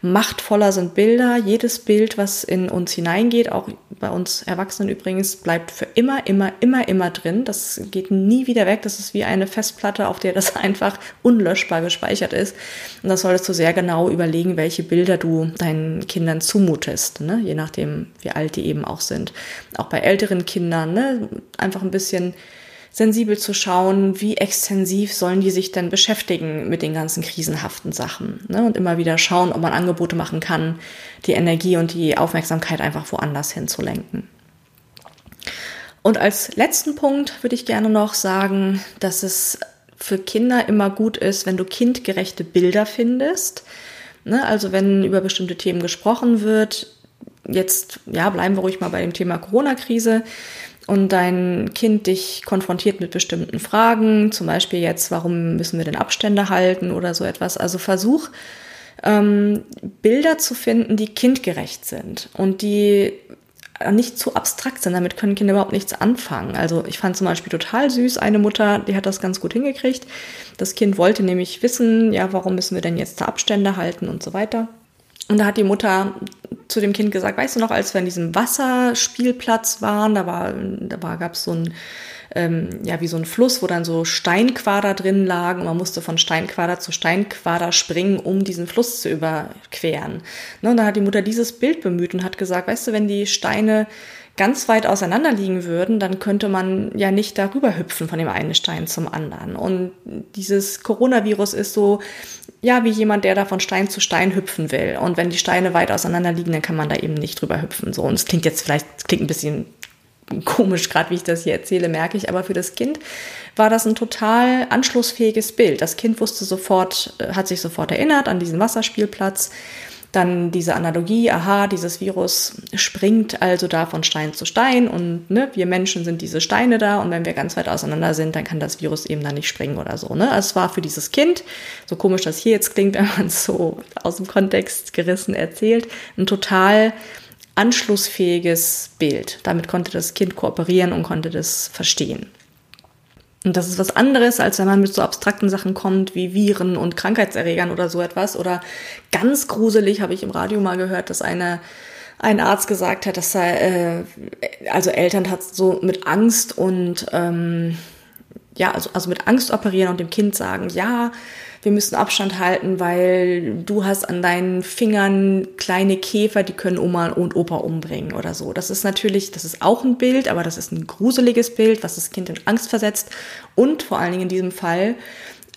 machtvoller 0.00 0.72
sind 0.72 0.94
Bilder. 0.94 1.36
Jedes 1.36 1.78
Bild, 1.80 2.18
was 2.18 2.44
in 2.44 2.68
uns 2.68 2.92
hineingeht, 2.92 3.50
auch 3.50 3.68
bei 3.98 4.10
uns 4.10 4.42
Erwachsenen 4.42 4.88
übrigens, 4.88 5.36
bleibt 5.36 5.70
für 5.70 5.86
immer, 5.94 6.26
immer, 6.26 6.52
immer, 6.60 6.88
immer 6.88 7.10
drin. 7.10 7.44
Das 7.44 7.80
geht 7.90 8.10
nie 8.10 8.46
wieder 8.46 8.66
weg. 8.66 8.82
Das 8.82 8.98
ist 8.98 9.14
wie 9.14 9.24
eine 9.24 9.46
Festplatte, 9.46 10.08
auf 10.08 10.18
der 10.18 10.32
das 10.32 10.56
einfach 10.56 10.98
unlöschbar 11.22 11.80
gespeichert 11.80 12.32
ist. 12.32 12.54
Und 13.02 13.08
das 13.08 13.22
solltest 13.22 13.48
du 13.48 13.52
sehr 13.52 13.72
genau 13.72 14.08
überlegen, 14.08 14.56
welche 14.56 14.82
Bilder 14.82 15.16
du 15.16 15.46
deinen 15.58 16.06
Kindern 16.06 16.40
zumutest, 16.40 17.20
ne? 17.20 17.40
je 17.42 17.54
nachdem, 17.54 18.06
wie 18.20 18.30
alt 18.30 18.56
die 18.56 18.66
eben 18.66 18.84
auch 18.84 19.00
sind. 19.00 19.32
Auch 19.76 19.86
bei 19.86 19.98
älteren 19.98 20.44
Kindern, 20.44 20.94
ne? 20.94 21.28
einfach 21.56 21.82
ein 21.82 21.90
bisschen 21.90 22.34
sensibel 22.90 23.38
zu 23.38 23.54
schauen, 23.54 24.20
wie 24.20 24.36
extensiv 24.36 25.12
sollen 25.12 25.40
die 25.40 25.50
sich 25.50 25.72
denn 25.72 25.90
beschäftigen 25.90 26.68
mit 26.68 26.82
den 26.82 26.94
ganzen 26.94 27.22
krisenhaften 27.22 27.92
Sachen. 27.92 28.44
Ne? 28.48 28.64
Und 28.64 28.76
immer 28.76 28.98
wieder 28.98 29.18
schauen, 29.18 29.52
ob 29.52 29.60
man 29.60 29.72
Angebote 29.72 30.16
machen 30.16 30.40
kann, 30.40 30.78
die 31.26 31.32
Energie 31.32 31.76
und 31.76 31.94
die 31.94 32.18
Aufmerksamkeit 32.18 32.80
einfach 32.80 33.10
woanders 33.12 33.52
hinzulenken. 33.52 34.28
Und 36.02 36.18
als 36.18 36.56
letzten 36.56 36.94
Punkt 36.94 37.42
würde 37.42 37.54
ich 37.54 37.66
gerne 37.66 37.90
noch 37.90 38.14
sagen, 38.14 38.82
dass 39.00 39.22
es 39.22 39.58
für 39.96 40.18
Kinder 40.18 40.68
immer 40.68 40.90
gut 40.90 41.16
ist, 41.16 41.44
wenn 41.44 41.56
du 41.56 41.64
kindgerechte 41.64 42.44
Bilder 42.44 42.86
findest. 42.86 43.64
Ne? 44.24 44.44
Also 44.46 44.72
wenn 44.72 45.04
über 45.04 45.20
bestimmte 45.20 45.56
Themen 45.56 45.82
gesprochen 45.82 46.40
wird, 46.40 46.94
jetzt 47.46 48.00
ja, 48.06 48.30
bleiben 48.30 48.56
wir 48.56 48.60
ruhig 48.60 48.80
mal 48.80 48.90
bei 48.90 49.00
dem 49.00 49.12
Thema 49.12 49.38
Corona-Krise 49.38 50.22
und 50.88 51.10
dein 51.10 51.70
Kind 51.74 52.06
dich 52.06 52.42
konfrontiert 52.46 52.98
mit 52.98 53.10
bestimmten 53.10 53.60
Fragen, 53.60 54.32
zum 54.32 54.46
Beispiel 54.46 54.80
jetzt, 54.80 55.10
warum 55.10 55.56
müssen 55.56 55.76
wir 55.76 55.84
denn 55.84 55.96
Abstände 55.96 56.48
halten 56.48 56.90
oder 56.90 57.12
so 57.12 57.24
etwas. 57.24 57.58
Also 57.58 57.76
versuch, 57.76 58.30
ähm, 59.02 59.64
Bilder 60.02 60.38
zu 60.38 60.54
finden, 60.54 60.96
die 60.96 61.08
kindgerecht 61.08 61.84
sind 61.84 62.30
und 62.32 62.62
die 62.62 63.12
nicht 63.92 64.18
zu 64.18 64.34
abstrakt 64.34 64.82
sind. 64.82 64.94
Damit 64.94 65.18
können 65.18 65.34
Kinder 65.34 65.52
überhaupt 65.52 65.72
nichts 65.72 65.92
anfangen. 65.92 66.56
Also 66.56 66.82
ich 66.86 66.98
fand 66.98 67.18
zum 67.18 67.26
Beispiel 67.26 67.50
total 67.50 67.90
süß, 67.90 68.16
eine 68.16 68.38
Mutter, 68.38 68.78
die 68.78 68.96
hat 68.96 69.04
das 69.04 69.20
ganz 69.20 69.40
gut 69.40 69.52
hingekriegt. 69.52 70.06
Das 70.56 70.74
Kind 70.74 70.96
wollte 70.96 71.22
nämlich 71.22 71.62
wissen, 71.62 72.14
ja, 72.14 72.32
warum 72.32 72.54
müssen 72.54 72.74
wir 72.74 72.82
denn 72.82 72.96
jetzt 72.96 73.20
Abstände 73.20 73.76
halten 73.76 74.08
und 74.08 74.22
so 74.22 74.32
weiter. 74.32 74.68
Und 75.28 75.36
da 75.38 75.44
hat 75.44 75.58
die 75.58 75.64
Mutter 75.64 76.14
zu 76.68 76.80
dem 76.80 76.92
Kind 76.92 77.10
gesagt, 77.10 77.38
weißt 77.38 77.56
du 77.56 77.60
noch, 77.60 77.70
als 77.70 77.94
wir 77.94 78.00
an 78.00 78.04
diesem 78.04 78.34
Wasserspielplatz 78.34 79.80
waren, 79.82 80.14
da 80.14 80.26
war, 80.26 80.52
da 80.52 81.02
war, 81.02 81.16
gab 81.16 81.32
es 81.32 81.44
so 81.44 81.52
ein 81.52 81.74
ähm, 82.38 82.68
ja, 82.84 83.00
wie 83.00 83.08
so 83.08 83.16
ein 83.16 83.24
Fluss, 83.24 83.62
wo 83.62 83.66
dann 83.66 83.84
so 83.84 84.04
Steinquader 84.04 84.94
drin 84.94 85.26
lagen 85.26 85.64
man 85.64 85.76
musste 85.76 86.00
von 86.00 86.18
Steinquader 86.18 86.78
zu 86.78 86.92
Steinquader 86.92 87.72
springen, 87.72 88.18
um 88.20 88.44
diesen 88.44 88.68
Fluss 88.68 89.02
zu 89.02 89.08
überqueren. 89.08 90.22
Ne, 90.62 90.70
und 90.70 90.76
da 90.76 90.84
hat 90.84 90.94
die 90.94 91.00
Mutter 91.00 91.20
dieses 91.20 91.52
Bild 91.52 91.80
bemüht 91.80 92.14
und 92.14 92.22
hat 92.22 92.38
gesagt, 92.38 92.68
weißt 92.68 92.86
du, 92.86 92.92
wenn 92.92 93.08
die 93.08 93.26
Steine 93.26 93.88
ganz 94.36 94.68
weit 94.68 94.86
auseinander 94.86 95.32
liegen 95.32 95.64
würden, 95.64 95.98
dann 95.98 96.20
könnte 96.20 96.48
man 96.48 96.96
ja 96.96 97.10
nicht 97.10 97.36
darüber 97.38 97.76
hüpfen 97.76 98.08
von 98.08 98.20
dem 98.20 98.28
einen 98.28 98.54
Stein 98.54 98.86
zum 98.86 99.12
anderen. 99.12 99.56
Und 99.56 99.90
dieses 100.36 100.84
Coronavirus 100.84 101.54
ist 101.54 101.74
so, 101.74 101.98
ja, 102.62 102.84
wie 102.84 102.90
jemand, 102.90 103.24
der 103.24 103.34
da 103.34 103.46
von 103.46 103.58
Stein 103.58 103.90
zu 103.90 104.00
Stein 104.00 104.36
hüpfen 104.36 104.70
will. 104.70 104.96
Und 105.02 105.16
wenn 105.16 105.30
die 105.30 105.38
Steine 105.38 105.74
weit 105.74 105.90
auseinander 105.90 106.30
liegen, 106.30 106.52
dann 106.52 106.62
kann 106.62 106.76
man 106.76 106.88
da 106.88 106.94
eben 106.94 107.14
nicht 107.14 107.40
drüber 107.40 107.60
hüpfen. 107.60 107.92
So, 107.92 108.02
und 108.02 108.14
es 108.14 108.26
klingt 108.26 108.44
jetzt 108.44 108.62
vielleicht, 108.62 109.08
klingt 109.08 109.24
ein 109.24 109.26
bisschen 109.26 109.66
komisch, 110.44 110.88
gerade 110.88 111.10
wie 111.10 111.14
ich 111.14 111.22
das 111.22 111.44
hier 111.44 111.52
erzähle, 111.52 111.88
merke 111.88 112.16
ich, 112.16 112.28
aber 112.28 112.44
für 112.44 112.54
das 112.54 112.74
Kind 112.74 112.98
war 113.56 113.70
das 113.70 113.86
ein 113.86 113.94
total 113.94 114.66
anschlussfähiges 114.70 115.52
Bild. 115.52 115.80
Das 115.80 115.96
Kind 115.96 116.20
wusste 116.20 116.44
sofort, 116.44 117.14
äh, 117.18 117.32
hat 117.32 117.48
sich 117.48 117.60
sofort 117.60 117.90
erinnert 117.90 118.28
an 118.28 118.38
diesen 118.38 118.58
Wasserspielplatz 118.58 119.50
dann 120.12 120.50
diese 120.50 120.74
Analogie, 120.74 121.30
aha, 121.30 121.66
dieses 121.66 122.00
Virus 122.00 122.62
springt 122.74 123.42
also 123.42 123.68
da 123.68 123.84
von 123.84 124.04
Stein 124.04 124.32
zu 124.32 124.46
Stein 124.46 124.88
und 124.88 125.30
ne, 125.30 125.50
wir 125.52 125.66
Menschen 125.66 126.04
sind 126.04 126.22
diese 126.22 126.40
Steine 126.40 126.78
da 126.78 127.00
und 127.00 127.10
wenn 127.10 127.26
wir 127.26 127.34
ganz 127.34 127.56
weit 127.56 127.68
auseinander 127.68 128.14
sind, 128.14 128.34
dann 128.34 128.44
kann 128.44 128.58
das 128.58 128.80
Virus 128.80 129.04
eben 129.04 129.22
da 129.22 129.32
nicht 129.32 129.48
springen 129.48 129.76
oder 129.76 129.98
so. 129.98 130.14
Ne? 130.14 130.30
Also 130.30 130.48
es 130.48 130.56
war 130.56 130.70
für 130.70 130.80
dieses 130.80 131.10
Kind, 131.10 131.44
so 131.84 131.96
komisch 131.96 132.22
das 132.22 132.38
hier 132.38 132.52
jetzt 132.52 132.74
klingt, 132.74 132.94
wenn 132.96 133.08
man 133.18 133.26
es 133.26 133.44
so 133.44 133.80
aus 134.02 134.16
dem 134.16 134.26
Kontext 134.26 134.94
gerissen 134.94 135.34
erzählt, 135.34 135.88
ein 136.16 136.26
total 136.26 136.94
anschlussfähiges 137.58 138.90
Bild. 138.98 139.40
Damit 139.42 139.68
konnte 139.68 139.90
das 139.90 140.14
Kind 140.14 140.36
kooperieren 140.36 140.92
und 140.92 141.02
konnte 141.02 141.30
das 141.30 141.68
verstehen. 141.72 142.30
Und 143.44 143.56
das 143.56 143.68
ist 143.68 143.78
was 143.78 143.94
anderes, 143.94 144.40
als 144.40 144.58
wenn 144.58 144.66
man 144.66 144.80
mit 144.80 144.92
so 144.92 145.02
abstrakten 145.02 145.48
Sachen 145.48 145.74
kommt 145.74 146.14
wie 146.14 146.34
Viren 146.34 146.76
und 146.76 146.96
Krankheitserregern 146.96 147.70
oder 147.70 147.88
so 147.88 148.00
etwas. 148.00 148.36
Oder 148.36 148.60
ganz 149.12 149.48
gruselig 149.48 150.00
habe 150.00 150.14
ich 150.14 150.22
im 150.22 150.30
Radio 150.30 150.60
mal 150.60 150.76
gehört, 150.76 151.10
dass 151.10 151.22
eine 151.22 151.60
ein 152.20 152.40
Arzt 152.40 152.66
gesagt 152.66 153.06
hat, 153.06 153.16
dass 153.16 153.34
er, 153.34 153.62
äh, 153.62 154.04
also 154.72 154.90
Eltern 154.90 155.30
hat 155.30 155.42
so 155.42 155.78
mit 155.82 156.06
Angst 156.06 156.58
und 156.58 157.06
ähm, 157.12 157.78
ja, 158.56 158.72
also, 158.72 158.90
also 158.92 159.08
mit 159.08 159.28
Angst 159.28 159.52
operieren 159.52 159.92
und 159.92 160.00
dem 160.00 160.10
Kind 160.10 160.34
sagen, 160.34 160.68
ja, 160.68 161.12
wir 161.62 161.72
müssen 161.72 161.96
Abstand 161.96 162.38
halten, 162.38 162.80
weil 162.80 163.62
du 163.64 163.84
hast 163.84 164.08
an 164.08 164.22
deinen 164.22 164.62
Fingern 164.62 165.48
kleine 165.56 165.96
Käfer, 165.96 166.42
die 166.42 166.52
können 166.52 166.78
Oma 166.78 167.08
und 167.08 167.36
Opa 167.36 167.56
umbringen 167.56 168.12
oder 168.12 168.34
so. 168.34 168.52
Das 168.52 168.70
ist 168.70 168.84
natürlich, 168.84 169.32
das 169.32 169.44
ist 169.44 169.62
auch 169.62 169.84
ein 169.84 169.98
Bild, 169.98 170.28
aber 170.28 170.42
das 170.42 170.58
ist 170.58 170.72
ein 170.72 170.86
gruseliges 170.86 171.54
Bild, 171.54 171.82
was 171.82 171.96
das 171.96 172.10
Kind 172.10 172.28
in 172.28 172.38
Angst 172.44 172.68
versetzt 172.68 173.10
und 173.54 173.82
vor 173.82 173.98
allen 173.98 174.12
Dingen 174.12 174.22
in 174.22 174.28
diesem 174.28 174.52
Fall 174.52 174.94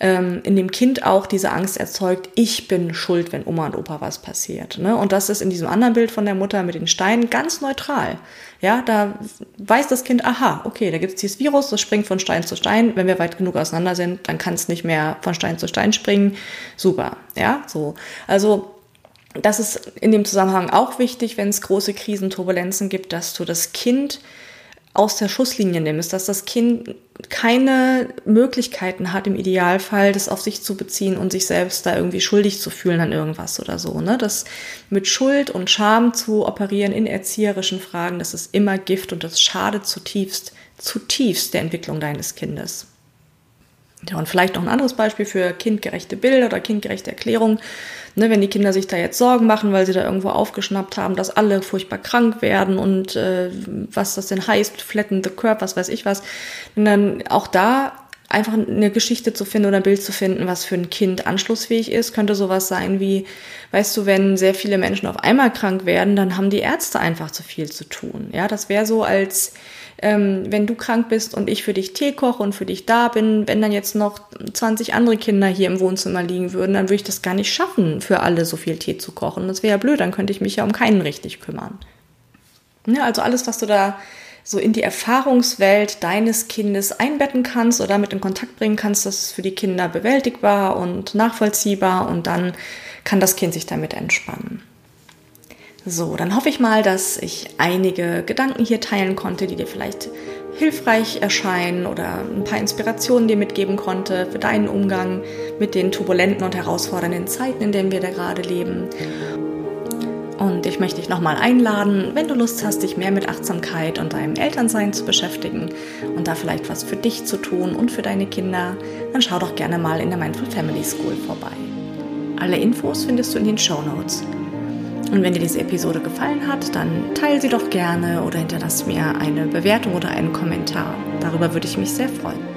in 0.00 0.56
dem 0.56 0.72
Kind 0.72 1.06
auch 1.06 1.26
diese 1.26 1.52
Angst 1.52 1.76
erzeugt, 1.76 2.30
ich 2.34 2.66
bin 2.66 2.92
schuld, 2.92 3.30
wenn 3.30 3.46
Oma 3.46 3.66
und 3.66 3.76
Opa 3.76 4.00
was 4.00 4.18
passiert. 4.18 4.78
Ne? 4.78 4.96
Und 4.96 5.12
das 5.12 5.28
ist 5.28 5.42
in 5.42 5.50
diesem 5.50 5.68
anderen 5.68 5.94
Bild 5.94 6.10
von 6.10 6.24
der 6.24 6.34
Mutter 6.34 6.64
mit 6.64 6.74
den 6.74 6.88
Steinen 6.88 7.30
ganz 7.30 7.60
neutral. 7.60 8.18
Ja, 8.60 8.82
da 8.82 9.14
weiß 9.58 9.86
das 9.88 10.02
Kind, 10.02 10.24
aha, 10.24 10.62
okay, 10.64 10.90
da 10.90 10.98
gibt 10.98 11.14
es 11.14 11.20
dieses 11.20 11.38
Virus, 11.38 11.70
das 11.70 11.80
springt 11.80 12.06
von 12.06 12.18
Stein 12.18 12.42
zu 12.42 12.56
Stein. 12.56 12.96
Wenn 12.96 13.06
wir 13.06 13.20
weit 13.20 13.38
genug 13.38 13.54
auseinander 13.54 13.94
sind, 13.94 14.28
dann 14.28 14.38
kann 14.38 14.54
es 14.54 14.66
nicht 14.66 14.82
mehr 14.82 15.18
von 15.20 15.34
Stein 15.34 15.58
zu 15.58 15.68
Stein 15.68 15.92
springen. 15.92 16.36
Super, 16.76 17.16
ja, 17.36 17.62
so. 17.68 17.94
Also 18.26 18.74
das 19.40 19.60
ist 19.60 19.92
in 20.00 20.10
dem 20.10 20.24
Zusammenhang 20.24 20.70
auch 20.70 20.98
wichtig, 20.98 21.36
wenn 21.36 21.48
es 21.48 21.60
große 21.60 21.94
Krisenturbulenzen 21.94 22.88
gibt, 22.88 23.12
dass 23.12 23.34
du 23.34 23.44
das 23.44 23.72
Kind 23.72 24.20
aus 24.94 25.16
der 25.16 25.28
Schusslinie 25.28 25.80
nimmst, 25.80 26.12
dass 26.12 26.26
das 26.26 26.44
Kind 26.44 26.94
keine 27.30 28.08
Möglichkeiten 28.26 29.12
hat, 29.12 29.26
im 29.26 29.36
Idealfall 29.36 30.12
das 30.12 30.28
auf 30.28 30.42
sich 30.42 30.62
zu 30.62 30.76
beziehen 30.76 31.16
und 31.16 31.32
sich 31.32 31.46
selbst 31.46 31.86
da 31.86 31.96
irgendwie 31.96 32.20
schuldig 32.20 32.60
zu 32.60 32.68
fühlen 32.68 33.00
an 33.00 33.12
irgendwas 33.12 33.58
oder 33.58 33.78
so. 33.78 34.00
Ne? 34.00 34.18
Das 34.18 34.44
mit 34.90 35.06
Schuld 35.06 35.50
und 35.50 35.70
Scham 35.70 36.12
zu 36.12 36.46
operieren 36.46 36.92
in 36.92 37.06
erzieherischen 37.06 37.80
Fragen, 37.80 38.18
das 38.18 38.34
ist 38.34 38.54
immer 38.54 38.76
Gift 38.76 39.12
und 39.12 39.24
das 39.24 39.40
schadet 39.40 39.86
zutiefst, 39.86 40.52
zutiefst 40.76 41.54
der 41.54 41.62
Entwicklung 41.62 41.98
deines 41.98 42.34
Kindes. 42.34 42.86
Ja, 44.08 44.18
und 44.18 44.28
vielleicht 44.28 44.56
noch 44.56 44.62
ein 44.62 44.68
anderes 44.68 44.94
Beispiel 44.94 45.26
für 45.26 45.52
kindgerechte 45.52 46.16
Bilder 46.16 46.46
oder 46.46 46.60
kindgerechte 46.60 47.10
Erklärungen. 47.10 47.60
Ne, 48.14 48.28
wenn 48.28 48.42
die 48.42 48.48
Kinder 48.48 48.74
sich 48.74 48.86
da 48.88 48.98
jetzt 48.98 49.16
Sorgen 49.16 49.46
machen, 49.46 49.72
weil 49.72 49.86
sie 49.86 49.94
da 49.94 50.04
irgendwo 50.04 50.28
aufgeschnappt 50.28 50.98
haben, 50.98 51.16
dass 51.16 51.30
alle 51.30 51.62
furchtbar 51.62 51.96
krank 51.96 52.42
werden 52.42 52.76
und 52.76 53.16
äh, 53.16 53.50
was 53.90 54.16
das 54.16 54.26
denn 54.26 54.46
heißt, 54.46 54.82
flatten 54.82 55.24
the 55.24 55.30
curve, 55.30 55.62
was 55.62 55.76
weiß 55.78 55.88
ich 55.88 56.04
was. 56.04 56.22
Und 56.76 56.84
dann 56.84 57.22
auch 57.28 57.46
da 57.46 57.92
einfach 58.32 58.52
eine 58.54 58.90
Geschichte 58.90 59.32
zu 59.32 59.44
finden 59.44 59.68
oder 59.68 59.78
ein 59.78 59.82
Bild 59.82 60.02
zu 60.02 60.12
finden, 60.12 60.46
was 60.46 60.64
für 60.64 60.74
ein 60.74 60.90
Kind 60.90 61.26
anschlussfähig 61.26 61.92
ist, 61.92 62.12
könnte 62.12 62.34
sowas 62.34 62.68
sein 62.68 62.98
wie, 62.98 63.26
weißt 63.70 63.96
du, 63.96 64.06
wenn 64.06 64.36
sehr 64.36 64.54
viele 64.54 64.78
Menschen 64.78 65.06
auf 65.06 65.18
einmal 65.18 65.52
krank 65.52 65.86
werden, 65.86 66.16
dann 66.16 66.36
haben 66.36 66.50
die 66.50 66.60
Ärzte 66.60 66.98
einfach 66.98 67.30
zu 67.30 67.42
viel 67.42 67.70
zu 67.70 67.84
tun. 67.84 68.30
Ja, 68.32 68.48
das 68.48 68.68
wäre 68.68 68.86
so 68.86 69.04
als 69.04 69.52
ähm, 70.02 70.44
wenn 70.50 70.66
du 70.66 70.74
krank 70.74 71.08
bist 71.08 71.34
und 71.34 71.48
ich 71.48 71.62
für 71.62 71.72
dich 71.72 71.92
Tee 71.94 72.12
koche 72.12 72.42
und 72.42 72.54
für 72.54 72.66
dich 72.66 72.86
da 72.86 73.08
bin, 73.08 73.46
wenn 73.46 73.62
dann 73.62 73.72
jetzt 73.72 73.94
noch 73.94 74.20
20 74.52 74.94
andere 74.94 75.16
Kinder 75.16 75.46
hier 75.46 75.68
im 75.68 75.80
Wohnzimmer 75.80 76.22
liegen 76.22 76.52
würden, 76.52 76.74
dann 76.74 76.84
würde 76.84 76.96
ich 76.96 77.04
das 77.04 77.22
gar 77.22 77.34
nicht 77.34 77.52
schaffen, 77.52 78.00
für 78.00 78.20
alle 78.20 78.44
so 78.44 78.56
viel 78.56 78.76
Tee 78.76 78.98
zu 78.98 79.12
kochen. 79.12 79.46
Das 79.46 79.62
wäre 79.62 79.70
ja 79.70 79.76
blöd, 79.76 80.00
dann 80.00 80.10
könnte 80.10 80.32
ich 80.32 80.40
mich 80.40 80.56
ja 80.56 80.64
um 80.64 80.72
keinen 80.72 81.00
richtig 81.00 81.40
kümmern. 81.40 81.78
Ja, 82.86 83.04
also 83.04 83.22
alles, 83.22 83.46
was 83.46 83.58
du 83.58 83.66
da 83.66 83.96
so 84.44 84.58
in 84.58 84.72
die 84.72 84.82
Erfahrungswelt 84.82 86.02
deines 86.02 86.48
Kindes 86.48 86.90
einbetten 86.90 87.44
kannst 87.44 87.80
oder 87.80 87.90
damit 87.90 88.12
in 88.12 88.20
Kontakt 88.20 88.56
bringen 88.56 88.74
kannst, 88.74 89.06
das 89.06 89.26
ist 89.26 89.32
für 89.32 89.42
die 89.42 89.54
Kinder 89.54 89.88
bewältigbar 89.88 90.76
und 90.76 91.14
nachvollziehbar 91.14 92.08
und 92.08 92.26
dann 92.26 92.54
kann 93.04 93.20
das 93.20 93.36
Kind 93.36 93.54
sich 93.54 93.66
damit 93.66 93.94
entspannen. 93.94 94.62
So, 95.84 96.14
dann 96.14 96.36
hoffe 96.36 96.48
ich 96.48 96.60
mal, 96.60 96.84
dass 96.84 97.18
ich 97.18 97.50
einige 97.58 98.22
Gedanken 98.24 98.64
hier 98.64 98.80
teilen 98.80 99.16
konnte, 99.16 99.48
die 99.48 99.56
dir 99.56 99.66
vielleicht 99.66 100.08
hilfreich 100.54 101.22
erscheinen 101.22 101.86
oder 101.86 102.20
ein 102.20 102.44
paar 102.44 102.58
Inspirationen 102.58 103.26
dir 103.26 103.36
mitgeben 103.36 103.74
konnte 103.74 104.26
für 104.30 104.38
deinen 104.38 104.68
Umgang 104.68 105.22
mit 105.58 105.74
den 105.74 105.90
turbulenten 105.90 106.44
und 106.44 106.54
herausfordernden 106.54 107.26
Zeiten, 107.26 107.62
in 107.62 107.72
denen 107.72 107.90
wir 107.90 108.00
da 108.00 108.10
gerade 108.10 108.42
leben. 108.42 108.88
Und 110.38 110.66
ich 110.66 110.78
möchte 110.78 111.00
dich 111.00 111.08
nochmal 111.08 111.36
einladen, 111.36 112.12
wenn 112.14 112.28
du 112.28 112.34
Lust 112.34 112.64
hast, 112.64 112.82
dich 112.84 112.96
mehr 112.96 113.10
mit 113.10 113.28
Achtsamkeit 113.28 113.98
und 113.98 114.12
deinem 114.12 114.34
Elternsein 114.34 114.92
zu 114.92 115.04
beschäftigen 115.04 115.70
und 116.16 116.28
da 116.28 116.36
vielleicht 116.36 116.68
was 116.68 116.84
für 116.84 116.96
dich 116.96 117.24
zu 117.24 117.38
tun 117.38 117.74
und 117.74 117.90
für 117.90 118.02
deine 118.02 118.26
Kinder, 118.26 118.76
dann 119.12 119.22
schau 119.22 119.40
doch 119.40 119.56
gerne 119.56 119.78
mal 119.78 120.00
in 120.00 120.10
der 120.10 120.18
Mindful 120.18 120.48
Family 120.50 120.84
School 120.84 121.16
vorbei. 121.26 121.52
Alle 122.38 122.56
Infos 122.56 123.04
findest 123.04 123.34
du 123.34 123.38
in 123.38 123.46
den 123.46 123.58
Show 123.58 123.82
Notes. 123.82 124.22
Und 125.12 125.22
wenn 125.22 125.34
dir 125.34 125.40
diese 125.40 125.60
Episode 125.60 126.00
gefallen 126.00 126.48
hat, 126.48 126.74
dann 126.74 127.14
teile 127.14 127.38
sie 127.38 127.50
doch 127.50 127.68
gerne 127.68 128.22
oder 128.22 128.38
hinterlass 128.38 128.86
mir 128.86 129.14
eine 129.20 129.44
Bewertung 129.46 129.94
oder 129.94 130.08
einen 130.08 130.32
Kommentar. 130.32 130.94
Darüber 131.20 131.52
würde 131.52 131.66
ich 131.68 131.76
mich 131.76 131.92
sehr 131.92 132.08
freuen. 132.08 132.51